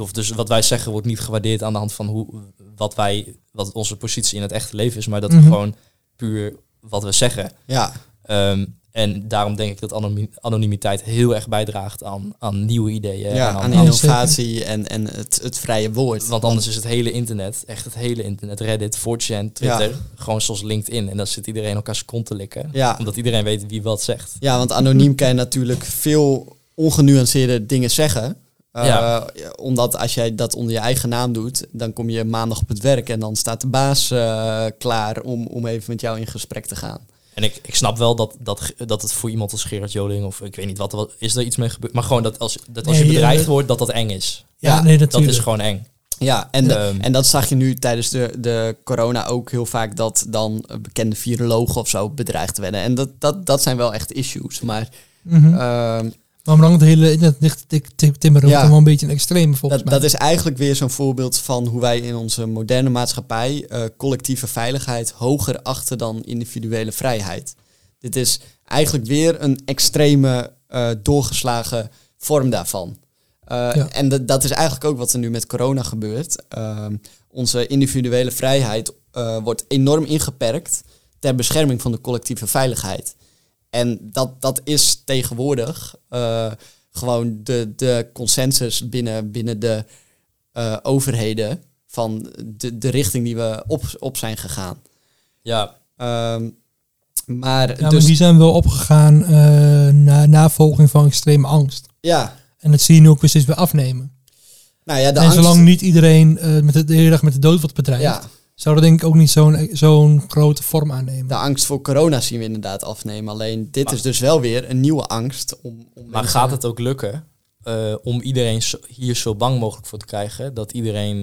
Of 0.02 0.12
dus 0.12 0.30
wat 0.30 0.48
wij 0.48 0.62
zeggen 0.62 0.92
wordt 0.92 1.08
niet 1.08 1.20
gewaardeerd 1.20 1.64
aan 1.64 1.72
de 1.74 1.78
hand 1.80 1.94
van 1.94 2.08
hoe, 2.08 2.28
wat, 2.76 2.96
wij, 2.96 3.36
wat 3.52 3.72
onze 3.72 3.96
positie 3.98 4.36
in 4.36 4.42
het 4.42 4.52
echte 4.52 4.76
leven 4.76 4.98
is, 5.00 5.08
maar 5.08 5.22
dat 5.22 5.32
Mhm. 5.32 5.40
we 5.40 5.46
gewoon 5.46 5.76
puur 6.16 6.56
wat 6.80 7.04
we 7.04 7.12
zeggen. 7.12 7.52
Ja. 7.66 7.94
Ehm, 8.22 8.66
En 8.96 9.28
daarom 9.28 9.56
denk 9.56 9.72
ik 9.72 9.80
dat 9.80 9.94
anonimiteit 10.42 11.04
heel 11.04 11.36
erg 11.36 11.48
bijdraagt 11.48 12.04
aan, 12.04 12.34
aan 12.40 12.66
nieuwe 12.66 12.92
ideeën. 12.92 13.36
ja, 13.36 13.50
en 13.50 13.56
aan 13.56 13.74
innovatie 13.74 14.64
en, 14.66 14.88
en 14.88 15.08
het, 15.16 15.40
het 15.44 15.60
vrije 15.60 15.92
woord. 15.92 16.28
Want 16.28 16.44
anders 16.44 16.68
is 16.68 16.76
het 16.76 16.84
hele 16.84 17.12
internet, 17.12 17.64
echt 17.68 17.86
het 17.86 17.94
hele 17.96 18.24
internet, 18.24 18.60
Reddit, 18.60 18.98
4chan, 18.98 19.52
Twitter, 19.54 19.92
gewoon 20.16 20.42
zoals 20.42 20.62
LinkedIn. 20.62 21.10
En 21.10 21.18
dan 21.18 21.28
zit 21.28 21.48
iedereen 21.48 21.76
elkaars 21.76 22.06
kont 22.06 22.26
te 22.26 22.36
likken. 22.36 22.70
Ja. 22.74 22.96
Omdat 23.00 23.16
iedereen 23.16 23.44
weet 23.44 23.66
wie 23.68 23.82
wat 23.82 24.02
zegt. 24.02 24.36
Ja, 24.40 24.58
want 24.58 24.72
anoniem 24.72 25.16
kan 25.16 25.28
je 25.28 25.34
natuurlijk 25.34 25.84
veel 25.84 26.58
ongenuanceerde 26.74 27.66
dingen 27.66 27.92
zeggen. 27.92 28.38
Eh, 28.72 28.86
Ja. 28.86 29.28
Omdat 29.56 29.98
als 29.98 30.14
jij 30.14 30.36
dat 30.36 30.56
onder 30.56 30.74
je 30.74 30.80
eigen 30.80 31.10
naam 31.10 31.34
doet, 31.34 31.66
dan 31.72 31.94
kom 31.94 32.10
je 32.10 32.24
maandag 32.24 32.62
op 32.62 32.68
het 32.70 32.80
werk 32.82 33.10
en 33.10 33.20
dan 33.20 33.36
staat 33.36 33.62
de 33.62 33.68
baas 33.68 34.12
eh, 34.12 34.66
klaar 34.78 35.22
om, 35.22 35.48
om 35.48 35.68
even 35.68 35.84
met 35.88 36.02
jou 36.02 36.20
in 36.20 36.28
gesprek 36.28 36.66
te 36.66 36.76
gaan. 36.76 37.00
En 37.36 37.44
ik, 37.44 37.60
ik 37.62 37.76
snap 37.76 37.98
wel 37.98 38.16
dat, 38.16 38.36
dat, 38.40 38.74
dat 38.78 39.02
het 39.02 39.14
voor 39.14 39.30
iemand 39.30 39.52
als 39.52 39.64
Gerard 39.64 39.92
Joling, 39.92 40.26
of 40.26 40.42
ik 40.42 40.56
weet 40.56 40.66
niet 40.66 40.78
wat, 40.78 40.92
wat 40.92 41.12
is 41.18 41.36
er 41.36 41.44
iets 41.44 41.56
mee 41.56 41.70
gebeurd. 41.70 41.94
Maar 41.94 42.04
gewoon 42.04 42.24
dat 42.24 42.40
als, 42.40 42.58
dat 42.70 42.88
als 42.88 42.98
Nee, 42.98 43.06
je 43.06 43.12
bedreigd 43.14 43.46
wordt, 43.46 43.68
dat 43.68 43.80
dat 43.80 43.90
eng 43.90 44.10
is. 44.10 44.46
Ja, 44.58 44.76
Ja, 44.76 44.82
nee, 44.84 44.98
Dat 44.98 45.22
is 45.22 45.40
gewoon 45.40 45.60
eng. 45.60 45.88
Ja, 46.20 46.48
en, 46.52 46.68
de- 46.68 46.74
Ehm. 46.74 47.00
en 47.02 47.12
dat 47.12 47.26
zag 47.28 47.50
je 47.50 47.56
nu 47.56 47.74
tijdens 47.76 48.10
de, 48.10 48.32
de 48.38 48.76
corona 48.84 49.26
ook 49.26 49.52
heel 49.52 49.66
vaak 49.66 49.96
dat 49.96 50.26
dan 50.30 50.66
bekende 50.82 51.16
virologen 51.16 51.82
of 51.82 51.90
zo 51.90 52.10
bedreigd 52.10 52.58
werden. 52.58 52.80
En 52.82 52.96
dat, 52.96 53.10
dat, 53.20 53.46
dat 53.46 53.62
zijn 53.62 53.78
wel 53.78 53.94
echt 53.94 54.12
issues. 54.12 54.62
Maar 54.62 54.88
Mhm. 55.22 55.46
ehm, 55.54 55.54
Maar 55.56 56.04
om 56.46 56.62
dan 56.62 56.72
het 56.72 56.82
hele 56.82 57.12
internet 57.12 57.64
tik- 57.96 58.18
timmeren, 58.18 58.50
Ja. 58.50 58.68
wel 58.68 58.78
een 58.78 58.84
beetje 58.84 59.06
een 59.06 59.12
extreem 59.12 59.56
volgens 59.56 59.82
dat, 59.82 59.90
mij. 59.92 60.00
dat 60.00 60.10
is 60.12 60.18
eigenlijk 60.18 60.58
weer 60.58 60.76
zo'n 60.76 60.90
voorbeeld 60.90 61.38
van 61.38 61.68
hoe 61.68 61.82
wij 61.82 62.00
in 62.00 62.16
onze 62.16 62.46
moderne 62.46 62.90
maatschappij 62.90 63.66
eh, 63.68 63.84
collectieve 63.98 64.48
veiligheid 64.48 65.12
hoger 65.12 65.62
achten 65.62 65.98
dan 65.98 66.24
individuele 66.24 66.92
vrijheid. 66.92 67.56
Dit 68.00 68.16
is 68.16 68.40
eigenlijk 68.66 69.06
weer 69.06 69.42
een 69.42 69.60
extreme 69.66 70.54
eh, 70.68 70.90
doorgeslagen 71.04 71.90
vorm 72.18 72.50
daarvan. 72.50 72.98
Eh, 73.44 73.58
Ja. 73.74 73.90
En 73.90 74.10
dat- 74.10 74.28
dat 74.28 74.44
is 74.44 74.52
eigenlijk 74.52 74.86
ook 74.86 74.98
wat 74.98 75.14
er 75.14 75.20
nu 75.20 75.30
met 75.30 75.46
corona 75.48 75.84
gebeurt. 75.84 76.44
Ehm, 76.50 76.96
onze 77.28 77.68
individuele 77.68 78.32
vrijheid 78.32 78.94
wordt 79.44 79.66
enorm 79.68 80.04
ingeperkt 80.04 80.82
ter 81.20 81.36
bescherming 81.36 81.82
van 81.82 81.92
de 81.92 82.02
collectieve 82.02 82.48
veiligheid. 82.48 83.16
En 83.70 84.00
dat, 84.02 84.42
dat 84.42 84.62
is 84.64 85.02
tegenwoordig 85.06 85.96
eh, 86.16 86.52
gewoon 86.92 87.40
de, 87.44 87.74
de 87.76 88.10
consensus 88.14 88.90
binnen, 88.90 89.32
binnen 89.32 89.60
de 89.60 89.86
eh, 90.52 90.78
overheden 90.82 91.64
van 91.88 92.34
de, 92.46 92.78
de 92.78 92.90
richting 92.90 93.24
die 93.24 93.36
we 93.36 93.64
op, 93.68 93.84
op 94.00 94.18
zijn 94.18 94.38
gegaan. 94.38 94.78
Ja, 95.42 95.76
Ehm, 95.98 96.50
maar 97.26 97.70
ja, 97.70 97.82
maar 97.82 97.90
dus, 97.90 98.06
die 98.06 98.16
zijn 98.16 98.38
wel 98.38 98.52
opgegaan 98.52 99.26
eh 99.26 99.94
na 99.94 100.26
navolging 100.26 100.90
van 100.90 101.06
extreme 101.06 101.48
angst. 101.48 101.86
ja, 102.00 102.36
En 102.60 102.72
dat 102.72 102.82
zie 102.82 102.96
je 102.96 103.02
nu 103.02 103.10
ook 103.10 103.22
weer 103.22 103.30
steeds 103.30 103.46
weer 103.46 103.56
afnemen. 103.56 104.12
nou 104.84 105.00
ja, 105.00 105.12
de 105.12 105.20
en 105.20 105.26
angst, 105.26 105.38
zolang 105.38 105.64
niet 105.64 105.82
iedereen 105.82 106.38
eh, 106.38 106.60
met 106.60 106.74
de, 106.74 106.84
de 106.84 106.96
hele 106.96 107.10
dag 107.10 107.22
met 107.22 107.34
de 107.34 107.40
dood 107.40 107.60
wordt 107.60 107.76
bedreigd, 107.76 108.04
ja, 108.04 108.22
zou 108.56 108.76
dat 108.76 108.84
denk 108.84 109.02
ik 109.02 109.08
ook 109.08 109.16
niet 109.16 109.30
zo'n 109.32 109.70
zo'n 109.72 110.24
grote 110.28 110.64
vorm 110.64 110.92
aannemen. 110.92 111.28
de 111.28 111.36
angst 111.36 111.66
voor 111.66 111.82
corona 111.82 112.22
zien 112.22 112.40
we 112.40 112.46
inderdaad 112.46 112.84
afnemen. 112.84 113.34
Alleen 113.34 113.68
dit 113.72 113.86
Maar- 113.86 113.94
is 113.94 114.02
dus 114.02 114.20
wel 114.20 114.42
weer 114.42 114.70
een 114.70 114.80
nieuwe 114.80 115.04
angst. 115.06 115.56
Om, 115.62 115.72
om 115.94 116.04
maar 116.04 116.12
mensen- 116.22 116.40
gaat 116.40 116.52
het 116.52 116.66
ook 116.66 116.80
lukken 116.80 117.24
eh, 117.64 117.96
om 118.04 118.22
iedereen 118.22 118.62
zo- 118.62 118.78
hier 118.88 119.16
zo 119.16 119.36
bang 119.36 119.60
mogelijk 119.60 119.88
voor 119.88 120.00
te 120.00 120.06
krijgen? 120.06 120.54
Dat 120.54 120.72
iedereen... 120.72 121.18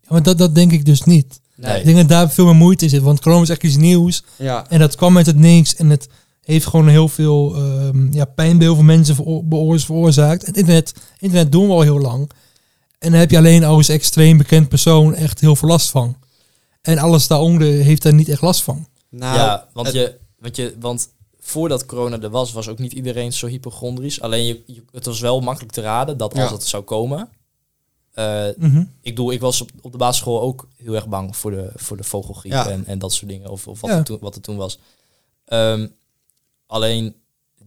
Ja, 0.00 0.08
maar 0.08 0.22
dat, 0.22 0.38
dat 0.38 0.54
denk 0.54 0.72
ik 0.72 0.84
dus 0.84 1.02
niet. 1.02 1.40
Nee. 1.56 1.78
Ik 1.78 1.84
denk 1.84 1.96
dat 1.96 2.08
daar 2.08 2.30
veel 2.30 2.44
meer 2.44 2.54
moeite 2.54 2.84
in 2.84 2.90
zit. 2.90 3.02
Want 3.02 3.20
corona 3.20 3.42
is 3.42 3.48
echt 3.48 3.62
iets 3.62 3.76
nieuws. 3.76 4.24
Ja, 4.36 4.68
En 4.68 4.78
dat 4.78 4.96
kwam 4.96 5.16
uit 5.16 5.26
het 5.26 5.36
niks. 5.38 5.74
En 5.76 5.90
het 5.90 6.08
heeft 6.42 6.66
gewoon 6.66 6.88
heel 6.88 7.08
veel 7.08 7.54
ehm, 7.56 8.12
ja, 8.12 8.24
pijn 8.24 8.56
bij 8.58 8.66
heel 8.66 8.74
veel 8.74 8.84
mensen 8.84 9.14
veroorzaakt. 9.80 10.44
En 10.44 10.52
internet, 10.54 10.94
internet 11.18 11.52
doen 11.52 11.66
we 11.66 11.72
al 11.72 11.80
heel 11.80 12.00
lang. 12.00 12.30
En 12.98 13.10
daar 13.10 13.20
heb 13.20 13.30
je 13.30 13.36
alleen 13.36 13.64
als 13.64 13.88
extreem 13.88 14.36
bekend 14.36 14.68
persoon 14.68 15.14
echt 15.14 15.40
heel 15.40 15.56
veel 15.56 15.68
last 15.68 15.90
van. 15.90 16.16
En 16.82 16.98
alles 16.98 17.26
daaronder 17.26 17.68
heeft 17.68 18.02
daar 18.02 18.14
niet 18.14 18.28
echt 18.28 18.40
last 18.42 18.62
van. 18.62 18.86
nou, 19.08 19.36
ja, 19.36 19.68
want, 19.72 19.86
het- 19.86 19.96
je, 19.96 20.18
want, 20.38 20.56
je, 20.56 20.76
want 20.80 21.08
voordat 21.40 21.86
corona 21.86 22.20
er 22.20 22.30
was, 22.30 22.52
was 22.52 22.68
ook 22.68 22.78
niet 22.78 22.92
iedereen 22.92 23.32
zo 23.32 23.46
hypochondrisch. 23.46 24.20
Alleen 24.20 24.44
je, 24.44 24.62
je- 24.66 24.82
het 24.92 25.06
was 25.06 25.20
wel 25.20 25.40
makkelijk 25.40 25.72
te 25.72 25.80
raden 25.80 26.16
dat 26.16 26.32
als 26.34 26.48
Ja. 26.48 26.52
het 26.54 26.66
zou 26.66 26.82
komen... 26.82 27.28
eh, 28.12 28.46
Mhm. 28.56 28.78
ik 29.00 29.14
bedoel, 29.14 29.32
ik 29.32 29.40
was 29.40 29.60
op, 29.60 29.70
op 29.80 29.92
de 29.92 29.98
basisschool 29.98 30.40
ook 30.40 30.68
heel 30.76 30.94
erg 30.94 31.08
bang 31.08 31.36
voor 31.36 31.50
de, 31.50 31.70
voor 31.74 31.96
de 31.96 32.02
vogelgriep 32.04 32.52
Ja. 32.52 32.68
en, 32.70 32.86
en 32.86 32.98
dat 32.98 33.12
soort 33.12 33.30
dingen. 33.30 33.50
Of, 33.50 33.68
of 33.68 33.80
wat, 33.80 33.90
Ja. 33.90 33.96
er 33.96 34.04
toen, 34.04 34.18
wat 34.20 34.34
er 34.34 34.40
toen 34.40 34.56
was. 34.56 34.78
Ehm, 35.44 35.86
alleen, 36.66 37.14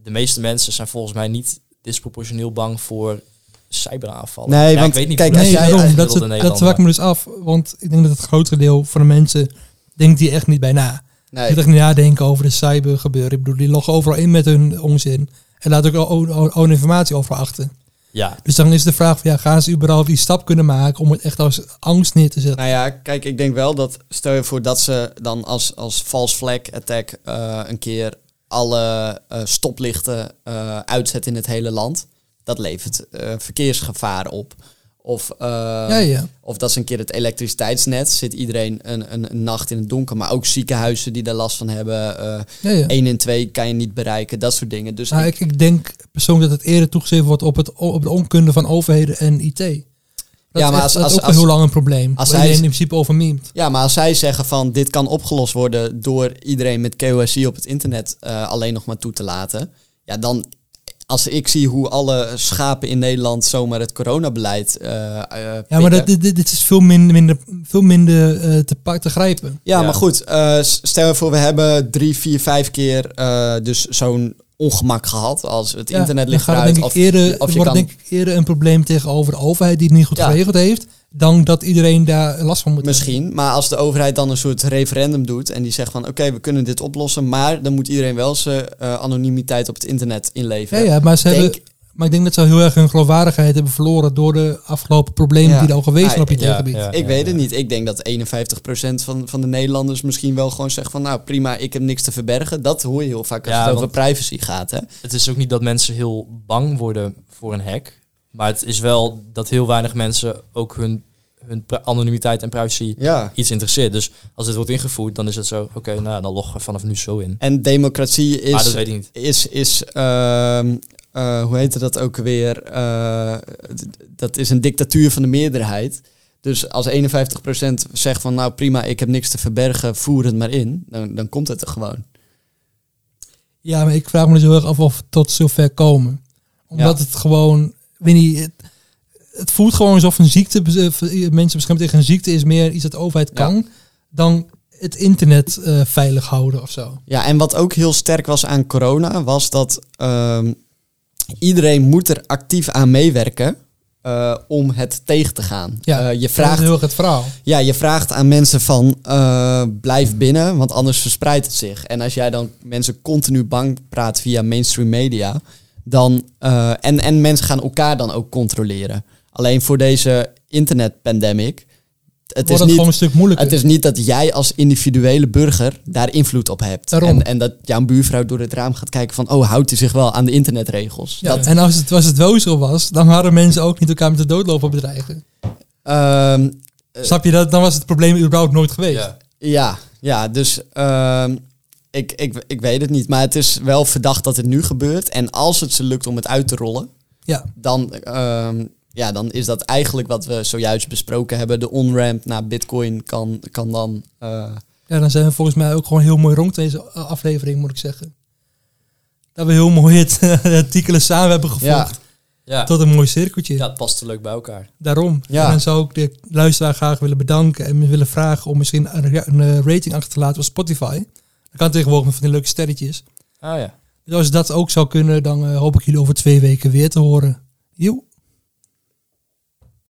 de 0.03 0.09
meeste 0.11 0.39
mensen 0.39 0.73
zijn 0.73 0.87
volgens 0.87 1.13
mij 1.13 1.27
niet 1.27 1.59
disproportioneel 1.81 2.51
bang 2.51 2.81
voor 2.81 3.21
cyberaanvallen. 3.69 4.49
Nee, 4.49 4.73
Ja, 4.73 4.79
want 4.79 4.87
ik 4.87 4.93
weet 4.93 5.07
niet 5.07 5.17
kijk, 5.17 5.37
als 5.37 5.49
jij- 5.49 5.69
daarom, 5.69 5.95
dat, 5.95 6.41
dat 6.41 6.57
zwak 6.57 6.77
me 6.77 6.85
dus 6.85 6.99
af. 6.99 7.27
Want 7.43 7.75
ik 7.79 7.89
denk 7.89 8.01
dat 8.07 8.11
het 8.17 8.25
grootste 8.27 8.57
deel 8.57 8.83
van 8.83 9.01
de 9.01 9.07
mensen 9.07 9.49
denkt 9.93 10.19
die 10.19 10.31
echt 10.31 10.47
niet 10.47 10.59
bij 10.59 10.71
na. 10.71 11.01
nee. 11.29 11.47
Die 11.47 11.57
echt 11.57 11.67
niet 11.67 11.75
nadenken 11.75 12.25
over 12.25 12.43
de 12.43 12.49
cybergebeuren. 12.49 13.31
Ik 13.31 13.43
bedoel, 13.43 13.57
die 13.59 13.69
loggen 13.69 13.93
overal 13.93 14.17
in 14.17 14.31
met 14.31 14.45
hun 14.45 14.81
onzin. 14.81 15.29
En 15.59 15.69
laten 15.71 15.95
ook 15.95 16.09
al- 16.53 16.65
informatie 16.65 17.15
overal 17.15 17.37
achter. 17.39 17.67
Ja, 18.11 18.37
Dus 18.43 18.55
dan 18.55 18.73
is 18.73 18.83
de 18.83 18.93
vraag 18.93 19.19
van 19.19 19.31
ja, 19.31 19.37
gaan 19.37 19.61
ze 19.61 19.71
überhaupt 19.71 20.07
die 20.07 20.17
stap 20.17 20.45
kunnen 20.45 20.65
maken 20.65 20.99
om 21.03 21.11
het 21.11 21.21
echt 21.21 21.39
als 21.39 21.61
angst 21.79 22.13
neer 22.13 22.29
te 22.29 22.39
zetten? 22.39 22.57
Nou 22.59 22.69
ja, 22.69 22.89
kijk, 22.89 23.25
ik 23.25 23.37
denk 23.37 23.53
wel 23.53 23.75
dat 23.75 23.97
stel 24.09 24.33
je 24.33 24.43
voor 24.43 24.61
dat 24.61 24.79
ze 24.79 25.11
dan 25.21 25.43
als, 25.43 25.75
als 25.75 26.01
false 26.05 26.35
flag 26.35 26.59
attack 26.73 27.17
eh, 27.23 27.59
een 27.67 27.79
keer 27.79 28.13
alle 28.47 29.21
eh, 29.29 29.39
stoplichten 29.43 30.31
eh, 30.43 30.79
uitzetten 30.79 31.31
in 31.31 31.37
het 31.37 31.45
hele 31.47 31.71
land. 31.71 32.07
Dat 32.45 32.59
levert 32.59 33.09
eh, 33.09 33.33
verkeersgevaar 33.37 34.27
op. 34.27 34.53
Of, 35.01 35.29
eh, 35.39 35.47
ja, 35.89 35.97
ja. 35.97 36.27
of 36.41 36.57
dat 36.57 36.69
is 36.69 36.75
een 36.75 36.83
keer 36.83 36.97
het 36.97 37.13
elektriciteitsnet. 37.13 38.09
Zit 38.09 38.33
iedereen 38.33 38.79
een, 38.81 39.13
een, 39.13 39.31
een 39.31 39.43
nacht 39.43 39.71
in 39.71 39.77
het 39.77 39.89
donker. 39.89 40.17
Maar 40.17 40.31
ook 40.31 40.45
ziekenhuizen 40.45 41.13
die 41.13 41.23
daar 41.23 41.33
last 41.33 41.57
van 41.57 41.69
hebben. 41.69 42.17
eh 42.19 42.39
ja, 42.61 42.69
ja. 42.71 42.87
1 42.87 43.05
en 43.07 43.17
2 43.17 43.45
kan 43.51 43.67
je 43.67 43.73
niet 43.73 43.93
bereiken. 43.93 44.39
Dat 44.39 44.53
soort 44.53 44.69
dingen. 44.69 44.95
Dus 44.95 45.09
Nou, 45.09 45.25
ik- 45.25 45.39
ik, 45.39 45.59
denk 45.59 45.91
persoonlijk 46.11 46.49
dat 46.49 46.59
het 46.59 46.67
eerder 46.69 46.89
toegeschreven 46.89 47.25
wordt 47.25 47.41
op, 47.43 47.55
het, 47.55 47.73
op 47.73 48.01
de 48.03 48.09
onkunde 48.09 48.53
van 48.53 48.65
overheden 48.67 49.17
en 49.17 49.39
IT. 49.39 49.57
Dat 49.57 49.73
Ja, 50.63 50.71
maar 50.71 50.81
als- 50.81 50.93
dat 50.93 51.01
is 51.01 51.07
als- 51.07 51.13
ook 51.21 51.27
als- 51.27 51.35
al 51.35 51.39
heel 51.41 51.49
lang 51.51 51.63
een 51.63 51.69
probleem. 51.69 52.11
als 52.15 52.29
iedereen 52.31 52.51
in 52.53 52.59
principe 52.59 52.95
over. 52.95 53.35
Ja, 53.53 53.69
maar 53.69 53.81
als 53.81 53.93
zij 53.93 54.13
zeggen 54.13 54.45
van 54.45 54.71
dit 54.71 54.89
kan 54.89 55.07
opgelost 55.07 55.53
worden 55.53 56.01
door 56.01 56.31
iedereen 56.43 56.81
met 56.81 56.95
KYC 56.95 57.47
op 57.47 57.55
het 57.55 57.65
internet 57.65 58.17
eh, 58.19 58.47
alleen 58.49 58.73
nog 58.73 58.85
maar 58.85 58.97
toe 58.97 59.11
te 59.13 59.23
laten. 59.23 59.71
Ja, 60.03 60.17
dan 60.17 60.45
als 61.05 61.27
ik 61.27 61.47
zie 61.47 61.67
hoe 61.67 61.89
alle 61.89 62.31
schapen 62.35 62.87
in 62.89 62.99
Nederland 62.99 63.43
zomaar 63.43 63.79
het 63.79 63.91
coronabeleid 63.91 64.77
eh 64.77 65.17
eh, 65.17 65.63
Ja, 65.67 65.79
maar 65.79 65.89
dat, 65.89 66.05
dit, 66.05 66.21
dit 66.35 66.51
is 66.51 66.63
veel 66.63 66.79
minder, 66.79 67.13
minder, 67.13 67.37
veel 67.63 67.81
minder 67.81 68.41
eh, 68.41 68.59
te, 68.59 68.99
te 68.99 69.09
grijpen. 69.09 69.59
Ja, 69.63 69.77
Ja. 69.79 69.83
maar 69.85 69.93
goed, 69.93 70.23
eh, 70.23 70.57
stel 70.61 71.07
je 71.07 71.15
voor 71.15 71.31
we 71.31 71.37
hebben 71.37 71.91
drie, 71.91 72.17
vier, 72.17 72.39
vijf 72.39 72.71
keer 72.71 73.11
eh, 73.11 73.53
dus 73.63 73.85
zo'n 73.85 74.35
ongemak 74.57 75.05
gehad 75.07 75.45
als 75.45 75.71
het 75.71 75.89
Ja, 75.89 75.99
internet 75.99 76.27
ligt 76.27 76.47
eruit. 76.47 76.65
denk 76.65 76.77
ik 76.77 76.83
Of, 76.83 76.95
eerder, 76.95 77.39
of 77.41 77.49
je 77.49 77.55
wordt 77.55 77.71
kan, 77.71 77.73
denk 77.73 77.91
ik 77.91 78.05
eerder 78.09 78.35
een 78.35 78.43
probleem 78.43 78.85
tegenover 78.85 79.33
de 79.33 79.39
overheid 79.39 79.79
die 79.79 79.87
het 79.87 79.97
niet 79.97 80.05
goed 80.05 80.17
Ja. 80.17 80.29
geregeld 80.29 80.55
heeft, 80.55 80.85
dan 81.17 81.43
dat 81.43 81.63
iedereen 81.63 82.05
daar 82.05 82.43
last 82.43 82.61
van 82.61 82.71
moet 82.73 82.85
hebben. 82.85 83.03
Misschien, 83.05 83.33
maar 83.33 83.51
als 83.51 83.69
de 83.69 83.75
overheid 83.75 84.15
dan 84.15 84.29
een 84.29 84.37
soort 84.37 84.63
referendum 84.63 85.25
doet 85.25 85.49
en 85.49 85.63
die 85.63 85.71
zegt 85.71 85.91
van 85.91 86.07
oké, 86.07 86.31
we 86.31 86.39
kunnen 86.39 86.63
dit 86.63 86.81
oplossen, 86.81 87.29
maar 87.29 87.61
dan 87.61 87.73
moet 87.73 87.87
iedereen 87.87 88.15
wel 88.15 88.35
zijn 88.35 88.67
eh, 88.79 88.93
anonimiteit 88.99 89.69
op 89.69 89.75
het 89.75 89.83
internet 89.85 90.29
inleveren. 90.33 90.83
ja, 90.85 90.99
maar 90.99 91.17
ze 91.17 91.29
Denk- 91.29 91.41
hebben... 91.41 91.61
Maar 91.93 92.05
ik 92.05 92.11
denk 92.11 92.23
dat 92.23 92.33
ze 92.33 92.41
heel 92.41 92.59
erg 92.59 92.73
hun 92.73 92.89
geloofwaardigheid 92.89 93.55
hebben 93.55 93.71
verloren 93.73 94.13
door 94.13 94.33
de 94.33 94.59
afgelopen 94.65 95.13
problemen 95.13 95.51
Ja. 95.55 95.59
die 95.59 95.69
er 95.69 95.75
al 95.75 95.81
geweest 95.81 96.05
Ah, 96.05 96.11
zijn 96.11 96.21
op 96.21 96.29
ja, 96.29 96.35
IT-gebied. 96.49 96.75
ja. 96.75 96.91
Ik 96.91 97.05
weet 97.05 97.27
het 97.27 97.35
niet. 97.35 97.51
Ik 97.51 97.69
denk 97.69 97.85
dat 97.85 98.09
51% 98.09 99.03
van, 99.03 99.27
van 99.27 99.41
de 99.41 99.47
Nederlanders 99.47 100.01
misschien 100.01 100.35
wel 100.35 100.49
gewoon 100.49 100.71
zegt 100.71 100.91
van 100.91 101.01
nou 101.01 101.19
prima, 101.19 101.57
ik 101.57 101.73
heb 101.73 101.81
niks 101.81 102.01
te 102.01 102.11
verbergen. 102.11 102.61
Dat 102.61 102.83
hoor 102.83 103.01
je 103.01 103.07
heel 103.07 103.23
vaak 103.23 103.45
als 103.45 103.55
Ja, 103.55 103.65
het 103.65 103.75
over 103.75 103.87
privacy 103.89 104.37
gaat. 104.39 104.71
Hè? 104.71 104.77
het 105.01 105.13
is 105.13 105.29
ook 105.29 105.37
niet 105.37 105.49
dat 105.49 105.61
mensen 105.61 105.93
heel 105.95 106.27
bang 106.45 106.77
worden 106.77 107.15
voor 107.29 107.53
een 107.53 107.61
hack. 107.61 107.93
Maar 108.35 108.47
het 108.47 108.63
is 108.63 108.79
wel 108.79 109.23
dat 109.33 109.49
heel 109.49 109.67
weinig 109.67 109.93
mensen 109.93 110.41
ook 110.53 110.75
hun, 110.75 111.03
hun 111.45 111.65
anonimiteit 111.83 112.43
en 112.43 112.49
privacy 112.49 112.95
Ja. 112.97 113.31
iets 113.35 113.51
interesseert. 113.51 113.91
Dus 113.91 114.11
als 114.33 114.45
dit 114.45 114.55
wordt 114.55 114.69
ingevoerd, 114.69 115.15
dan 115.15 115.27
is 115.27 115.35
het 115.35 115.45
zo, 115.47 115.69
oké, 115.73 116.01
nou 116.01 116.21
dan 116.21 116.33
loggen 116.33 116.57
we 116.57 116.63
vanaf 116.63 116.83
nu 116.83 116.95
zo 116.95 117.17
in. 117.17 117.35
En 117.39 117.61
democratie 117.61 118.41
maar 118.41 118.51
dat 118.51 118.65
is, 118.65 118.73
weet 118.73 118.87
ik 118.87 118.93
niet. 118.93 119.09
is, 119.11 119.47
is 119.47 119.83
ehm, 119.83 120.75
eh, 121.11 121.43
hoe 121.43 121.57
heette 121.57 121.79
dat 121.79 121.99
ook 121.99 122.17
weer? 122.17 122.63
Eh, 122.63 123.37
dat 124.15 124.37
is 124.37 124.49
een 124.49 124.61
dictatuur 124.61 125.11
van 125.11 125.21
de 125.21 125.27
meerderheid. 125.27 126.01
Dus 126.41 126.69
als 126.69 126.87
51% 126.87 127.85
zegt 127.93 128.21
van 128.21 128.33
nou 128.33 128.51
prima, 128.51 128.83
ik 128.83 128.99
heb 128.99 129.09
niks 129.09 129.29
te 129.29 129.37
verbergen, 129.37 129.95
voer 129.95 130.25
het 130.25 130.35
maar 130.35 130.49
in. 130.49 130.83
Dan, 130.89 131.15
dan 131.15 131.29
komt 131.29 131.47
het 131.47 131.61
er 131.61 131.67
gewoon. 131.67 132.03
Ja, 133.61 133.83
maar 133.83 133.95
ik 133.95 134.09
vraag 134.09 134.27
me 134.27 134.33
dus 134.33 134.41
heel 134.41 134.55
erg 134.55 134.65
af 134.65 134.79
of 134.79 134.97
we 134.97 135.03
tot 135.09 135.31
zover 135.31 135.69
komen. 135.69 136.21
Omdat 136.67 136.99
het 136.99 137.15
gewoon, 137.15 137.73
weet 137.97 138.13
niet, 138.15 138.39
het, 138.39 138.51
het 139.31 139.51
voelt 139.51 139.73
gewoon 139.73 139.93
alsof 139.93 140.19
een 140.19 140.29
ziekte, 140.29 140.61
bes- 140.61 140.75
eh, 140.75 141.29
mensen 141.29 141.55
beschermd 141.57 141.79
tegen 141.81 141.97
een 141.97 142.03
ziekte 142.03 142.31
is 142.33 142.43
meer 142.43 142.71
iets 142.71 142.83
dat 142.83 142.91
de 142.91 142.97
overheid 142.97 143.29
Ja. 143.33 143.45
kan, 143.45 143.67
dan 144.09 144.45
het 144.69 144.95
internet 144.95 145.57
eh, 145.57 145.81
veilig 145.85 146.25
houden 146.25 146.61
of 146.61 146.71
zo. 146.71 147.01
Ja, 147.05 147.25
en 147.25 147.37
wat 147.37 147.55
ook 147.55 147.73
heel 147.73 147.93
sterk 147.93 148.25
was 148.25 148.45
aan 148.45 148.65
corona, 148.67 149.23
was 149.23 149.49
dat 149.49 149.79
ehm, 149.95 150.53
iedereen 151.39 151.81
moet 151.81 152.09
er 152.09 152.23
actief 152.25 152.69
aan 152.69 152.91
meewerken 152.91 153.55
eh, 154.01 154.35
om 154.47 154.69
het 154.71 155.01
tegen 155.05 155.33
te 155.33 155.41
gaan. 155.41 155.77
Ja, 155.81 156.09
Eh, 156.09 156.19
je 156.21 156.29
vraagt 156.29 156.59
heel 156.59 156.71
erg 156.71 156.81
het 156.81 156.93
verhaal. 156.93 157.25
Ja, 157.43 157.57
je 157.57 157.73
vraagt 157.73 158.11
aan 158.11 158.27
mensen 158.27 158.61
van 158.61 158.95
eh, 159.01 159.63
blijf 159.81 160.15
binnen, 160.15 160.57
want 160.57 160.71
anders 160.71 160.99
verspreidt 160.99 161.45
het 161.45 161.55
zich. 161.55 161.85
En 161.85 162.01
als 162.01 162.13
jij 162.13 162.29
dan 162.29 162.49
mensen 162.63 163.01
continu 163.01 163.43
bang 163.43 163.79
praat 163.89 164.21
via 164.21 164.41
mainstream 164.41 164.89
media, 164.89 165.41
dan 165.87 166.23
eh, 166.39 166.69
en, 166.79 166.99
en 166.99 167.21
mensen 167.21 167.45
gaan 167.45 167.61
elkaar 167.61 167.97
dan 167.97 168.11
ook 168.11 168.29
controleren. 168.29 169.05
Alleen 169.31 169.61
voor 169.61 169.77
deze 169.77 170.33
internetpandemic, 170.47 171.65
het 172.27 172.35
Wordt 172.35 172.49
is, 172.51 172.59
het 172.59 172.59
gewoon 172.69 172.79
een 172.79 172.85
niet, 172.85 172.95
stuk 172.95 173.13
moeilijker. 173.13 173.45
het 173.45 173.55
is 173.55 173.63
niet 173.63 173.81
dat 173.81 174.05
jij 174.05 174.33
als 174.33 174.51
individuele 174.55 175.27
burger 175.27 175.79
daar 175.83 176.13
invloed 176.13 176.49
op 176.49 176.59
hebt. 176.59 176.89
Daarom. 176.89 177.09
En, 177.09 177.23
en 177.23 177.37
dat 177.37 177.53
jouw 177.61 177.81
buurvrouw 177.85 178.25
door 178.25 178.39
het 178.39 178.53
raam 178.53 178.73
gaat 178.73 178.89
kijken 178.89 179.15
van, 179.15 179.29
oh, 179.29 179.49
houdt 179.49 179.69
hij 179.69 179.77
zich 179.79 179.91
wel 179.91 180.13
aan 180.13 180.25
de 180.25 180.31
internetregels? 180.31 181.17
Ja, 181.21 181.35
Dat, 181.35 181.45
En 181.45 181.57
als 181.57 181.75
het, 181.75 181.91
als 181.91 182.05
het 182.05 182.17
wel 182.17 182.39
zo 182.39 182.57
was, 182.57 182.89
dan 182.89 183.07
hadden 183.07 183.33
mensen 183.33 183.63
ook 183.63 183.79
niet 183.79 183.89
elkaar 183.89 184.09
met 184.09 184.17
de 184.19 184.25
dood 184.25 184.47
lopen 184.47 184.71
bedreigen. 184.71 185.23
ehm, 185.83 186.49
Snap 187.01 187.23
je 187.25 187.31
dat? 187.31 187.51
Dan 187.51 187.61
was 187.61 187.73
het 187.73 187.85
probleem 187.85 188.17
überhaupt 188.17 188.53
nooit 188.53 188.71
geweest. 188.71 188.95
Ja. 188.97 189.17
Ja, 189.37 189.77
ja 189.99 190.27
dus 190.27 190.59
ehm, 190.73 191.35
ik, 191.95 192.11
ik, 192.11 192.43
ik 192.47 192.61
weet 192.61 192.81
het 192.81 192.89
niet. 192.89 193.07
Maar 193.07 193.21
het 193.21 193.35
is 193.35 193.57
wel 193.63 193.85
verdacht 193.85 194.23
dat 194.23 194.37
het 194.37 194.45
nu 194.45 194.63
gebeurt. 194.63 195.09
En 195.09 195.29
als 195.29 195.59
het 195.59 195.73
ze 195.73 195.83
lukt 195.83 196.07
om 196.07 196.15
het 196.15 196.27
uit 196.27 196.47
te 196.47 196.55
rollen, 196.55 196.89
Ja. 197.19 197.43
dan, 197.55 197.93
ehm, 197.93 198.65
ja, 198.91 199.11
dan 199.11 199.31
is 199.31 199.45
dat 199.45 199.61
eigenlijk 199.61 200.07
wat 200.07 200.25
we 200.25 200.43
zojuist 200.43 200.87
besproken 200.87 201.37
hebben. 201.37 201.59
De 201.59 201.71
on-ramp 201.71 202.25
naar 202.25 202.47
Bitcoin 202.47 203.03
kan, 203.03 203.39
kan 203.51 203.71
dan. 203.71 204.03
eh, 204.19 204.51
Ja, 204.87 204.99
dan 204.99 205.11
zijn 205.11 205.25
we 205.25 205.31
volgens 205.31 205.57
mij 205.57 205.73
ook 205.75 205.85
gewoon 205.87 206.03
heel 206.03 206.17
mooi 206.17 206.35
rond 206.35 206.55
deze 206.55 206.81
aflevering, 206.83 207.59
moet 207.59 207.69
ik 207.71 207.77
zeggen. 207.77 208.13
Dat 209.33 209.45
we 209.45 209.51
heel 209.53 209.69
mooi 209.69 209.97
het 209.97 210.19
artikelen 210.43 211.01
samen 211.01 211.29
hebben 211.31 211.49
gevoegd. 211.49 211.71
Ja. 211.71 211.89
Ja. 212.43 212.63
Tot 212.63 212.79
een 212.79 212.93
mooi 212.93 213.07
cirkeltje. 213.07 213.57
ja, 213.57 213.67
het 213.67 213.77
past 213.77 213.97
te 213.97 214.05
leuk 214.05 214.21
bij 214.21 214.31
elkaar. 214.31 214.69
Daarom. 214.77 215.21
Ja. 215.27 215.43
En 215.43 215.49
dan 215.49 215.61
zou 215.61 215.83
ik 215.85 215.93
de 215.95 216.15
luisteraar 216.29 216.73
graag 216.73 216.99
willen 216.99 217.17
bedanken 217.17 217.65
en 217.65 217.77
me 217.77 217.87
willen 217.87 218.07
vragen 218.07 218.51
om 218.51 218.57
misschien 218.57 218.87
een, 218.97 219.39
een 219.39 219.63
rating 219.63 219.93
achter 219.93 220.09
te 220.13 220.19
laten 220.19 220.37
op 220.37 220.43
Spotify. 220.43 221.03
Dat 221.55 221.63
kan 221.63 221.71
tegenwoordig 221.71 222.05
met 222.05 222.15
van 222.15 222.23
die 222.23 222.31
leuke 222.31 222.47
sterretjes. 222.47 223.03
Ah 223.39 223.59
ja. 223.59 223.79
Dus 224.05 224.15
als 224.15 224.31
dat 224.31 224.51
ook 224.51 224.69
zou 224.69 224.87
kunnen, 224.87 225.23
dan 225.23 225.45
eh, 225.45 225.57
hoop 225.57 225.75
ik 225.75 225.81
jullie 225.81 225.99
over 225.99 226.13
twee 226.13 226.39
weken 226.39 226.71
weer 226.71 226.89
te 226.89 226.99
horen. 226.99 227.41
Joe. 227.73 228.03